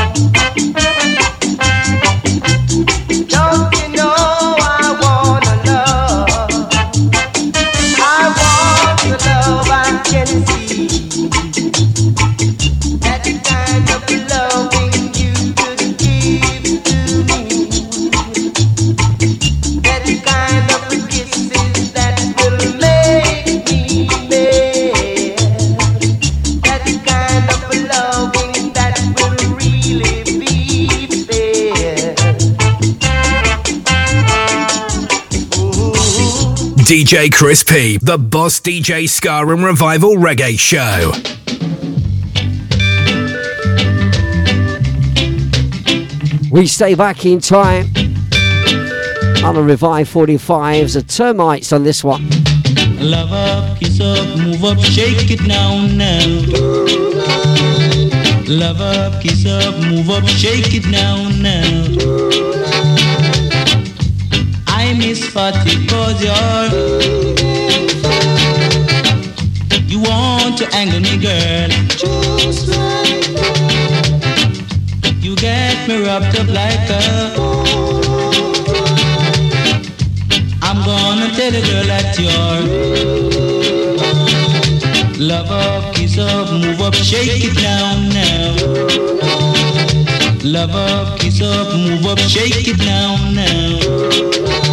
DJ 36.85 37.33
Chris 37.33 37.65
P, 37.65 37.97
the 37.97 38.19
Boss 38.19 38.61
DJ 38.61 39.09
Ska 39.09 39.39
and 39.49 39.65
Revival 39.65 40.17
Reggae 40.17 40.59
Show. 40.59 41.13
We 46.53 46.67
stay 46.67 46.95
back 46.95 47.25
in 47.25 47.41
time 47.41 47.87
on 49.43 49.57
a 49.57 49.63
Revive 49.63 50.11
45s, 50.11 50.97
a 50.97 51.03
termites 51.03 51.73
on 51.73 51.85
this 51.85 52.05
one. 52.05 52.29
Love 52.99 53.33
up, 53.33 53.79
kiss 53.79 53.99
up, 54.03 54.39
move 54.39 54.63
up, 54.63 54.79
shake 54.79 55.31
it 55.31 55.41
now, 55.47 55.87
now. 55.87 56.27
Love 58.47 58.83
up, 58.83 59.23
kiss 59.23 59.47
up, 59.47 59.75
move 59.87 60.11
up, 60.11 60.25
shake 60.29 60.75
it 60.75 60.87
now, 60.91 61.31
now. 61.31 62.64
Fatty 65.13 65.87
cause 65.87 66.23
you're. 66.25 66.71
You 69.87 70.01
want 70.01 70.57
to 70.59 70.67
angle 70.75 71.01
me, 71.01 71.19
girl. 71.19 71.69
Just 71.91 72.69
like 72.69 73.19
You 75.23 75.37
get 75.37 75.87
me 75.87 76.03
wrapped 76.07 76.39
up 76.41 76.49
like 76.49 76.89
a. 76.89 77.45
I'm 80.63 80.83
gonna 80.87 81.29
tell 81.37 81.51
the 81.51 81.61
girl 81.61 81.85
that 81.85 82.19
you're 82.19 82.63
Love 85.19 85.51
up, 85.51 85.95
kiss 85.95 86.17
up, 86.19 86.51
move 86.51 86.81
up, 86.81 86.95
shake 86.95 87.45
it 87.45 87.55
down 87.61 88.09
now 88.09 88.57
Love 90.43 90.75
up, 90.75 91.21
kiss 91.21 91.43
up, 91.43 91.75
move 91.75 92.07
up, 92.07 92.19
shake 92.19 92.67
it 92.67 92.79
down 92.79 93.35
now 93.35 94.64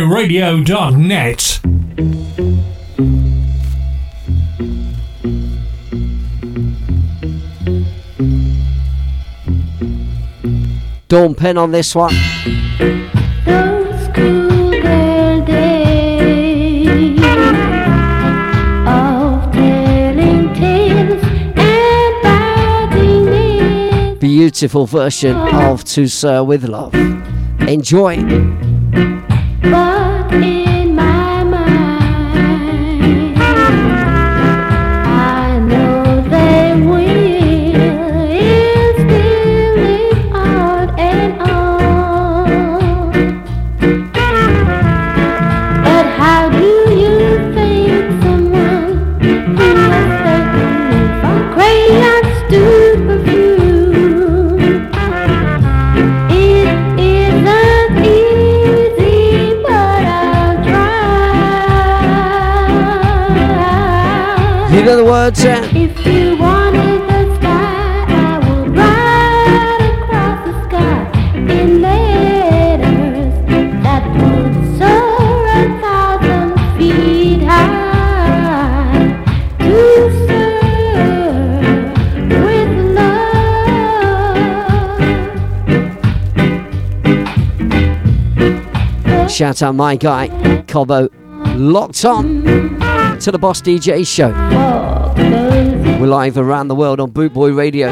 bootboyradio.net. 0.00 1.60
Dawn 11.08 11.34
Penn 11.34 11.58
on 11.58 11.72
this 11.72 11.94
one. 11.94 12.14
Beautiful 24.20 24.86
version 24.86 25.36
of 25.36 25.84
To 25.84 26.06
Sir 26.06 26.44
with 26.44 26.64
Love. 26.64 26.94
Enjoy. 27.68 28.16
Shout 89.40 89.62
out 89.62 89.74
my 89.74 89.96
guy, 89.96 90.28
Cobo, 90.68 91.08
locked 91.56 92.04
on 92.04 92.42
to 93.20 93.32
the 93.32 93.38
Boss 93.40 93.62
DJ 93.62 94.06
show. 94.06 94.28
We're 95.98 96.08
live 96.08 96.36
around 96.36 96.68
the 96.68 96.74
world 96.74 97.00
on 97.00 97.10
Boot 97.10 97.32
Boy 97.32 97.50
Radio. 97.50 97.88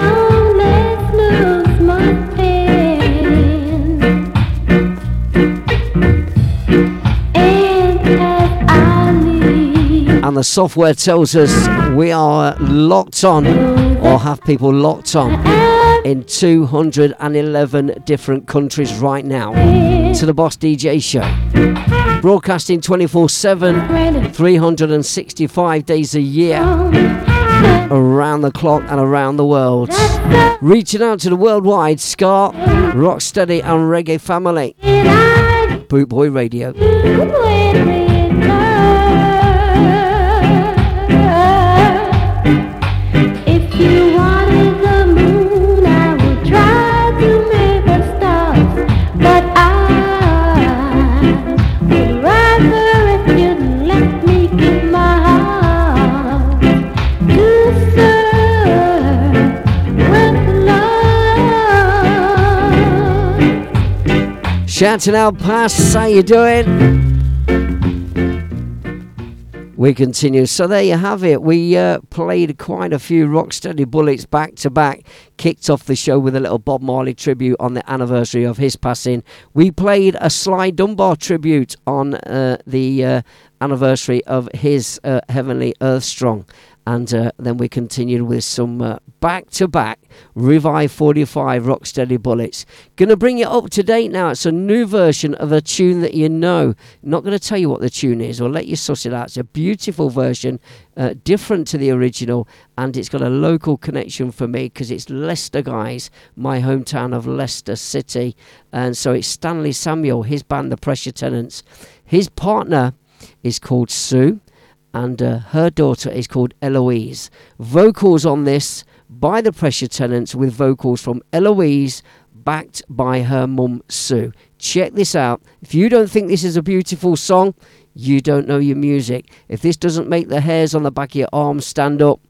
And 10.23 10.37
the 10.37 10.45
software 10.45 10.93
tells 10.93 11.35
us 11.35 11.51
we 11.95 12.13
are 12.13 12.57
locked 12.61 13.25
on, 13.25 13.47
or 13.47 14.19
have 14.19 14.43
people 14.43 14.71
locked 14.71 15.17
on, 15.17 15.33
in 16.09 16.25
211 16.25 18.03
different 18.07 18.47
countries 18.47 18.95
right 18.95 19.27
now 19.27 19.53
to 20.15 20.25
the 20.25 20.33
Boss 20.33 20.57
DJ 20.57 21.03
show. 21.03 21.21
Broadcasting 22.23 22.81
24 22.81 23.29
7, 23.29 24.33
365 24.33 25.85
days 25.85 26.15
a 26.15 26.21
year, 26.23 26.63
around 27.91 28.41
the 28.41 28.51
clock 28.51 28.83
and 28.89 28.99
around 28.99 29.37
the 29.37 29.45
world. 29.45 29.91
Reaching 30.63 31.03
out 31.03 31.21
to 31.21 31.29
the 31.29 31.37
worldwide 31.37 32.01
ska, 32.01 32.53
rocksteady, 32.95 33.63
and 33.63 33.91
reggae 33.91 34.19
family. 34.19 34.75
Boot 35.89 36.09
Boy 36.09 36.31
Radio. 36.31 36.73
To 57.73 57.81
serve 57.95 59.55
with 60.11 60.39
love. 60.67 60.99
Shouting 64.69 65.15
out 65.15 65.39
past, 65.39 65.95
how 65.95 66.07
you 66.07 66.23
doing? 66.23 66.99
We 69.79 69.95
continue. 69.95 70.45
So 70.47 70.67
there 70.67 70.83
you 70.83 70.97
have 70.97 71.23
it. 71.23 71.41
We 71.41 71.77
uh, 71.77 72.01
played 72.11 72.59
quite 72.59 72.93
a 72.93 72.99
few 72.99 73.29
Rocksteady 73.29 73.87
Bullets 73.87 74.27
back 74.27 74.57
to 74.57 74.71
back. 74.71 75.03
Kicked 75.37 75.71
off 75.71 75.85
the 75.85 75.95
show 75.95 76.19
with 76.19 76.35
a 76.35 76.41
little 76.41 76.59
Bob 76.59 76.83
Marley 76.83 77.15
tribute 77.15 77.55
on 77.61 77.75
the 77.75 77.89
anniversary 77.89 78.43
of 78.43 78.57
his 78.57 78.75
passing. 78.75 79.23
We 79.55 79.71
played 79.71 80.17
a 80.21 80.31
Sly 80.31 80.71
Dunbar 80.71 81.15
tribute 81.15 81.77
on 81.87 82.15
uh, 82.15 82.57
the 82.67 83.05
uh, 83.05 83.23
anniversary 83.61 84.25
of 84.25 84.49
his 84.53 85.01
uh, 85.05 85.21
Heavenly 85.29 85.77
Earth 85.81 86.03
Strong. 86.03 86.47
And 86.89 87.13
uh, 87.13 87.33
then 87.37 87.59
we 87.59 87.69
continued 87.69 88.23
with 88.23 88.45
some 88.45 88.99
back 89.21 89.51
to 89.51 89.69
back 89.69 90.01
Revive 90.35 90.91
45 90.91 91.65
Rocksteady 91.65 92.19
Bullets. 92.19 92.65
Gonna 92.97 93.15
bring 93.15 93.37
it 93.37 93.47
up 93.47 93.69
to 93.73 93.83
date 93.83 94.11
now. 94.11 94.31
It's 94.31 94.47
a 94.47 94.53
new 94.53 94.87
version 94.87 95.35
of 95.35 95.53
a 95.53 95.61
tune 95.61 96.01
that 96.01 96.15
you 96.15 96.31
know. 96.31 96.75
Not 97.03 97.25
gonna 97.25 97.39
tell 97.39 97.59
you 97.59 97.69
what 97.69 97.83
the 97.83 97.91
tune 97.91 98.23
is, 98.23 98.41
or 98.41 98.49
let 98.49 98.69
you 98.69 98.75
suss 98.75 99.05
it 99.05 99.13
out. 99.13 99.27
It's 99.27 99.37
a 99.37 99.45
beautiful 99.45 100.09
version, 100.09 100.61
uh, 100.97 101.13
different 101.25 101.67
to 101.69 101.77
the 101.77 101.91
original, 101.91 102.49
and 102.79 102.97
it's 102.97 103.11
got 103.11 103.21
a 103.21 103.29
local 103.29 103.77
connection 103.77 104.31
for 104.31 104.49
me 104.49 104.71
because 104.71 104.91
it's 104.91 105.11
Leicester, 105.11 105.61
guys, 105.61 106.11
my 106.37 106.59
hometown 106.63 107.15
of 107.15 107.27
Leicester 107.27 107.77
City. 107.77 108.35
And 108.73 108.97
so 108.97 109.13
it's 109.13 109.29
Stanley 109.29 109.73
Samuel, 109.73 110.23
his 110.23 110.43
band, 110.43 110.73
The 110.73 110.79
Pressure 110.79 111.13
Tenants. 111.13 111.63
His 112.03 112.31
partner 112.31 112.95
is 113.43 113.59
called 113.59 113.91
Sue 113.91 114.41
and 114.95 115.23
uh, 115.23 115.39
her 115.39 115.71
daughter 115.71 116.11
is 116.11 116.27
called 116.27 116.55
Eloise. 116.63 117.31
Vocals 117.59 118.25
on 118.25 118.45
this 118.45 118.85
by 119.09 119.41
the 119.41 119.53
Pressure 119.53 119.89
Tenants 119.89 120.35
with 120.35 120.53
vocals 120.53 121.03
from 121.03 121.23
Eloise 121.33 122.03
backed 122.33 122.83
by 122.89 123.23
her 123.23 123.47
mum 123.47 123.83
Sue. 123.89 124.33
Check 124.59 124.95
this 124.95 125.15
out. 125.15 125.43
If 125.61 125.75
you 125.75 125.89
don't 125.89 126.11
think 126.11 126.29
this 126.29 126.45
is 126.45 126.57
a 126.57 126.63
beautiful 126.63 127.17
song, 127.17 127.55
you 127.95 128.21
don't 128.21 128.49
know 128.49 128.59
your 128.59 128.77
music. 128.77 129.31
If 129.49 129.61
this 129.61 129.77
doesn't 129.77 130.09
make 130.09 130.29
the 130.29 130.41
hairs 130.41 130.75
on 130.75 130.83
the 130.83 130.91
back 130.91 131.11
of 131.11 131.17
your 131.17 131.29
arms 131.33 131.67
stand 131.67 132.01
up, 132.01 132.21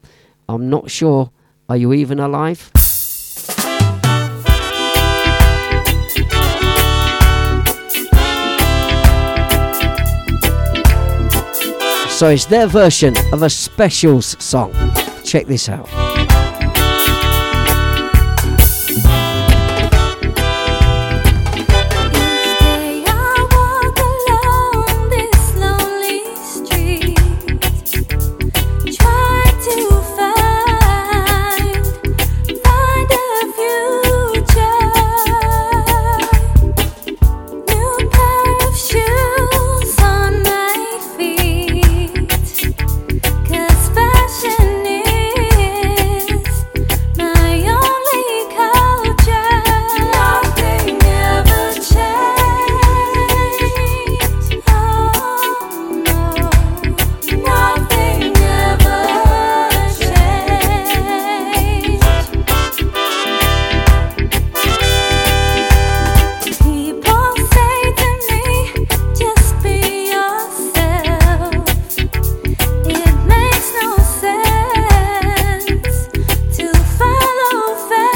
I'm 0.47 0.69
not 0.69 0.89
sure. 0.89 1.31
Are 1.69 1.77
you 1.77 1.93
even 1.93 2.19
alive? 2.19 2.71
So 12.19 12.27
it's 12.27 12.43
their 12.43 12.67
version 12.67 13.15
of 13.31 13.43
a 13.43 13.49
specials 13.49 14.35
song. 14.43 14.73
Check 15.23 15.45
this 15.45 15.69
out. 15.69 16.08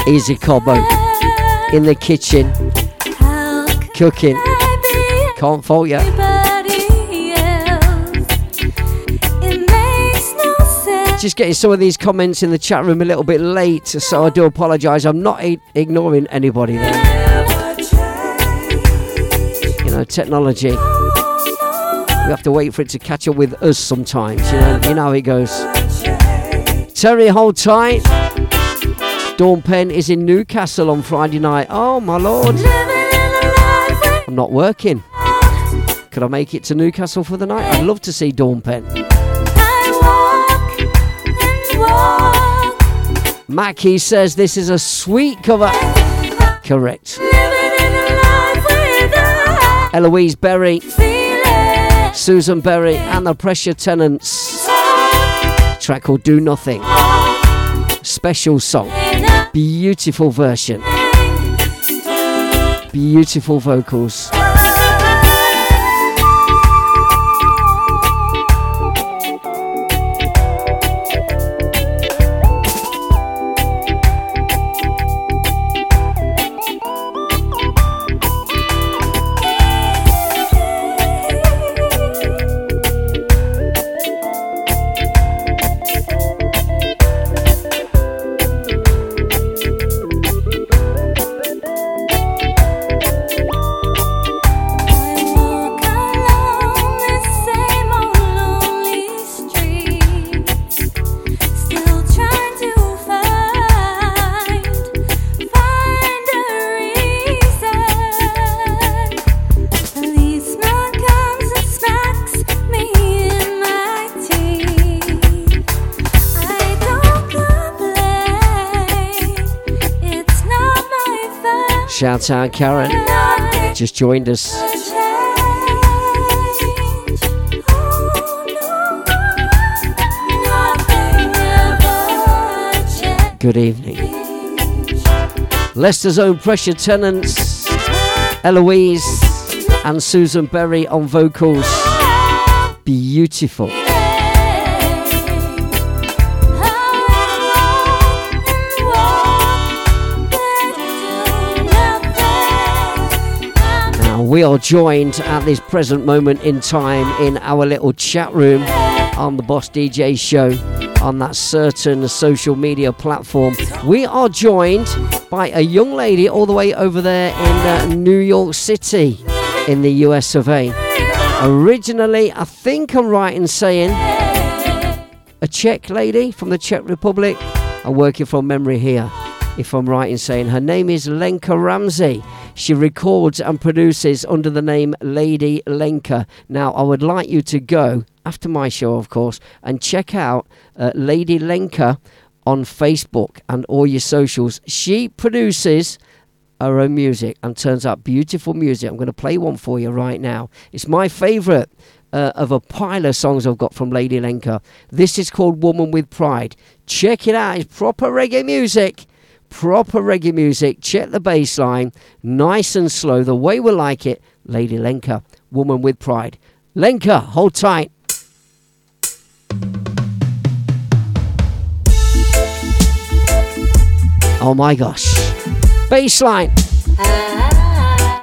Easy 0.06 0.36
Cobbo 0.36 0.74
in 1.72 1.84
the 1.84 1.94
kitchen, 1.94 2.52
cooking. 3.94 4.36
Can't 5.38 5.64
fault 5.64 5.88
ya. 5.88 6.00
Just 11.20 11.36
getting 11.36 11.54
some 11.54 11.70
of 11.72 11.78
these 11.78 11.96
comments 11.96 12.42
in 12.42 12.50
the 12.50 12.58
chat 12.58 12.84
room 12.84 13.00
a 13.00 13.04
little 13.06 13.24
bit 13.24 13.40
late, 13.40 13.86
so 13.86 14.24
I 14.26 14.30
do 14.30 14.44
apologise. 14.44 15.06
I'm 15.06 15.22
not 15.22 15.40
i- 15.40 15.56
ignoring 15.74 16.26
anybody 16.26 16.76
there. 16.76 17.74
You 19.84 19.90
know, 19.90 20.04
technology. 20.04 20.70
We 20.72 22.30
have 22.30 22.42
to 22.42 22.52
wait 22.52 22.74
for 22.74 22.82
it 22.82 22.90
to 22.90 22.98
catch 22.98 23.26
up 23.26 23.36
with 23.36 23.54
us 23.62 23.78
sometimes. 23.78 24.42
You 24.52 24.60
know, 24.60 24.80
you 24.88 24.94
know 24.94 25.02
how 25.04 25.12
it 25.12 25.22
goes. 25.22 25.50
Terry, 26.94 27.28
hold 27.28 27.56
tight. 27.56 28.02
Dawn 29.36 29.62
Penn 29.62 29.90
is 29.90 30.10
in 30.10 30.24
Newcastle 30.24 30.90
on 30.90 31.02
Friday 31.02 31.40
night. 31.40 31.66
Oh 31.68 31.98
my 31.98 32.18
lord. 32.18 32.54
I'm 34.28 34.34
not 34.36 34.52
working. 34.52 35.02
Could 36.12 36.22
I 36.22 36.28
make 36.28 36.54
it 36.54 36.62
to 36.64 36.76
Newcastle 36.76 37.24
for 37.24 37.36
the 37.36 37.44
night? 37.44 37.64
I'd 37.64 37.84
love 37.84 38.00
to 38.02 38.12
see 38.12 38.30
Dawn 38.30 38.60
Penn. 38.60 38.84
Mackie 43.48 43.98
says 43.98 44.36
this 44.36 44.56
is 44.56 44.68
a 44.68 44.78
sweet 44.78 45.42
cover. 45.42 45.70
Correct. 46.62 47.18
Eloise 49.92 50.36
Berry, 50.36 50.78
Susan 52.14 52.60
Berry, 52.60 52.96
and 52.96 53.26
the 53.26 53.34
Pressure 53.34 53.74
Tenants. 53.74 54.64
Track 55.80 56.04
called 56.04 56.22
Do 56.22 56.38
Nothing. 56.38 56.82
Special 58.04 58.60
song. 58.60 58.90
Beautiful 59.54 60.32
version. 60.32 60.82
Beautiful 62.90 63.60
vocals. 63.60 64.28
Shout 122.24 122.46
out 122.46 122.52
Karen. 122.54 123.74
Just 123.74 123.94
joined 123.94 124.30
us. 124.30 124.50
Good 133.40 133.58
evening. 133.58 133.98
Leicester's 135.74 136.18
own 136.18 136.38
pressure 136.38 136.72
tenants, 136.72 137.68
Eloise 138.42 139.04
and 139.84 140.02
Susan 140.02 140.46
Berry 140.46 140.86
on 140.86 141.06
vocals. 141.06 141.66
Beautiful. 142.84 143.83
We 154.34 154.42
are 154.42 154.58
joined 154.58 155.20
at 155.20 155.44
this 155.44 155.60
present 155.60 156.04
moment 156.04 156.42
in 156.42 156.58
time 156.58 157.06
in 157.22 157.38
our 157.38 157.64
little 157.64 157.92
chat 157.92 158.34
room 158.34 158.64
on 159.16 159.36
the 159.36 159.44
Boss 159.44 159.70
DJ 159.70 160.18
show 160.18 160.50
on 161.00 161.20
that 161.20 161.36
certain 161.36 162.08
social 162.08 162.56
media 162.56 162.92
platform. 162.92 163.54
We 163.86 164.04
are 164.06 164.28
joined 164.28 164.88
by 165.30 165.50
a 165.50 165.60
young 165.60 165.92
lady 165.92 166.28
all 166.28 166.46
the 166.46 166.52
way 166.52 166.74
over 166.74 167.00
there 167.00 167.30
in 167.30 167.92
uh, 167.92 167.94
New 167.94 168.18
York 168.18 168.54
City 168.54 169.24
in 169.68 169.82
the 169.82 169.92
US 170.08 170.34
of 170.34 170.48
A. 170.48 170.72
Originally, 171.44 172.32
I 172.32 172.42
think 172.42 172.92
I'm 172.96 173.06
right 173.06 173.36
in 173.36 173.46
saying 173.46 173.92
a 175.42 175.46
Czech 175.48 175.90
lady 175.90 176.32
from 176.32 176.48
the 176.48 176.58
Czech 176.58 176.82
Republic. 176.88 177.36
I'm 177.84 177.94
working 177.94 178.26
from 178.26 178.48
memory 178.48 178.80
here, 178.80 179.08
if 179.56 179.72
I'm 179.72 179.88
right 179.88 180.10
in 180.10 180.18
saying 180.18 180.48
her 180.48 180.60
name 180.60 180.90
is 180.90 181.06
Lenka 181.06 181.56
Ramsey. 181.56 182.22
She 182.54 182.74
records 182.74 183.40
and 183.40 183.60
produces 183.60 184.24
under 184.24 184.50
the 184.50 184.62
name 184.62 184.94
Lady 185.00 185.62
Lenka. 185.66 186.26
Now, 186.48 186.72
I 186.72 186.82
would 186.82 187.02
like 187.02 187.28
you 187.28 187.40
to 187.42 187.60
go 187.60 188.04
after 188.26 188.48
my 188.48 188.68
show, 188.68 188.96
of 188.96 189.10
course, 189.10 189.38
and 189.62 189.80
check 189.80 190.14
out 190.14 190.48
uh, 190.76 190.90
Lady 190.94 191.38
Lenka 191.38 192.00
on 192.46 192.64
Facebook 192.64 193.40
and 193.48 193.64
all 193.66 193.86
your 193.86 194.00
socials. 194.00 194.60
She 194.66 195.08
produces 195.08 195.98
her 196.60 196.80
own 196.80 196.94
music 196.94 197.36
and 197.42 197.56
turns 197.56 197.86
out 197.86 198.02
beautiful 198.02 198.54
music. 198.54 198.90
I'm 198.90 198.96
going 198.96 199.06
to 199.06 199.12
play 199.12 199.38
one 199.38 199.56
for 199.56 199.78
you 199.78 199.90
right 199.90 200.20
now. 200.20 200.50
It's 200.72 200.88
my 200.88 201.08
favourite 201.08 201.68
uh, 202.12 202.32
of 202.34 202.50
a 202.50 202.60
pile 202.60 203.06
of 203.06 203.14
songs 203.16 203.46
I've 203.46 203.58
got 203.58 203.74
from 203.74 203.90
Lady 203.90 204.20
Lenka. 204.20 204.60
This 204.90 205.18
is 205.18 205.30
called 205.30 205.62
Woman 205.62 205.90
with 205.90 206.10
Pride. 206.10 206.56
Check 206.86 207.28
it 207.28 207.34
out. 207.34 207.58
It's 207.58 207.76
proper 207.76 208.10
reggae 208.10 208.44
music. 208.44 209.06
Proper 209.54 210.00
reggae 210.00 210.34
music. 210.34 210.78
Check 210.80 211.10
the 211.10 211.20
bass 211.20 211.58
line. 211.58 211.92
Nice 212.24 212.74
and 212.74 212.90
slow, 212.90 213.22
the 213.22 213.36
way 213.36 213.60
we 213.60 213.70
like 213.70 214.04
it. 214.04 214.20
Lady 214.44 214.76
Lenka, 214.76 215.22
Woman 215.52 215.80
with 215.80 216.00
Pride. 216.00 216.36
Lenka, 216.74 217.20
hold 217.20 217.54
tight. 217.54 217.92
Oh 224.42 224.54
my 224.56 224.74
gosh. 224.74 225.14
Bassline. 225.88 226.50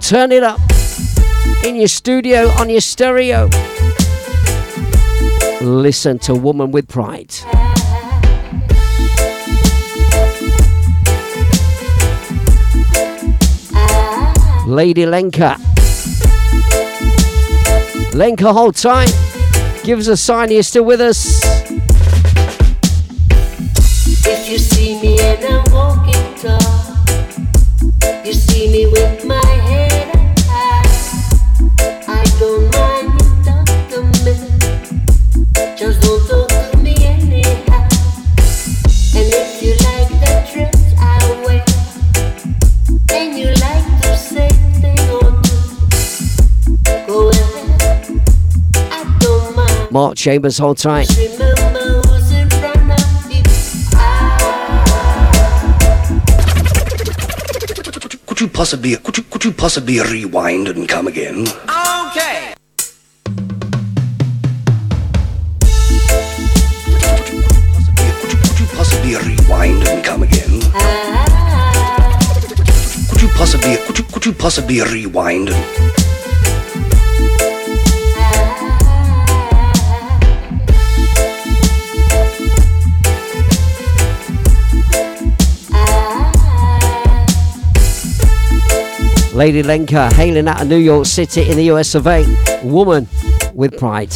Turn 0.06 0.34
it 0.34 0.44
up. 0.44 0.60
In 1.66 1.78
your 1.78 1.88
studio, 1.88 2.49
on 2.60 2.70
your 2.70 2.82
stereo. 2.82 3.49
Listen 5.62 6.20
to 6.20 6.36
Woman 6.36 6.72
with 6.72 6.90
Pride. 6.90 7.34
Lady 14.66 15.06
Lenka. 15.06 15.58
Lenka, 18.14 18.54
hold 18.54 18.76
tight. 18.76 19.12
Give 19.84 20.00
us 20.00 20.08
a 20.08 20.18
sign 20.18 20.52
you're 20.52 20.64
still 20.64 20.84
with 20.84 21.02
us. 21.02 21.42
If 24.28 24.50
you 24.50 24.58
see 24.58 25.02
me 25.02 25.20
and 25.20 25.44
I'm 25.46 25.72
walking 25.74 26.36
tall, 26.36 26.96
you 28.24 28.34
see 28.34 28.72
me 28.72 28.86
with 28.86 29.26
my 29.26 29.51
Mark 49.92 50.16
Chambers, 50.16 50.58
hold 50.58 50.78
tight. 50.78 51.10
Remember 51.18 51.54
who's 52.08 52.32
in 52.32 52.50
front 52.50 52.92
of 52.92 53.30
you. 53.30 53.44
Could 58.26 58.40
you 58.40 58.48
possibly 58.48 58.96
could 58.96 59.18
you 59.18 59.24
could 59.24 59.44
you 59.44 59.52
possibly 59.52 60.00
rewind 60.00 60.70
and 60.70 60.88
come 60.88 61.08
again? 61.08 61.42
Okay. 61.42 62.54
Could 68.48 68.60
you 68.62 68.68
possibly 68.68 69.16
rewind 69.16 69.86
and 69.90 70.02
come 70.06 70.24
again? 70.24 70.62
Could 73.10 73.22
you 73.22 73.28
possibly 73.36 73.76
could 73.86 73.98
you 73.98 74.06
could 74.06 74.26
you 74.26 74.32
possibly 74.32 74.82
rewind? 74.82 75.50
Lady 89.42 89.64
Lenka 89.64 90.14
hailing 90.14 90.48
out 90.48 90.62
of 90.62 90.68
New 90.68 90.78
York 90.78 91.08
City 91.08 91.50
in 91.50 91.58
the 91.58 91.64
US 91.72 91.96
of 91.96 92.06
A. 92.06 92.24
Woman 92.64 93.08
with 93.56 93.76
pride. 93.76 94.12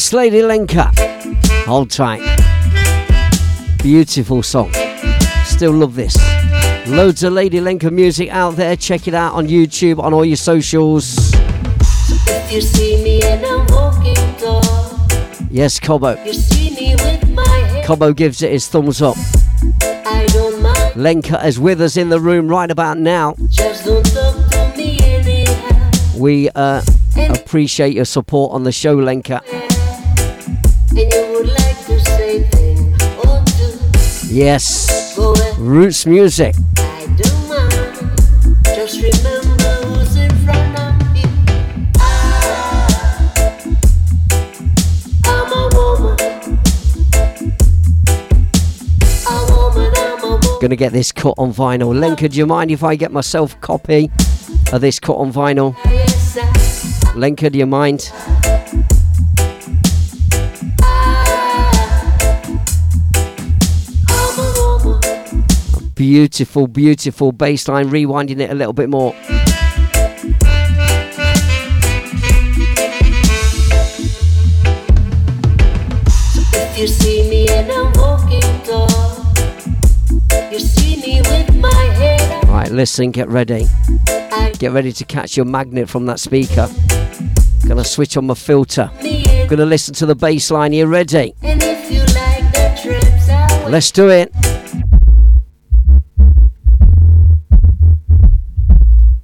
Yes, 0.00 0.14
Lady 0.14 0.40
Lenka. 0.40 0.90
Hold 1.66 1.90
tight. 1.90 2.22
Beautiful 3.82 4.42
song. 4.42 4.72
Still 5.44 5.72
love 5.72 5.94
this. 5.94 6.16
Loads 6.88 7.22
of 7.22 7.34
Lady 7.34 7.60
Lenka 7.60 7.90
music 7.90 8.30
out 8.30 8.56
there. 8.56 8.76
Check 8.76 9.08
it 9.08 9.12
out 9.12 9.34
on 9.34 9.46
YouTube, 9.46 9.98
on 9.98 10.14
all 10.14 10.24
your 10.24 10.38
socials. 10.38 11.32
If 11.34 12.50
you 12.50 12.62
see 12.62 13.04
me 13.04 13.20
and 13.24 13.44
I'm 13.44 13.66
walking 13.66 14.14
tall, 14.38 14.62
Yes, 15.50 15.78
Cobo. 15.78 16.16
you 16.24 16.32
see 16.32 16.70
me 16.74 16.94
with 16.96 17.28
my. 17.28 17.82
Cobo 17.84 18.14
gives 18.14 18.40
it 18.40 18.52
his 18.52 18.66
thumbs 18.68 19.02
up. 19.02 19.18
I 19.82 20.26
don't 20.32 20.62
mind, 20.62 20.96
Lenka 20.96 21.46
is 21.46 21.60
with 21.60 21.78
us 21.82 21.98
in 21.98 22.08
the 22.08 22.20
room 22.20 22.48
right 22.48 22.70
about 22.70 22.96
now. 22.96 23.34
just 23.50 23.84
don't 23.84 24.02
talk 24.06 24.50
to 24.50 24.72
me. 24.78 25.44
We 26.18 26.48
uh, 26.54 26.80
appreciate 27.28 27.94
your 27.94 28.06
support 28.06 28.52
on 28.52 28.64
the 28.64 28.72
show, 28.72 28.94
Lenka. 28.94 29.42
I'm 45.26 45.52
a 45.52 45.68
woman. 45.74 46.16
Gonna 50.60 50.76
get 50.76 50.92
this 50.92 51.10
cut 51.10 51.34
on 51.36 51.52
vinyl. 51.52 51.92
Lenka, 51.98 52.28
do 52.28 52.38
you 52.38 52.46
mind 52.46 52.70
if 52.70 52.84
I 52.84 52.94
get 52.94 53.10
myself 53.10 53.54
a 53.54 53.58
copy 53.58 54.12
of 54.72 54.80
this 54.80 55.00
cut 55.00 55.16
on 55.16 55.32
vinyl? 55.32 55.74
Yes, 55.86 57.16
Lenka, 57.16 57.50
do 57.50 57.58
you 57.58 57.66
mind? 57.66 58.12
Beautiful, 66.00 66.66
beautiful 66.66 67.30
bass 67.30 67.68
line. 67.68 67.90
Rewinding 67.90 68.40
it 68.40 68.50
a 68.50 68.54
little 68.54 68.72
bit 68.72 68.88
more. 68.88 69.14
If 76.54 76.78
you 76.78 76.86
see 76.86 77.28
me 77.28 77.48
and 77.50 77.70
I'm 77.70 77.92
walking 77.98 78.40
tall, 78.64 79.26
you 80.50 80.58
see 80.58 80.96
me 81.02 81.20
with 81.20 81.54
my 81.60 81.68
head. 81.68 82.48
Right, 82.48 82.70
listen, 82.70 83.10
get 83.10 83.28
ready. 83.28 83.66
Get 84.58 84.72
ready 84.72 84.92
to 84.92 85.04
catch 85.04 85.36
your 85.36 85.44
magnet 85.44 85.90
from 85.90 86.06
that 86.06 86.18
speaker. 86.18 86.70
Gonna 87.68 87.84
switch 87.84 88.16
on 88.16 88.24
my 88.24 88.32
filter. 88.32 88.90
Gonna 89.50 89.66
listen 89.66 89.92
to 89.96 90.06
the 90.06 90.14
bass 90.14 90.50
line. 90.50 90.72
You 90.72 90.86
ready? 90.86 91.34
And 91.42 91.62
if 91.62 91.90
you 91.92 92.00
like 92.14 92.50
the 92.54 92.80
trips 92.80 93.70
Let's 93.70 93.90
do 93.90 94.08
it. 94.08 94.32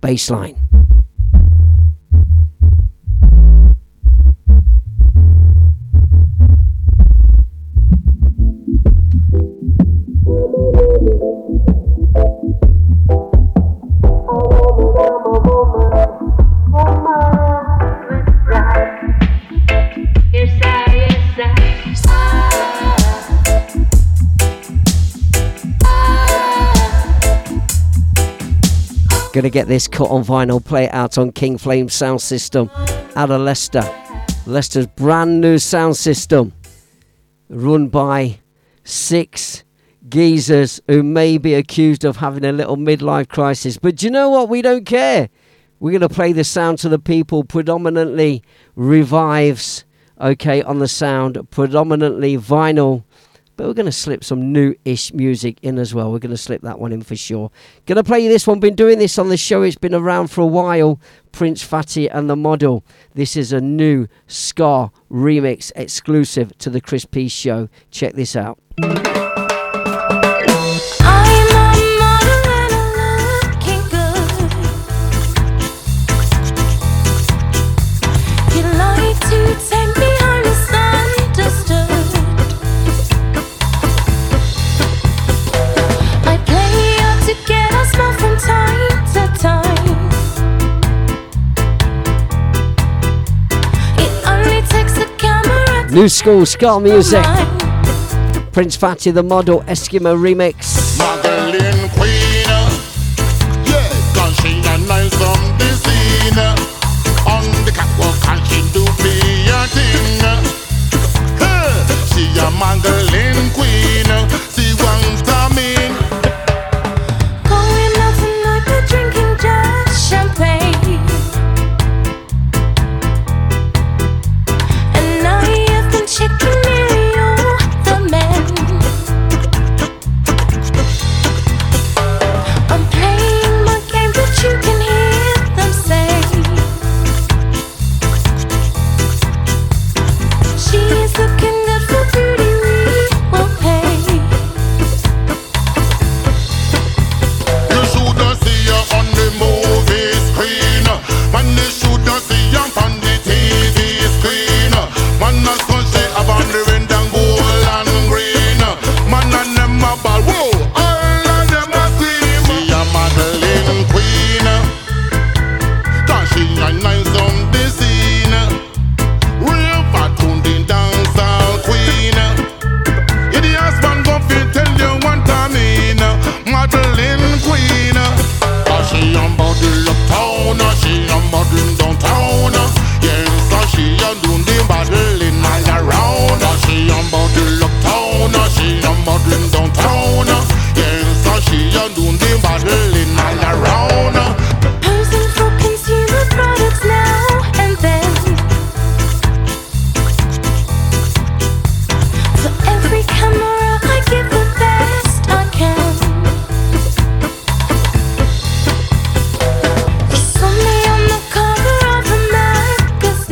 Bass 0.07 0.31
line. 0.31 0.66
Gonna 29.37 29.51
get 29.51 29.69
this 29.69 29.87
cut 29.87 30.09
on 30.09 30.25
vinyl, 30.25 30.65
play 30.65 30.85
it 30.85 30.95
out 30.95 31.19
on 31.19 31.31
King 31.31 31.59
Flame 31.59 31.91
sound 31.91 32.23
system 32.23 32.71
out 33.17 33.31
of 33.31 33.43
Leicester. 33.43 33.85
Leicester's 34.47 34.87
brand 34.87 35.43
new 35.43 35.59
sound 35.59 35.99
system, 35.99 36.55
run 37.51 37.89
by 37.89 38.39
six 38.85 39.63
geezers 40.09 40.81
who 40.89 41.03
may 41.03 41.37
be 41.37 41.53
accused 41.53 42.03
of 42.03 42.17
having 42.17 42.47
a 42.47 42.53
little 42.53 42.79
midlife 42.79 43.29
crisis. 43.29 43.77
But 43.77 44.03
you 44.03 44.09
know 44.09 44.31
what? 44.31 44.49
We 44.49 44.63
don't 44.63 44.87
care. 44.87 45.29
We're 45.81 45.93
gonna 45.93 46.09
play 46.09 46.33
the 46.33 46.43
sound 46.43 46.79
to 46.79 46.89
the 46.89 46.99
people, 46.99 47.45
predominantly 47.45 48.43
revives, 48.75 49.85
okay, 50.19 50.63
on 50.63 50.79
the 50.79 50.89
sound, 50.89 51.51
predominantly 51.51 52.39
vinyl 52.39 53.05
but 53.57 53.67
we're 53.67 53.75
going 53.75 53.87
to 53.87 53.93
slip 53.93 54.23
some 54.23 54.53
new-ish 54.53 55.13
music 55.13 55.59
in 55.63 55.79
as 55.79 55.95
well. 55.95 56.13
We're 56.13 56.19
going 56.19 56.31
to 56.31 56.37
slip 56.37 56.63
that 56.63 56.79
one 56.79 56.93
in 56.93 57.03
for 57.03 57.17
sure. 57.17 57.51
Going 57.87 57.97
to 57.97 58.05
play 58.05 58.21
you 58.21 58.29
this 58.29 58.47
one. 58.47 58.61
Been 58.61 58.75
doing 58.75 58.99
this 58.99 59.19
on 59.19 59.29
the 59.29 59.37
show. 59.37 59.63
It's 59.63 59.77
been 59.77 59.95
around 59.95 60.29
for 60.29 60.43
a 60.43 60.47
while. 60.47 61.01
Prince 61.33 61.63
Fatty 61.63 62.09
and 62.09 62.29
the 62.31 62.37
Model. 62.37 62.85
This 63.15 63.37
is 63.37 63.53
a 63.53 63.61
new 63.61 64.07
Ska 64.27 64.91
remix 65.11 65.73
exclusive 65.77 66.57
to 66.59 66.71
the 66.71 66.81
Chris 66.81 67.05
P 67.05 67.29
show. 67.29 67.69
Check 67.91 68.15
this 68.15 68.37
out. 68.37 68.59
New 95.97 96.09
school 96.11 96.47
ska 96.47 96.79
music. 96.79 97.25
Prince 98.53 98.77
Fatty 98.77 99.11
the 99.13 99.23
Model 99.23 99.63
Eskimo 99.67 100.15
remix. 100.15 101.26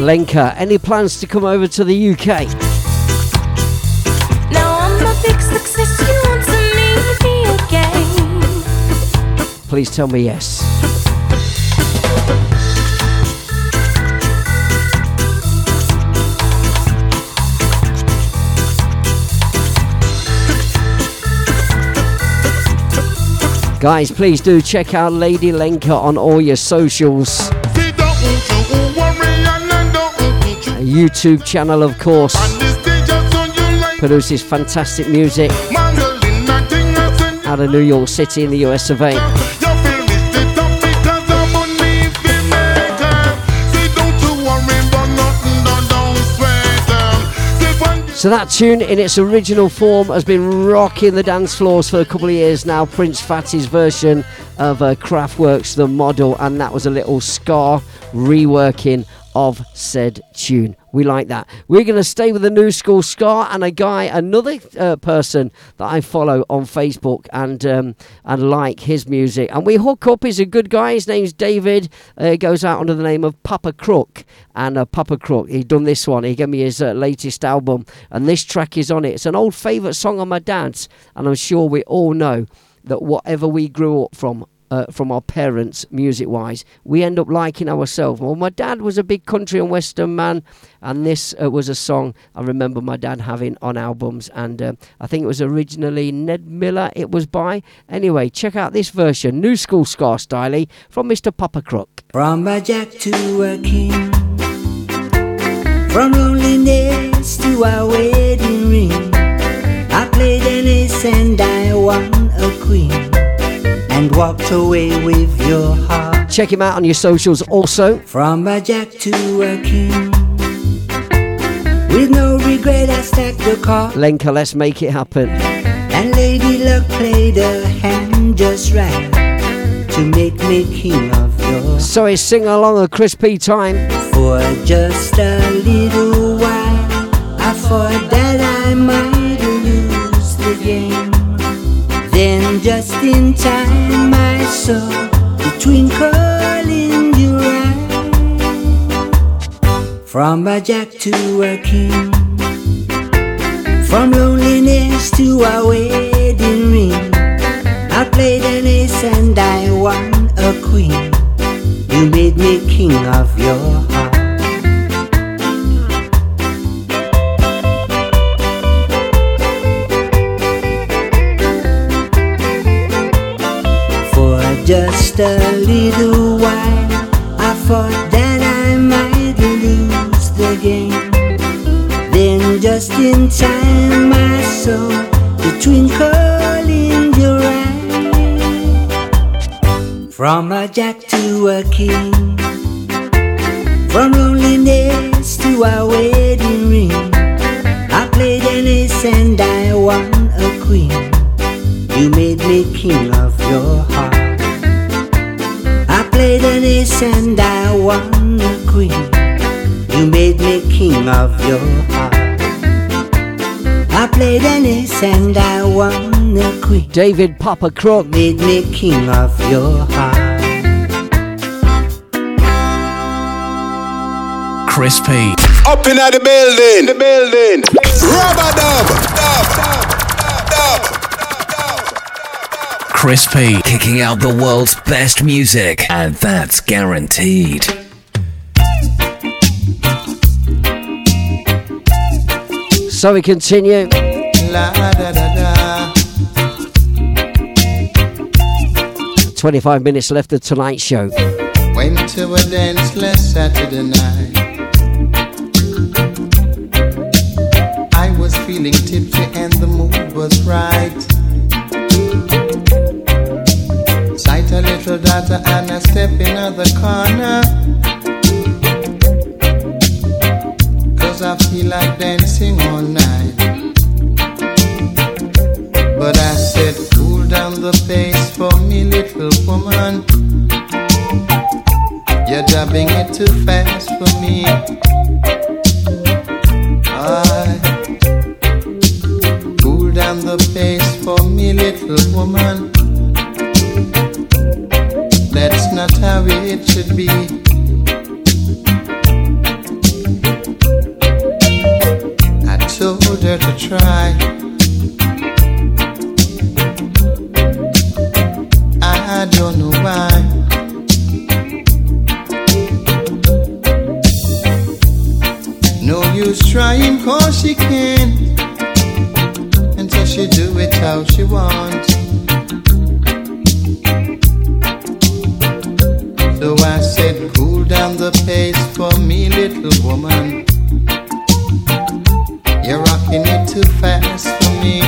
Lenka, 0.04 0.52
any 0.58 0.76
plans 0.76 1.18
to 1.20 1.26
come 1.26 1.44
over 1.44 1.66
to 1.66 1.82
the 1.82 2.10
UK? 2.10 2.26
Now 4.52 4.76
I'm 4.78 5.00
a 5.00 5.14
big 5.22 5.40
success. 5.40 5.96
To 5.96 6.04
meet 6.76 7.22
me 7.24 7.44
again? 7.54 8.62
Please 9.68 9.90
tell 9.90 10.06
me 10.06 10.20
yes. 10.20 10.60
Guys, 23.80 24.10
please 24.10 24.42
do 24.42 24.60
check 24.60 24.92
out 24.92 25.14
Lady 25.14 25.50
Lenka 25.50 25.94
on 25.94 26.18
all 26.18 26.42
your 26.42 26.56
socials. 26.56 27.53
YouTube 30.84 31.44
channel, 31.44 31.82
of 31.82 31.98
course. 31.98 32.36
Produces 33.98 34.42
fantastic 34.42 35.08
music 35.08 35.50
out 37.46 37.60
of 37.60 37.70
New 37.70 37.78
York 37.80 38.08
City 38.08 38.44
in 38.44 38.50
the 38.50 38.58
US 38.66 38.90
of 38.90 39.00
A. 39.00 39.12
So 48.24 48.30
that 48.30 48.48
tune 48.48 48.80
in 48.80 48.98
its 48.98 49.18
original 49.18 49.68
form 49.68 50.08
has 50.08 50.24
been 50.24 50.64
rocking 50.64 51.14
the 51.14 51.22
dance 51.22 51.54
floors 51.54 51.90
for 51.90 52.00
a 52.00 52.06
couple 52.06 52.28
of 52.28 52.32
years 52.32 52.64
now. 52.64 52.86
Prince 52.86 53.20
Fatty's 53.20 53.66
version 53.66 54.24
of 54.56 54.80
uh, 54.80 54.94
Kraftwerk's 54.94 55.74
The 55.74 55.86
Model, 55.86 56.34
and 56.40 56.58
that 56.58 56.72
was 56.72 56.86
a 56.86 56.90
little 56.90 57.20
Ska 57.20 57.82
reworking 58.12 59.04
of 59.34 59.64
said 59.74 60.20
tune. 60.32 60.76
We 60.92 61.02
like 61.02 61.28
that. 61.28 61.48
We're 61.66 61.84
going 61.84 61.96
to 61.96 62.04
stay 62.04 62.30
with 62.30 62.42
the 62.42 62.50
new 62.50 62.70
school 62.70 63.02
Ska 63.02 63.48
and 63.50 63.64
a 63.64 63.70
guy, 63.70 64.04
another 64.04 64.58
uh, 64.78 64.96
person 64.96 65.50
that 65.76 65.86
I 65.86 66.00
follow 66.00 66.44
on 66.48 66.64
Facebook 66.64 67.26
and 67.32 67.64
um, 67.66 67.96
and 68.24 68.48
like 68.48 68.80
his 68.80 69.08
music. 69.08 69.50
And 69.52 69.66
we 69.66 69.74
hook 69.74 70.06
up. 70.06 70.22
He's 70.22 70.38
a 70.38 70.46
good 70.46 70.70
guy. 70.70 70.94
His 70.94 71.08
name's 71.08 71.32
David. 71.32 71.88
Uh, 72.16 72.36
goes 72.36 72.64
out 72.64 72.80
under 72.80 72.94
the 72.94 73.02
name 73.02 73.24
of 73.24 73.40
Papa 73.42 73.72
Crook. 73.72 74.24
And 74.54 74.78
uh, 74.78 74.84
Papa 74.84 75.18
Crook, 75.18 75.48
he 75.48 75.64
done 75.64 75.84
this 75.84 76.06
one. 76.06 76.22
He 76.22 76.36
gave 76.36 76.48
me 76.48 76.60
his 76.60 76.80
uh, 76.80 76.92
latest 76.92 77.44
album, 77.44 77.86
and 78.10 78.28
this 78.28 78.44
track 78.44 78.76
is 78.76 78.90
on 78.90 79.04
it. 79.04 79.14
It's 79.14 79.26
an 79.26 79.34
old 79.34 79.54
favourite 79.54 79.96
song 79.96 80.20
of 80.20 80.28
my 80.28 80.38
dad's, 80.38 80.88
and 81.16 81.26
I'm 81.26 81.34
sure 81.34 81.68
we 81.68 81.82
all 81.84 82.14
know 82.14 82.46
that 82.84 83.02
whatever 83.02 83.48
we 83.48 83.68
grew 83.68 84.04
up 84.04 84.14
from, 84.14 84.46
uh, 84.70 84.86
from 84.90 85.12
our 85.12 85.20
parents, 85.20 85.86
music 85.90 86.28
wise, 86.28 86.64
we 86.84 87.02
end 87.02 87.18
up 87.18 87.28
liking 87.28 87.68
ourselves. 87.68 88.20
Well, 88.20 88.34
my 88.34 88.50
dad 88.50 88.82
was 88.82 88.98
a 88.98 89.04
big 89.04 89.26
country 89.26 89.60
and 89.60 89.70
western 89.70 90.16
man, 90.16 90.42
and 90.82 91.06
this 91.06 91.34
uh, 91.40 91.50
was 91.50 91.68
a 91.68 91.74
song 91.74 92.14
I 92.34 92.42
remember 92.42 92.80
my 92.80 92.96
dad 92.96 93.22
having 93.22 93.56
on 93.62 93.76
albums. 93.76 94.30
And 94.34 94.60
uh, 94.60 94.72
I 95.00 95.06
think 95.06 95.24
it 95.24 95.26
was 95.26 95.42
originally 95.42 96.12
Ned 96.12 96.46
Miller, 96.46 96.90
it 96.94 97.10
was 97.10 97.26
by. 97.26 97.62
Anyway, 97.88 98.28
check 98.28 98.56
out 98.56 98.72
this 98.72 98.90
version, 98.90 99.40
new 99.40 99.56
school 99.56 99.84
Ska 99.84 100.16
Styley 100.18 100.68
from 100.88 101.08
Mr. 101.08 101.34
Papa 101.36 101.62
Crook. 101.62 102.02
From 102.12 102.46
a 102.46 102.60
jack 102.60 102.90
to 102.90 103.42
a 103.42 103.58
king, 103.58 103.92
from 105.90 106.12
loneliness 106.12 107.36
to 107.38 107.62
a 107.62 107.86
wedding 107.86 108.68
ring. 108.68 109.14
I 109.94 110.08
played 110.10 110.42
an 110.42 110.66
ace 110.66 111.04
and 111.04 111.40
I 111.40 111.72
won 111.72 112.30
a 112.36 112.50
queen, 112.64 112.90
and 114.04 114.16
walked 114.16 114.50
away 114.50 115.04
with 115.04 115.48
your 115.48 115.74
heart. 115.74 116.28
Check 116.28 116.52
him 116.52 116.60
out 116.60 116.76
on 116.76 116.84
your 116.84 116.94
socials 116.94 117.42
also. 117.42 117.98
From 118.00 118.46
a 118.46 118.60
jack 118.60 118.90
to 118.90 119.42
a 119.42 119.62
king, 119.62 120.10
with 121.88 122.10
no 122.10 122.38
regret 122.38 122.90
I 122.90 123.00
stacked 123.00 123.38
the 123.38 123.58
card. 123.62 123.96
Lenka, 123.96 124.30
let's 124.30 124.54
make 124.54 124.82
it 124.82 124.90
happen. 124.90 125.28
And 125.30 126.14
Lady 126.16 126.64
Luck 126.64 126.86
played 126.88 127.38
a 127.38 127.66
hand 127.66 128.36
just 128.36 128.74
right 128.74 129.10
to 129.92 130.04
make 130.04 130.36
me 130.48 130.64
king 130.64 131.14
of 131.14 131.40
your 131.40 131.80
So 131.80 132.06
he's 132.06 132.20
sing 132.20 132.46
along 132.46 132.82
a 132.82 132.88
crispy 132.88 133.38
time. 133.38 133.76
For 134.12 134.40
just 134.64 135.18
a 135.18 135.38
little 135.64 136.36
while, 136.36 137.10
I 137.40 137.52
thought 137.54 138.10
that 138.10 138.66
I 138.66 138.74
might 138.74 139.40
lose 139.40 140.36
the 140.36 140.60
game. 140.62 141.03
Then 142.14 142.60
just 142.60 142.94
in 143.02 143.34
time 143.34 144.14
I 144.14 144.44
saw 144.44 144.78
the 145.36 145.50
twinkle 145.58 146.14
in 146.70 147.12
your 147.18 147.40
eye. 147.42 147.74
From 150.06 150.46
a 150.46 150.60
jack 150.60 150.90
to 150.90 151.42
a 151.42 151.58
king, 151.58 152.12
from 153.84 154.12
loneliness 154.12 155.10
to 155.16 155.42
a 155.42 155.66
wedding 155.66 156.70
ring. 156.70 157.14
I 157.90 158.08
played 158.12 158.44
an 158.44 158.64
ace 158.64 159.02
and 159.02 159.36
I 159.36 159.72
won 159.72 160.30
a 160.38 160.54
queen. 160.62 161.10
You 161.90 162.08
made 162.10 162.36
me 162.36 162.60
king 162.68 162.94
of 163.08 163.36
your 163.36 163.58
heart. 163.90 164.23
Just 174.74 175.20
a 175.20 175.38
little 175.70 176.36
while, 176.36 176.90
I 177.38 177.54
thought 177.66 178.10
that 178.10 178.40
I 178.42 178.76
might 178.76 179.38
lose 179.38 180.30
the 180.32 180.58
game. 180.60 181.10
Then, 182.10 182.60
just 182.60 182.90
in 182.94 183.28
time, 183.28 184.12
I 184.12 184.42
saw 184.42 184.88
the 185.42 185.50
twinkle 185.62 186.68
in 186.68 187.12
your 187.22 187.40
eye. 187.40 187.78
From 190.10 190.50
a 190.50 190.66
jack 190.66 190.98
to 191.14 191.48
a 191.58 191.62
king, 191.70 192.12
from 193.90 194.10
loneliness 194.10 195.36
to 195.36 195.62
a 195.62 195.86
wedding 195.86 196.68
ring. 196.68 197.14
I 198.00 198.08
played 198.10 198.42
an 198.42 198.66
ace 198.66 199.04
and 199.04 199.40
I 199.40 199.72
won 199.72 200.10
a 200.46 200.50
queen. 200.64 200.90
You 201.96 202.10
made 202.10 202.40
me 202.40 202.64
king 202.74 203.14
of 203.14 203.38
your 203.48 203.84
heart. 203.94 204.33
I 206.24 206.38
played 206.38 206.44
an 206.56 206.64
ace 206.64 207.02
and 207.02 207.38
I 207.38 207.76
won 207.76 208.40
a 208.40 208.66
queen. 208.66 208.90
You 209.90 210.06
made 210.10 210.40
me 210.40 210.62
king 210.72 211.06
of 211.06 211.38
your 211.46 211.58
heart. 211.92 212.14
I 213.90 214.08
played 214.10 214.40
an 214.40 214.64
ace 214.64 215.02
and 215.02 215.36
I 215.36 215.62
won 215.62 216.38
a 216.38 216.60
queen. 216.62 216.88
David 216.88 217.38
Papa 217.38 217.70
Crook 217.70 218.06
made 218.06 218.38
me 218.38 218.64
king 218.72 219.10
of 219.10 219.38
your 219.50 219.84
heart. 219.90 220.40
Crispy. 224.70 225.34
Up 225.66 225.86
in 225.86 225.96
the 225.96 226.20
building, 226.24 226.86
the 226.86 226.94
building. 226.98 227.64
Rubber 228.00 228.50
dub, 228.56 228.88
dub, 228.88 228.88
dub, 228.88 229.03
Chris 233.04 233.26
P. 233.26 233.60
Kicking 233.64 234.00
out 234.00 234.18
the 234.18 234.34
world's 234.34 234.76
best 234.86 235.22
music, 235.22 235.84
and 235.90 236.14
that's 236.14 236.58
guaranteed. 236.62 237.62
So 242.90 243.12
we 243.12 243.20
continue. 243.20 243.88
La 244.50 244.72
da 244.72 244.92
da 245.12 245.12
da. 245.12 245.92
25 249.36 249.82
minutes 249.82 250.10
left 250.10 250.32
of 250.32 250.40
tonight's 250.40 250.82
show. 250.82 251.10
Went 251.74 252.08
to 252.08 252.32
a 252.32 252.38
dance 252.48 252.96
last 252.96 253.34
Saturday 253.34 253.82
night. 253.82 254.32
I 257.92 258.16
was 258.18 258.34
feeling 258.46 258.72
tipsy 258.72 259.24
and 259.34 259.52
the 259.52 259.66
mood 259.66 260.14
was 260.14 260.42
right. 260.44 261.13
Little 264.86 264.98
daughter 264.98 265.40
and 265.46 265.70
I 265.70 265.78
step 265.78 266.10
in 266.10 266.56
the 266.56 266.68
corner. 266.78 267.40
Cause 270.98 271.22
I 271.22 271.36
feel 271.48 271.66
like 271.66 271.98
dancing 271.98 272.60
all 272.60 272.82
night. 272.82 273.34
But 275.98 276.18
I 276.18 276.34
said, 276.34 276.74
cool 276.94 277.26
down 277.26 277.62
the 277.62 277.72
pace 277.88 278.36
for 278.36 278.54
me, 278.60 278.84
little 278.84 279.32
woman. 279.46 280.04
You're 282.28 282.44
dubbing 282.44 282.90
it 282.90 283.14
too 283.14 283.32
fast 283.46 283.88
for 283.88 284.20
me. 284.20 284.44
I 286.84 287.58
cool 289.62 289.90
down 289.92 290.20
the 290.20 290.36
pace 290.52 291.04
for 291.04 291.22
me, 291.26 291.54
little 291.54 291.96
woman. 292.14 292.83
Not 295.74 295.90
how 295.98 296.22
it 296.26 296.68
should 296.68 296.96
be. 296.96 297.08
I 302.48 302.56
told 302.68 303.22
her 303.24 303.38
to 303.38 303.58
try. 303.58 304.14
I 308.80 309.26
don't 309.32 309.58
know 309.58 309.72
why. 309.82 310.44
No 315.82 316.02
use 316.14 316.38
trying 316.52 317.04
cause 317.04 317.40
she 317.40 317.54
can't 317.54 318.40
Until 319.78 320.06
she 320.06 320.26
do 320.28 320.56
it 320.58 320.72
how 320.74 321.04
she 321.04 321.24
wants 321.24 322.03
cool 327.64 327.78
down 327.78 327.96
the 327.96 328.10
pace 328.26 328.76
for 328.76 328.90
me 329.00 329.28
little 329.28 329.72
woman. 329.86 330.44
You're 332.64 332.80
rocking 332.80 333.24
it 333.24 333.48
too 333.48 333.62
fast 333.80 334.28
for 334.42 334.50
me. 334.62 334.80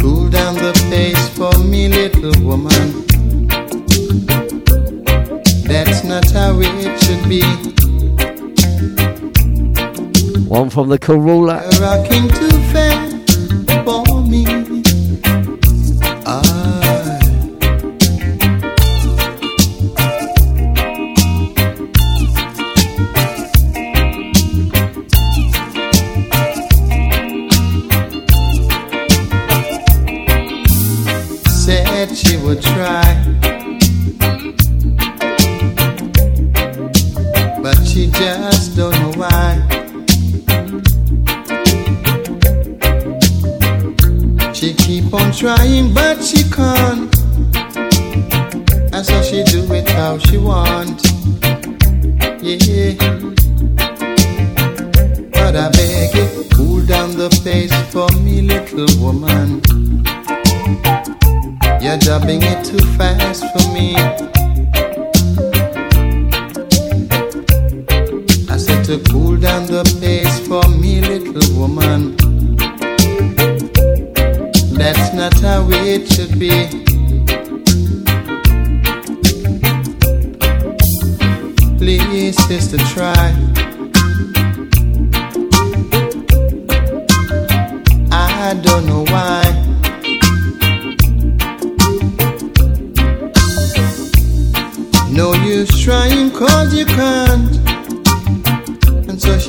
Cool 0.00 0.28
down 0.30 0.54
the 0.54 0.72
pace 0.90 1.28
for 1.30 1.56
me 1.62 1.88
little 1.88 2.34
woman. 2.44 3.06
That's 5.64 6.04
not 6.04 6.28
how 6.30 6.58
it 6.60 7.02
should 7.02 7.28
be. 7.28 7.42
One 10.48 10.70
from 10.70 10.88
the 10.88 10.98
Cool 10.98 11.20
Ruler. 11.20 11.62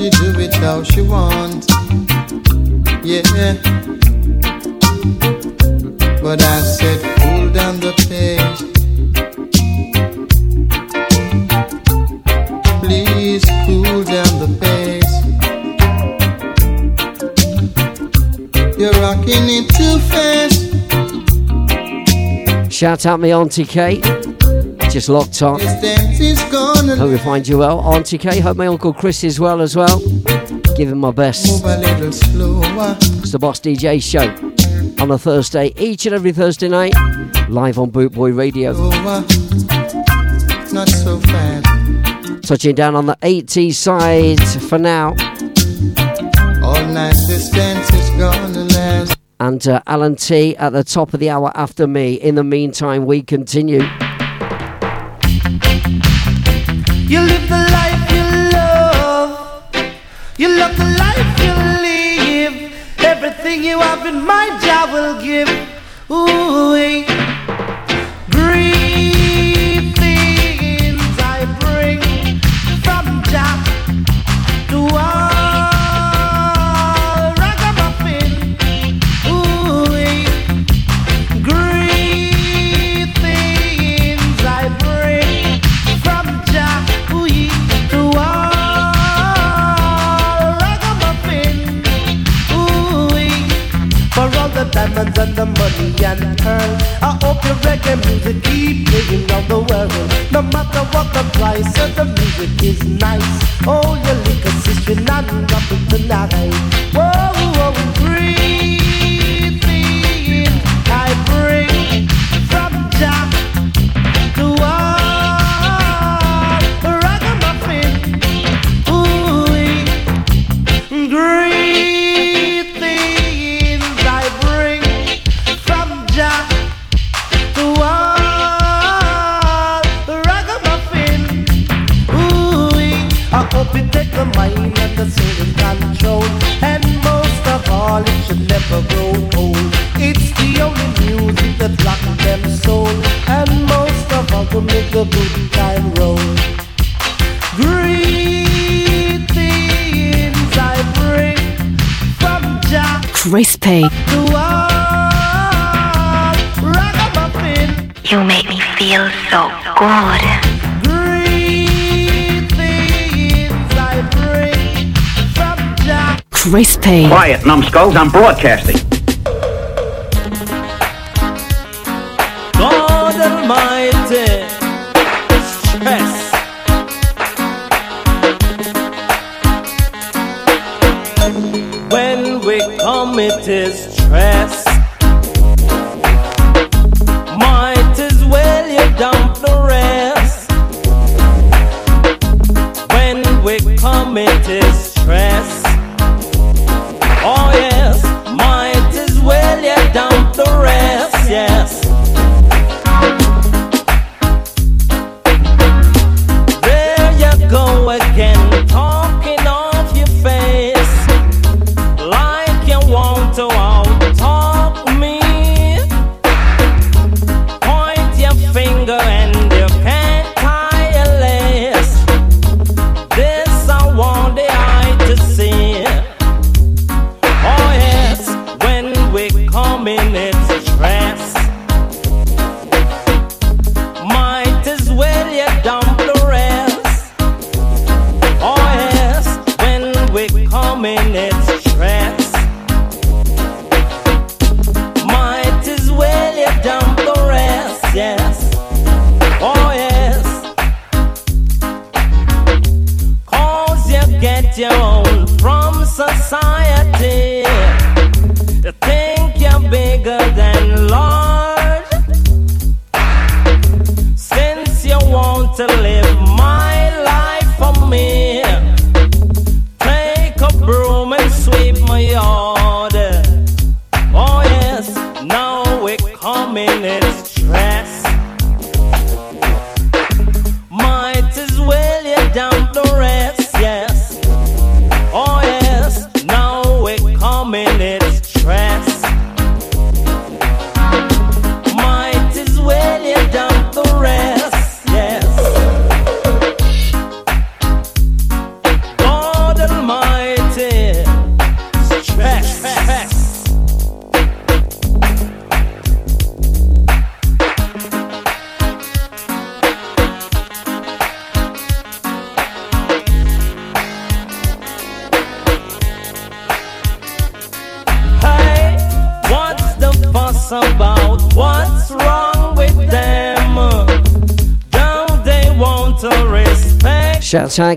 She 0.02 0.10
do 0.10 0.40
it 0.40 0.54
how 0.56 0.82
she 0.82 1.02
want. 1.02 1.70
Yeah. 3.04 3.22
But 6.24 6.42
I 6.42 6.62
said, 6.62 7.02
cool 7.20 7.52
down 7.52 7.80
the 7.80 7.94
pace. 8.10 8.62
Please 12.82 13.46
cool 13.66 14.04
down 14.04 14.40
the 14.40 14.48
pace. 14.60 15.14
You're 18.80 18.98
rocking 19.02 19.48
it 19.50 19.70
too 19.76 20.00
fast. 20.10 20.72
Shout 22.72 23.06
out 23.06 23.20
me 23.20 23.32
Auntie 23.32 23.66
Kate. 23.66 24.31
Just 24.92 25.08
locked 25.08 25.42
on. 25.42 25.60
Hope 25.62 27.12
you 27.12 27.18
find 27.18 27.48
you 27.48 27.60
well. 27.60 27.80
Auntie 27.80 28.18
Kate, 28.18 28.42
hope 28.42 28.58
my 28.58 28.68
Uncle 28.68 28.92
Chris 28.92 29.24
is 29.24 29.40
well 29.40 29.62
as 29.62 29.74
well. 29.74 30.00
Give 30.76 30.90
him 30.90 30.98
my 30.98 31.12
best. 31.12 31.46
It's 31.48 31.62
the 33.32 33.38
Boss 33.40 33.62
DJ 33.62 34.04
show 34.04 34.28
on 35.02 35.10
a 35.10 35.18
Thursday, 35.18 35.74
each 35.78 36.06
and 36.06 36.14
every 36.14 36.34
Thursday 36.34 36.68
night, 36.68 36.94
live 37.50 37.80
on 37.80 37.90
Boot 37.90 38.12
Boy 38.12 38.34
Radio. 38.34 38.74
Not 38.74 39.26
so 40.90 41.20
fast. 41.22 42.44
Touching 42.44 42.76
down 42.76 42.96
on 42.96 43.06
the 43.06 43.16
80s 43.22 43.76
side 43.76 44.42
for 44.64 44.78
now. 44.78 45.16
All 46.62 46.86
night 46.88 47.16
this 47.28 47.50
dance 47.50 47.90
is 47.94 48.10
gonna 48.12 48.66
last. 48.66 49.18
And 49.40 49.66
uh, 49.68 49.82
Alan 49.88 50.18
T 50.18 50.56
at 50.58 50.74
the 50.74 50.84
top 50.84 51.14
of 51.14 51.22
the 51.22 51.30
hour 51.30 51.52
after 51.56 51.88
me. 51.88 52.16
In 52.16 52.36
the 52.36 52.44
meantime, 52.44 53.06
we 53.06 53.24
continue. 53.24 53.82
You 57.12 57.20
live 57.20 57.50
the 57.50 57.58
life 57.58 58.12
you 58.16 58.24
love. 58.54 59.32
You 60.38 60.48
love 60.48 60.78
the 60.78 60.86
life 60.98 61.40
you 61.44 61.54
live. 61.84 62.74
Everything 63.00 63.66
you 63.66 63.82
have 63.82 64.06
in 64.06 64.24
mind, 64.26 64.62
Jah 64.62 64.88
will 64.94 65.22
give. 65.22 65.50
Ooh, 66.10 66.74
eh. 66.74 67.31
And 95.22 95.36
the 95.36 95.46
money 95.46 95.90
and 96.04 96.38
pearl. 96.40 96.72
I 97.02 97.12
hope 97.22 97.44
your 97.46 97.58
reggae 97.66 97.96
music 98.06 98.44
keep 98.44 98.88
playing 98.88 99.30
on 99.32 99.44
the 99.48 99.60
world. 99.70 99.94
No 100.32 100.42
matter 100.42 100.84
what 100.94 101.08
the 101.14 101.24
price 101.38 101.74
of 101.84 101.96
the 101.96 102.06
music 102.06 102.64
is 102.64 102.80
nice. 103.00 103.34
Oh, 103.68 103.94
your 104.06 104.18
liquor 104.26 104.56
sister 104.66 104.96
not 105.02 105.26
dropping 105.48 105.86
tonight. 105.92 106.54
Whoa, 106.96 107.11
never 138.72 138.88
grow 138.88 139.12
old. 139.38 139.58
It's 139.96 140.32
the 140.40 140.62
only 140.62 140.88
music 141.06 141.58
that 141.60 141.74
rock 141.84 142.02
them 142.20 142.42
soul, 142.50 142.88
and 143.28 143.50
most 143.68 144.12
of 144.14 144.34
all, 144.34 144.46
to 144.48 144.62
make 144.62 144.92
the 144.92 145.06
good 145.06 145.52
time 145.52 145.94
roll. 145.96 146.18
Greetings 147.56 148.48
I 150.58 150.76
bring 150.96 151.78
from 152.20 152.42
Jah 152.70 153.02
Crispy. 153.14 153.82
to. 153.82 154.30
You 158.04 158.24
make 158.24 158.48
me 158.50 158.60
feel 158.78 159.10
so 159.30 159.50
good. 159.78 160.61
Jah. 166.44 166.50
Crispy. 166.50 167.08
Quiet, 167.08 167.46
numbskulls, 167.46 167.96
I'm 167.96 168.10
broadcasting. 168.10 168.78
God 172.54 173.16
Almighty, 173.22 174.48
stress. 175.46 176.32
When 181.92 182.40
we 182.46 182.60
come, 182.78 183.20
it 183.20 183.48
is 183.48 184.01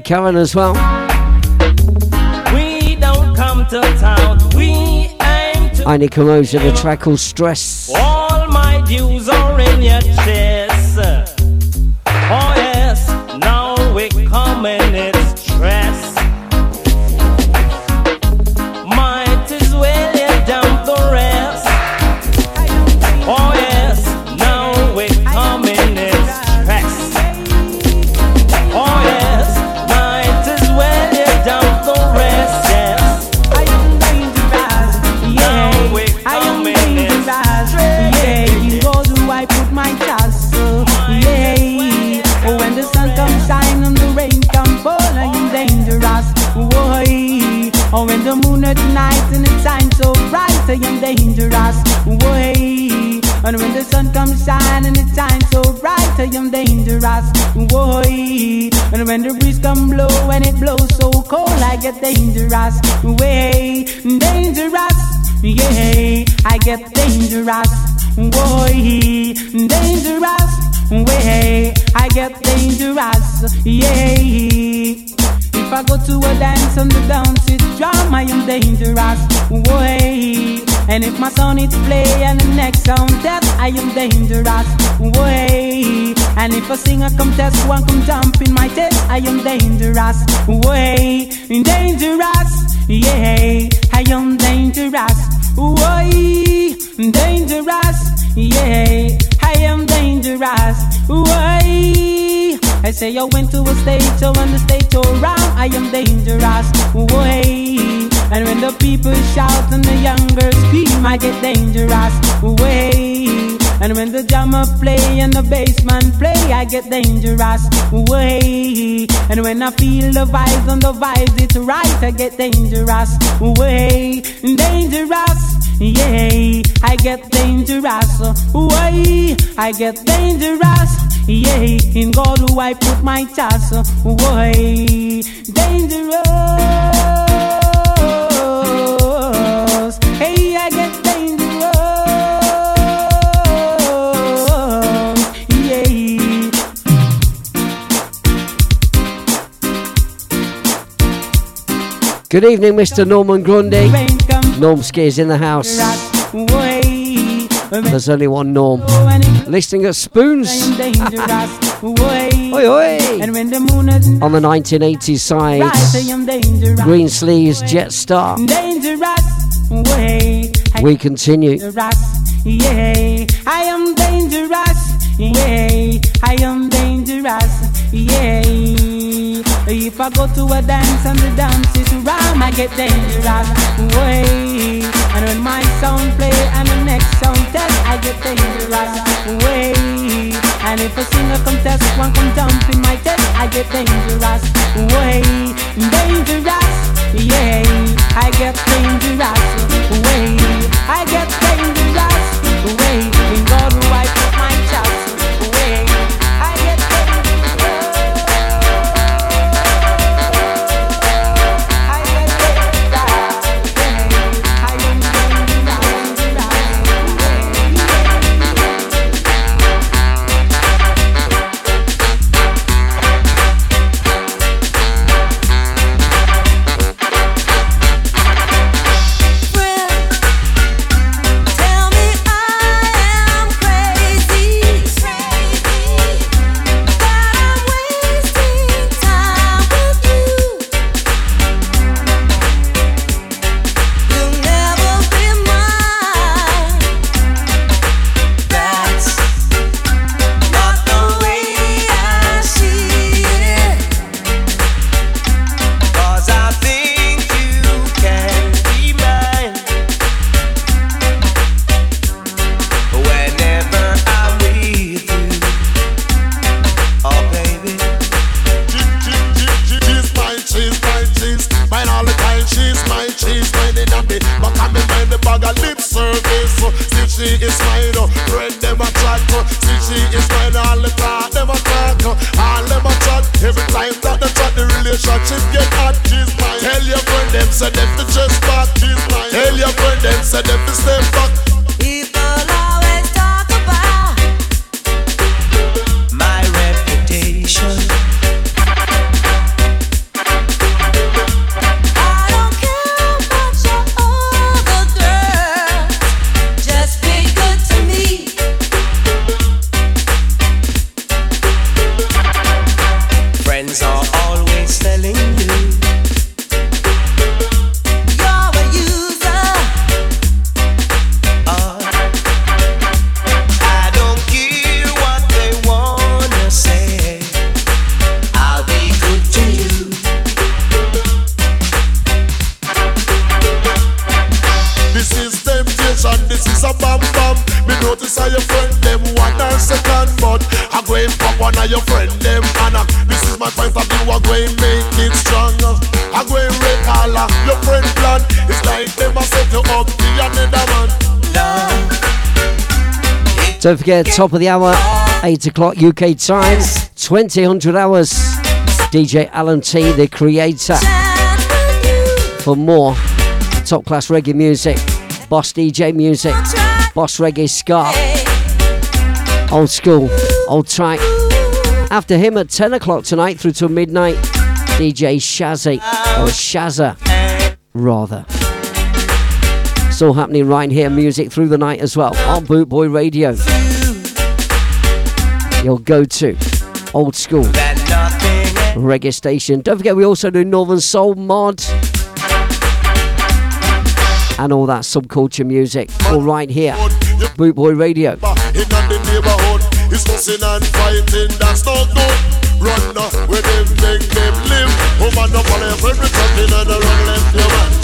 Karen 0.04 0.36
as 0.36 0.54
well. 0.54 0.74
We 2.54 2.94
don't 2.96 3.34
come 3.34 3.66
to 3.70 3.80
town. 3.98 4.38
We 4.54 5.08
aim 5.22 5.70
to. 5.76 5.84
Ini 5.84 6.08
Kamoze, 6.10 6.60
the 6.60 6.72
track 6.76 7.00
called 7.00 7.18
Stress. 7.18 7.90
All 7.96 8.46
my 8.48 8.82
dues 8.86 9.30
are 9.30 9.58
in 9.58 9.82
your 9.82 10.00
chest. 10.02 10.43
I 50.74 50.76
am 50.88 51.00
dangerous. 51.00 51.76
Why? 52.04 52.52
And 53.46 53.56
when 53.56 53.74
the 53.74 53.84
sun 53.84 54.12
comes 54.12 54.44
shine 54.44 54.84
and 54.84 54.96
it 54.96 55.06
shines 55.14 55.48
so 55.50 55.62
bright, 55.74 56.18
I 56.18 56.28
am 56.34 56.50
dangerous. 56.50 57.26
Why? 57.54 58.70
And 58.92 59.06
when 59.06 59.22
the 59.22 59.36
breeze 59.38 59.60
come 59.60 59.90
blow 59.90 60.08
and 60.32 60.44
it 60.44 60.56
blows 60.56 60.90
so 60.96 61.12
cold, 61.30 61.48
I 61.62 61.76
get 61.76 62.02
dangerous. 62.02 62.74
Way 63.04 63.84
dangerous. 64.18 64.98
Yeah, 65.44 66.24
I 66.44 66.58
get 66.58 66.92
dangerous. 66.92 67.70
Boy, 68.16 69.34
dangerous. 69.68 70.52
Way 70.90 71.72
I 71.94 72.08
get 72.08 72.42
dangerous. 72.42 73.64
Yeah. 73.64 75.14
If 75.54 75.72
I 75.72 75.82
go 75.84 75.96
to 76.02 76.18
a 76.18 76.34
dance 76.40 76.76
and 76.78 76.90
the 76.90 77.00
dance 77.06 77.48
is 77.48 77.78
drum, 77.78 78.12
I 78.12 78.22
am 78.22 78.44
dangerous. 78.44 79.20
Way. 79.70 80.53
And 80.88 81.02
if 81.02 81.18
my 81.18 81.30
song 81.30 81.58
is 81.58 81.74
play 81.86 82.04
and 82.22 82.38
the 82.40 82.54
next 82.54 82.84
sound 82.84 83.10
test, 83.22 83.46
I 83.58 83.68
am 83.68 83.94
dangerous. 83.94 84.68
Way. 85.00 86.14
And 86.36 86.52
if 86.52 86.68
a 86.70 86.76
singer 86.76 87.08
come 87.16 87.32
test 87.32 87.56
one 87.66 87.84
come 87.86 88.02
jump 88.02 88.40
in 88.42 88.52
my 88.52 88.68
test, 88.68 88.96
I 89.08 89.18
am 89.18 89.42
dangerous. 89.42 90.18
Way. 90.46 91.30
Dangerous. 91.48 92.52
Yeah, 92.88 93.68
I 93.92 94.04
am 94.10 94.36
dangerous. 94.36 95.18
Way. 95.56 96.74
Dangerous. 97.10 97.98
Yeah, 98.36 99.18
I 99.42 99.54
am 99.60 99.86
dangerous. 99.86 100.78
Way. 101.08 102.58
I 102.84 102.90
say 102.90 103.16
I 103.16 103.24
went 103.24 103.50
to 103.52 103.62
a 103.62 103.74
stage, 103.76 104.02
so 104.18 104.32
when 104.32 104.52
the 104.52 104.58
stage 104.58 104.90
go 104.90 105.00
round, 105.18 105.40
I 105.58 105.70
am 105.72 105.90
dangerous. 105.90 106.66
Way. 106.94 107.63
And 108.34 108.46
when 108.46 108.60
the 108.60 108.72
people 108.80 109.14
shout 109.32 109.72
and 109.72 109.84
the 109.84 109.94
young 109.94 110.26
girls 110.34 110.56
scream, 110.66 111.06
I 111.06 111.16
get 111.16 111.40
dangerous. 111.40 112.14
Way. 112.42 113.56
And 113.80 113.94
when 113.94 114.10
the 114.10 114.24
drummer 114.24 114.64
play 114.80 115.20
and 115.20 115.32
the 115.32 115.42
bassman 115.42 116.18
play, 116.18 116.52
I 116.52 116.64
get 116.64 116.90
dangerous. 116.90 117.62
Way. 117.92 119.06
And 119.30 119.40
when 119.44 119.62
I 119.62 119.70
feel 119.70 120.10
the 120.10 120.26
vibes 120.26 120.72
and 120.72 120.82
the 120.82 120.92
vibes, 120.92 121.40
it's 121.40 121.56
right, 121.56 122.02
I 122.02 122.10
get 122.10 122.36
dangerous. 122.36 123.14
Way. 123.40 124.22
Dangerous. 124.42 125.42
Yeah, 125.78 126.62
I 126.82 126.96
get 126.96 127.30
dangerous. 127.30 128.18
Way. 128.52 129.36
I 129.56 129.70
get 129.78 130.04
dangerous. 130.04 130.92
Yeah, 131.28 131.78
in 132.00 132.10
God 132.10 132.38
who 132.40 132.58
I 132.58 132.74
put 132.74 133.04
my 133.04 133.26
trust. 133.32 133.74
Way. 134.04 135.22
Dangerous. 135.52 137.03
Good 152.34 152.46
evening, 152.46 152.72
Mr. 152.72 153.06
Norman 153.06 153.44
Grundy. 153.44 153.88
Normski 154.58 155.04
is 155.06 155.20
in 155.20 155.28
the 155.28 155.38
house. 155.38 155.76
There's 157.70 158.08
only 158.08 158.26
one 158.26 158.52
Norm. 158.52 158.82
Oh, 158.84 159.44
Listening 159.46 159.84
at 159.86 159.94
Spoons. 159.94 160.50
Oi, 160.80 162.68
oi. 162.68 162.98
And 163.22 163.32
when 163.34 163.50
the 163.50 163.60
moon 163.60 163.88
is 163.88 164.08
on 164.20 164.32
the 164.32 164.40
1980s 164.40 165.20
side. 165.20 166.82
Green 166.82 167.08
Sleeves 167.08 167.62
Jet 167.62 167.92
Star. 167.92 168.36
Dangerous. 168.36 169.70
Way. 169.70 170.50
I 170.74 170.82
We 170.82 170.96
continue. 170.96 171.60
Yeah, 172.44 173.26
I 173.46 173.62
am 173.62 173.94
dangerous. 173.94 174.94
Yeah, 175.20 176.00
I 176.24 176.36
am 176.40 176.68
dangerous. 176.68 177.92
Yeah, 177.92 178.73
if 179.66 180.00
I 180.00 180.10
go 180.10 180.26
to 180.26 180.44
a 180.52 180.60
dance 180.60 181.06
and 181.06 181.18
the 181.18 181.30
dance 181.36 181.76
is 181.76 181.88
rhyme, 182.04 182.42
I 182.42 182.50
get 182.54 182.70
dangerous. 182.76 183.48
Way, 183.96 184.84
and 184.84 185.24
when 185.24 185.40
my 185.40 185.62
sound 185.80 186.12
play 186.16 186.36
and 186.52 186.68
the 186.68 186.84
next 186.84 187.08
sound 187.18 187.40
test, 187.48 187.72
I 187.88 187.96
get 188.02 188.16
dangerous. 188.20 188.92
Way, 189.44 189.72
and 190.68 190.80
if 190.80 190.96
a 190.98 191.04
singer 191.04 191.38
come 191.44 191.56
test, 191.64 191.82
one 191.98 192.12
come 192.12 192.30
jump 192.36 192.52
in 192.74 192.80
my 192.82 192.96
test, 192.96 193.24
I 193.36 193.48
get 193.48 193.70
dangerous. 193.72 194.44
Way, 194.92 195.22
dangerous. 195.80 196.74
Yeah, 197.16 197.64
I 198.16 198.30
get 198.36 198.54
dangerous. 198.68 199.44
Way, 200.04 200.36
I 200.88 201.04
get 201.08 201.28
dangerous. 201.40 202.24
Way, 202.64 203.08
Don't 353.64 353.78
forget, 353.78 354.04
top 354.04 354.34
of 354.34 354.40
the 354.40 354.48
hour, 354.50 354.74
8 355.22 355.46
o'clock 355.46 355.82
UK 355.82 356.18
time, 356.18 356.60
2000 356.96 357.74
hours. 357.74 358.12
DJ 358.92 359.30
Alan 359.32 359.62
T, 359.62 359.90
the 359.92 360.06
creator. 360.06 360.76
For 362.42 362.54
more 362.54 362.94
top 363.64 363.86
class 363.86 364.08
reggae 364.08 364.34
music, 364.34 364.76
boss 365.30 365.54
DJ 365.54 365.94
music, 365.94 366.34
boss 366.94 367.16
reggae 367.16 367.48
ska, 367.48 367.90
old 369.50 369.70
school, 369.70 370.10
old 370.46 370.68
tight. 370.68 371.00
After 371.90 372.18
him 372.18 372.36
at 372.36 372.50
10 372.50 372.74
o'clock 372.74 373.04
tonight 373.04 373.40
through 373.40 373.52
till 373.52 373.70
midnight, 373.70 374.16
DJ 374.76 375.16
Shazzy, 375.16 375.78
or 376.18 376.28
Shazza, 376.28 376.98
rather. 377.72 378.26
It's 379.94 380.02
all 380.02 380.12
happening 380.12 380.48
right 380.48 380.72
here, 380.72 380.90
music 380.90 381.30
through 381.30 381.46
the 381.46 381.56
night 381.56 381.78
as 381.78 381.96
well 381.96 382.16
on 382.26 382.44
Boot 382.46 382.68
Boy 382.68 382.88
Radio. 382.88 383.30
Your 385.62 385.78
go 385.78 386.02
to 386.04 386.36
old 386.92 387.14
school 387.14 387.44
reggae 388.74 389.14
station. 389.14 389.60
Don't 389.60 389.76
forget, 389.76 389.94
we 389.94 390.04
also 390.04 390.30
do 390.30 390.44
Northern 390.44 390.80
Soul 390.80 391.14
Mod 391.14 391.62
and 394.40 394.52
all 394.52 394.66
that 394.66 394.82
subculture 394.82 395.46
music. 395.46 395.90
All 396.06 396.20
right 396.20 396.50
here, 396.50 396.74
Boot 397.36 397.54
Boy 397.54 397.74
Radio. 397.74 398.16
Run 398.16 398.40
them 398.90 399.04
live. 399.06 399.24
Run 402.60 402.92
left 407.06 407.34
your 407.36 407.48
man. 407.48 407.83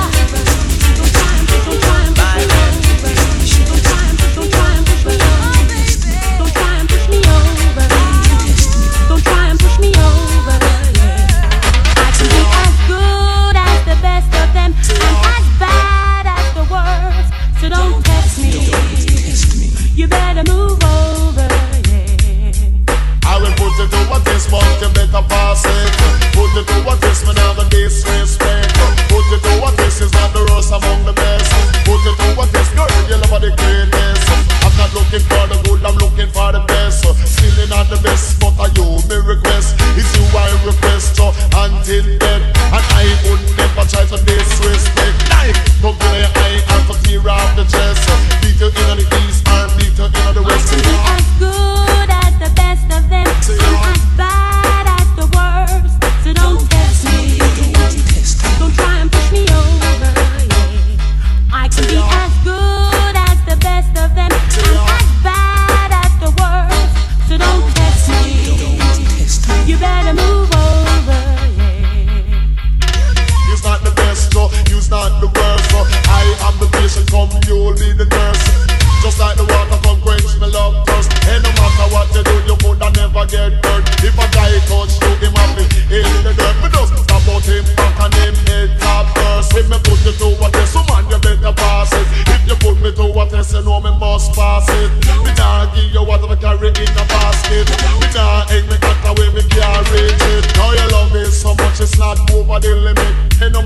You 20.01 20.07
better 20.07 20.41
move 20.49 20.81
over, 20.81 21.45
yeah. 21.85 22.49
I 23.21 23.37
will 23.37 23.53
put 23.53 23.69
it 23.77 23.85
to 23.85 24.01
a 24.09 24.17
test, 24.25 24.49
but 24.49 24.65
you 24.81 24.89
better 24.97 25.21
pass 25.29 25.61
it. 25.61 25.93
Put 26.33 26.57
it 26.57 26.65
to 26.65 26.77
a 26.89 26.93
test, 26.97 27.21
me 27.29 27.37
never 27.37 27.69
disrespect. 27.69 28.73
Put 29.13 29.29
it 29.29 29.45
to 29.45 29.53
a 29.61 29.69
test, 29.77 30.01
is 30.01 30.09
not 30.17 30.33
the 30.33 30.41
worst 30.49 30.73
among 30.73 31.05
the 31.05 31.13
best. 31.13 31.53
Put 31.85 32.01
it 32.01 32.17
to 32.17 32.33
a 32.33 32.45
test, 32.49 32.73
girl, 32.73 32.89
you 33.05 33.21
love 33.21 33.45
the 33.45 33.53
greatest. 33.53 34.25
I'm 34.65 34.73
not 34.73 34.89
looking 34.97 35.21
for 35.21 35.45
the 35.45 35.61
good, 35.69 35.85
I'm 35.85 35.93
looking 36.01 36.33
for 36.33 36.49
the 36.49 36.65
best. 36.65 37.05
Still 37.05 37.69
not 37.69 37.85
the 37.93 38.01
best, 38.01 38.41
but 38.41 38.57
I 38.57 38.73
you 38.73 39.05
me 39.05 39.21
request. 39.21 39.77
It's 40.01 40.09
you 40.17 40.25
I 40.33 40.49
request, 40.65 41.13
until 41.21 42.09
then, 42.17 42.41
and 42.73 42.85
I 42.97 43.05
would 43.29 43.43
never 43.53 43.85
try 43.85 44.09
to 44.09 44.17
disrespect. 44.17 45.29
Like, 45.29 45.53
don't 45.77 45.93
me 45.93 46.25
eye 46.25 46.57
and 46.57 46.89
to 46.89 46.97
tear 47.05 47.21
off 47.29 47.53
the 47.53 47.69
chest. 47.69 48.01
Beat 48.41 48.57
you 48.57 48.73
in 48.73 48.97
the 48.97 49.10
pass 94.41 94.69
it. 94.81 94.89
Me 95.21 95.31
nah 95.37 95.69
give 95.73 95.93
you 95.93 96.03
what 96.03 96.25
I 96.25 96.35
carry 96.35 96.69
in 96.73 96.97
a 96.97 97.05
basket. 97.13 97.69
Me 98.01 98.07
nah 98.17 98.49
egg 98.49 98.65
me 98.65 98.77
cut 98.81 98.97
away 99.09 99.29
me 99.37 99.43
carry 99.53 100.03
it. 100.09 100.43
Now 100.57 100.73
your 100.73 100.89
love 100.89 101.15
is 101.15 101.37
so 101.37 101.53
much, 101.53 101.77
it's 101.79 101.97
not 102.01 102.17
over 102.33 102.57
the 102.59 102.73
limit. 102.85 103.13
And 103.41 103.53
no 103.53 103.61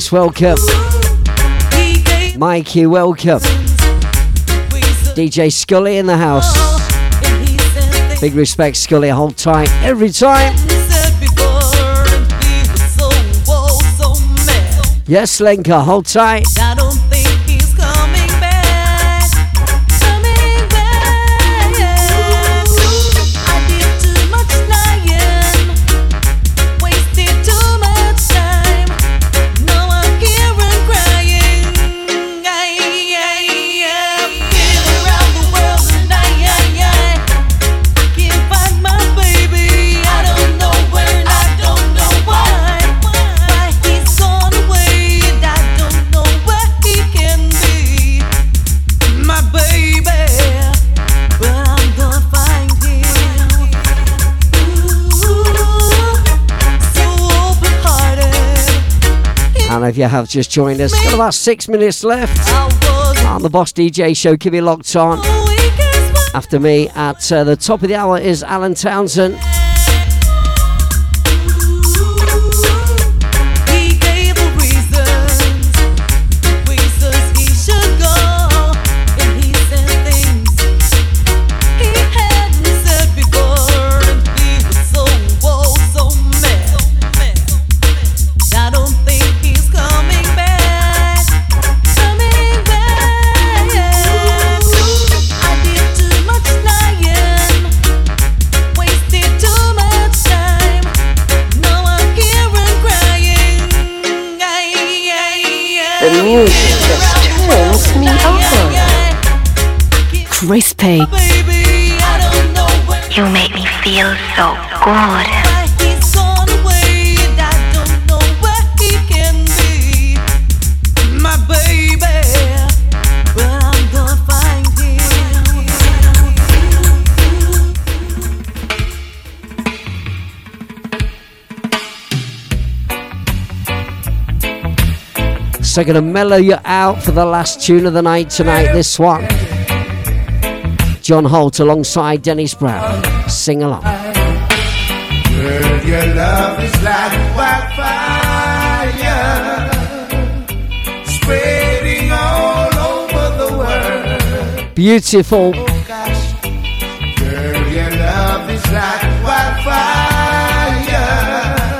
Ernest, 0.00 0.12
welcome. 0.12 0.56
Mikey, 2.38 2.86
welcome. 2.86 3.40
DJ 5.14 5.52
Scully 5.52 5.98
in 5.98 6.06
the 6.06 6.16
house. 6.16 6.48
Big 8.18 8.32
respect, 8.34 8.78
Scully. 8.78 9.10
Hold 9.10 9.36
tight 9.36 9.70
every 9.82 10.08
time. 10.08 10.54
Yes, 15.06 15.38
Lenka, 15.38 15.80
hold 15.80 16.06
tight. 16.06 16.46
You 60.00 60.08
have 60.08 60.28
just 60.28 60.50
joined 60.50 60.80
us. 60.80 60.92
Got 61.04 61.14
about 61.14 61.34
six 61.34 61.68
minutes 61.68 62.02
left 62.02 62.48
on 63.26 63.42
the 63.42 63.50
Boss 63.50 63.70
DJ 63.70 64.16
show. 64.16 64.34
Keep 64.34 64.54
it 64.54 64.62
locked 64.62 64.96
on. 64.96 65.18
After 66.34 66.58
me 66.58 66.88
at 66.90 67.30
uh, 67.30 67.44
the 67.44 67.54
top 67.54 67.82
of 67.82 67.88
the 67.88 67.96
hour 67.96 68.16
is 68.18 68.42
Alan 68.42 68.74
Townsend. 68.74 69.34
Crispy. 110.50 110.98
You 113.14 113.24
make 113.30 113.54
me 113.54 113.64
feel 113.84 114.10
so 114.34 114.46
good. 114.82 115.28
He's 115.78 116.12
gone 116.12 116.48
away 116.48 117.14
and 117.20 117.38
I 117.40 117.54
don't 117.72 117.94
know 118.08 118.18
where 118.42 118.64
he 118.80 118.90
can 119.06 119.46
be. 119.46 120.18
My 121.22 121.36
baby, 121.46 121.94
but 123.32 123.48
I'm 123.62 123.80
gonna 123.92 124.18
find 124.26 124.66
him. 124.76 124.98
So 135.62 135.84
gonna 135.84 136.02
mellow 136.02 136.38
you 136.38 136.56
out 136.64 137.00
for 137.04 137.12
the 137.12 137.24
last 137.24 137.64
tune 137.64 137.86
of 137.86 137.92
the 137.92 138.02
night 138.02 138.30
tonight. 138.30 138.72
This 138.72 138.98
one, 138.98 139.28
John 141.10 141.24
Holt 141.24 141.58
alongside 141.58 142.22
Dennis 142.22 142.54
Brown. 142.54 143.02
Sing 143.28 143.64
along. 143.64 143.82
Girl, 143.82 143.90
your 145.84 146.06
love 146.14 146.62
is 146.62 146.82
like 146.84 147.34
wildfire, 147.34 148.94
spreading 151.04 152.12
all 152.12 152.72
over 152.78 153.28
the 153.42 153.50
world. 153.58 154.74
Beautiful. 154.76 155.52
Oh, 155.52 155.66
Girl, 157.18 157.68
your 157.72 157.90
love 157.90 158.48
is 158.48 158.64
like 158.70 159.02
wildfire, 159.24 160.86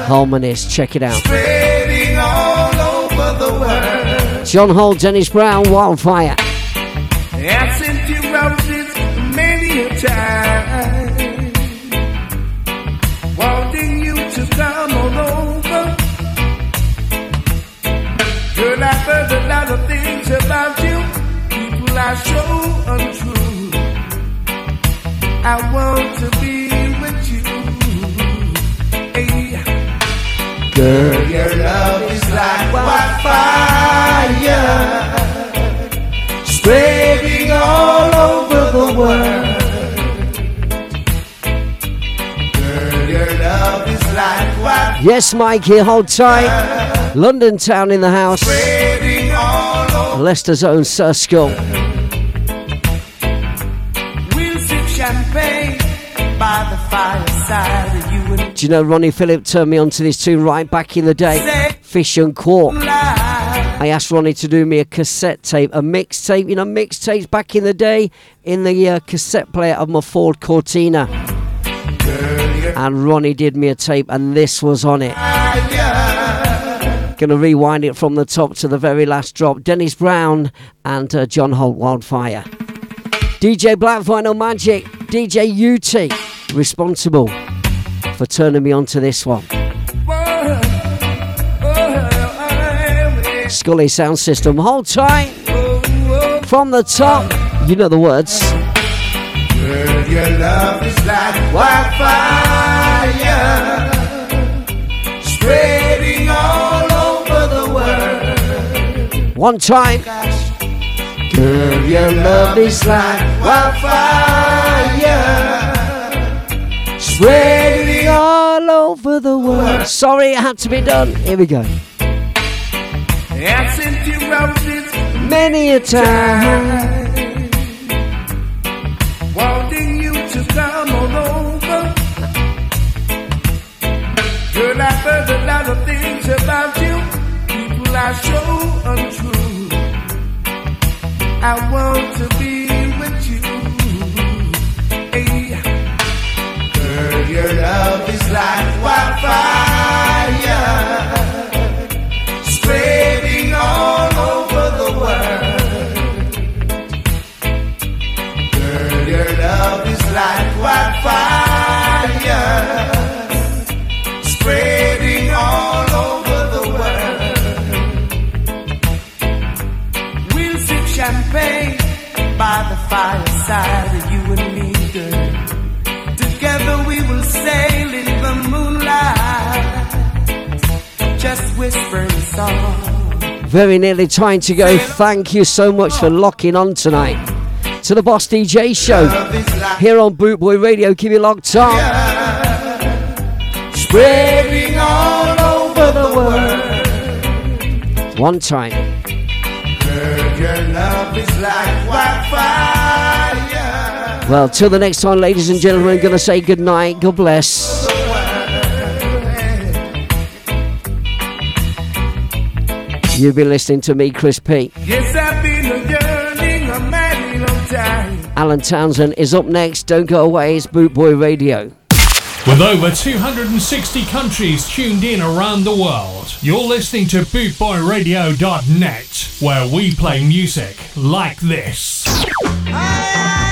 Harmonist, 0.08 0.68
check 0.72 0.96
it 0.96 1.04
out. 1.04 1.14
spreading 1.22 2.18
all 2.18 2.74
over 2.74 3.38
the 3.38 3.52
world. 3.60 4.44
John 4.44 4.70
Holt, 4.70 4.98
Dennis 4.98 5.28
Brown, 5.28 5.70
Wildfire. 5.70 6.34
I 25.52 25.56
want 25.72 26.16
to 26.20 26.30
be 26.40 26.68
with 27.00 27.28
you. 27.28 27.42
Hey. 29.12 29.58
Girl, 30.76 31.28
your 31.28 31.56
love 31.56 32.02
is 32.12 32.24
like 32.30 32.72
wildfire 32.72 34.04
spreading 36.44 37.50
all 37.50 38.14
over 38.14 38.62
the 38.78 38.86
world. 38.96 39.58
Girl, 42.54 43.08
your 43.10 43.30
love 43.40 43.88
is 43.88 44.04
like 44.14 45.02
Yes, 45.02 45.34
Mikey, 45.34 45.78
hold 45.78 46.06
tight. 46.06 47.12
London 47.16 47.56
town 47.56 47.90
in 47.90 48.00
the 48.00 48.10
house. 48.12 48.40
spreading 48.42 49.32
all 49.32 50.12
over. 50.12 50.22
Leicester's 50.22 50.62
own 50.62 50.84
Sir 50.84 51.12
Skull. 51.12 51.50
Do 57.50 58.66
you 58.66 58.68
know 58.68 58.82
Ronnie 58.82 59.10
Phillip 59.10 59.44
turned 59.44 59.70
me 59.70 59.78
onto 59.78 60.04
this 60.04 60.22
tune 60.22 60.42
right 60.44 60.70
back 60.70 60.96
in 60.96 61.04
the 61.04 61.14
day? 61.14 61.74
Fish 61.82 62.16
and 62.16 62.36
Quark. 62.36 62.76
I 62.76 63.88
asked 63.88 64.12
Ronnie 64.12 64.34
to 64.34 64.46
do 64.46 64.64
me 64.64 64.78
a 64.78 64.84
cassette 64.84 65.42
tape, 65.42 65.70
a 65.72 65.80
mixtape. 65.80 66.48
You 66.48 66.54
know, 66.54 66.64
mixtapes 66.64 67.28
back 67.28 67.56
in 67.56 67.64
the 67.64 67.74
day 67.74 68.12
in 68.44 68.62
the 68.62 68.88
uh, 68.88 69.00
cassette 69.00 69.52
player 69.52 69.74
of 69.74 69.88
my 69.88 70.00
Ford 70.00 70.40
Cortina. 70.40 71.08
And 72.76 73.04
Ronnie 73.04 73.34
did 73.34 73.56
me 73.56 73.66
a 73.68 73.74
tape, 73.74 74.06
and 74.10 74.36
this 74.36 74.62
was 74.62 74.84
on 74.84 75.02
it. 75.02 75.16
Gonna 77.18 77.36
rewind 77.36 77.84
it 77.84 77.96
from 77.96 78.14
the 78.14 78.24
top 78.24 78.54
to 78.56 78.68
the 78.68 78.78
very 78.78 79.06
last 79.06 79.34
drop. 79.34 79.62
Dennis 79.62 79.96
Brown 79.96 80.52
and 80.84 81.12
uh, 81.14 81.26
John 81.26 81.52
Holt 81.52 81.76
Wildfire. 81.76 82.44
DJ 83.40 83.78
Black 83.78 84.02
Vinyl 84.02 84.36
Magic, 84.36 84.84
DJ 85.08 85.48
UT, 85.48 86.12
responsible 86.54 87.26
for 88.16 88.26
turning 88.26 88.62
me 88.62 88.70
on 88.70 88.84
to 88.84 89.00
this 89.00 89.24
one. 89.24 89.42
Scully 93.48 93.88
Sound 93.88 94.18
System, 94.18 94.58
hold 94.58 94.84
tight. 94.84 95.30
From 96.44 96.70
the 96.70 96.82
top, 96.82 97.32
you 97.66 97.76
know 97.76 97.88
the 97.88 97.98
words. 97.98 98.42
Girl, 98.52 100.06
your 100.06 100.38
love 100.38 100.86
is 100.86 101.06
like 101.06 101.54
wildfire, 101.54 102.20
spreading 105.22 106.28
all 106.28 106.92
over 106.92 107.46
the 107.54 107.64
world. 107.72 109.34
One 109.34 109.56
time. 109.58 110.29
Girl, 111.34 111.84
your 111.86 112.10
love 112.12 112.58
is 112.58 112.84
like 112.86 113.20
wildfire, 113.40 115.00
Spreading 116.98 118.08
all 118.08 118.70
over 118.70 119.20
the 119.20 119.38
world. 119.38 119.86
Sorry, 119.86 120.32
it 120.32 120.38
had 120.38 120.58
to 120.58 120.68
be 120.68 120.80
done. 120.80 121.14
Here 121.14 121.36
we 121.36 121.46
go. 121.46 121.64
I've 123.32 124.06
you 124.06 124.30
roses 124.30 124.92
Many 125.30 125.72
a 125.72 125.80
time. 125.80 127.10
wanting 129.34 130.02
you 130.02 130.12
to 130.12 130.44
come 130.52 130.90
on 130.90 131.14
over. 131.16 131.82
Girl, 134.54 134.82
I've 134.82 135.00
heard 135.06 135.30
a 135.30 135.46
lot 135.46 135.66
of 135.70 135.78
things 135.86 136.28
about 136.28 136.76
you. 136.84 136.96
People 137.48 137.96
are 137.96 138.14
so 138.14 138.38
untrue. 138.92 139.39
I 141.42 141.54
want 141.72 142.16
to 142.18 142.28
be 142.38 142.68
with 143.00 143.26
you. 143.26 143.40
Girl, 146.74 147.28
your 147.30 147.50
love 147.54 148.08
is 148.10 148.30
like 148.30 148.82
wildfire, 148.84 150.60
spreading 152.44 153.54
all 153.54 154.14
over 154.30 154.70
the 154.80 154.90
world. 155.00 156.34
Girl, 158.52 159.08
your 159.08 159.28
love 159.38 159.86
is 159.88 160.04
like 160.12 160.48
wildfire, 160.60 161.39
Very 183.50 183.78
nearly 183.78 184.06
time 184.06 184.38
to 184.42 184.54
go. 184.54 184.78
Thank 184.78 185.34
you 185.34 185.44
so 185.44 185.72
much 185.72 185.94
for 185.94 186.08
locking 186.08 186.54
on 186.54 186.72
tonight 186.72 187.18
to 187.82 187.96
the 187.96 188.02
Boss 188.02 188.28
DJ 188.28 188.76
show 188.76 189.08
here 189.78 189.98
on 189.98 190.14
Boot 190.14 190.38
Boy 190.38 190.56
Radio. 190.56 190.94
Keep 190.94 191.10
it 191.10 191.18
locked 191.18 191.56
on. 191.56 191.74
spreading 193.74 194.78
all 194.78 195.40
over 195.40 195.90
the 195.90 196.14
world. 196.14 196.60
One 198.20 198.38
time. 198.38 198.70
Girl, 199.80 200.38
your 200.38 200.68
love 200.68 201.18
is 201.18 201.38
like. 201.40 201.80
Well, 204.30 204.48
till 204.48 204.70
the 204.70 204.78
next 204.78 205.00
time, 205.00 205.18
ladies 205.18 205.50
and 205.50 205.58
gentlemen, 205.58 205.98
to 205.98 206.16
say 206.16 206.40
good 206.40 206.60
night. 206.60 207.00
God 207.00 207.16
bless. 207.16 207.89
You've 213.20 213.36
been 213.36 213.50
listening 213.50 213.82
to 213.82 213.94
me, 213.94 214.10
Chris 214.10 214.38
P. 214.38 214.72
Yes, 214.82 215.14
I've 215.14 215.42
been 215.42 215.66
a 215.66 215.76
yearning 215.90 216.70
a 216.70 216.80
mighty 216.80 217.36
long 217.38 217.66
time. 217.66 218.18
Alan 218.34 218.60
Townsend 218.60 219.12
is 219.18 219.34
up 219.34 219.44
next. 219.44 219.82
Don't 219.82 220.06
go 220.06 220.24
away. 220.24 220.56
It's 220.56 220.66
Boot 220.66 220.94
Boy 220.94 221.14
Radio. 221.14 221.64
With 222.46 222.62
over 222.62 222.90
260 222.90 224.06
countries 224.06 224.66
tuned 224.70 225.04
in 225.04 225.20
around 225.20 225.64
the 225.64 225.76
world, 225.76 226.34
you're 226.40 226.66
listening 226.66 227.06
to 227.08 227.18
bootboyradio.net, 227.18 229.28
where 229.40 229.68
we 229.68 229.94
play 229.94 230.26
music 230.26 230.78
like 230.96 231.38
this. 231.40 232.06
I 232.72 233.49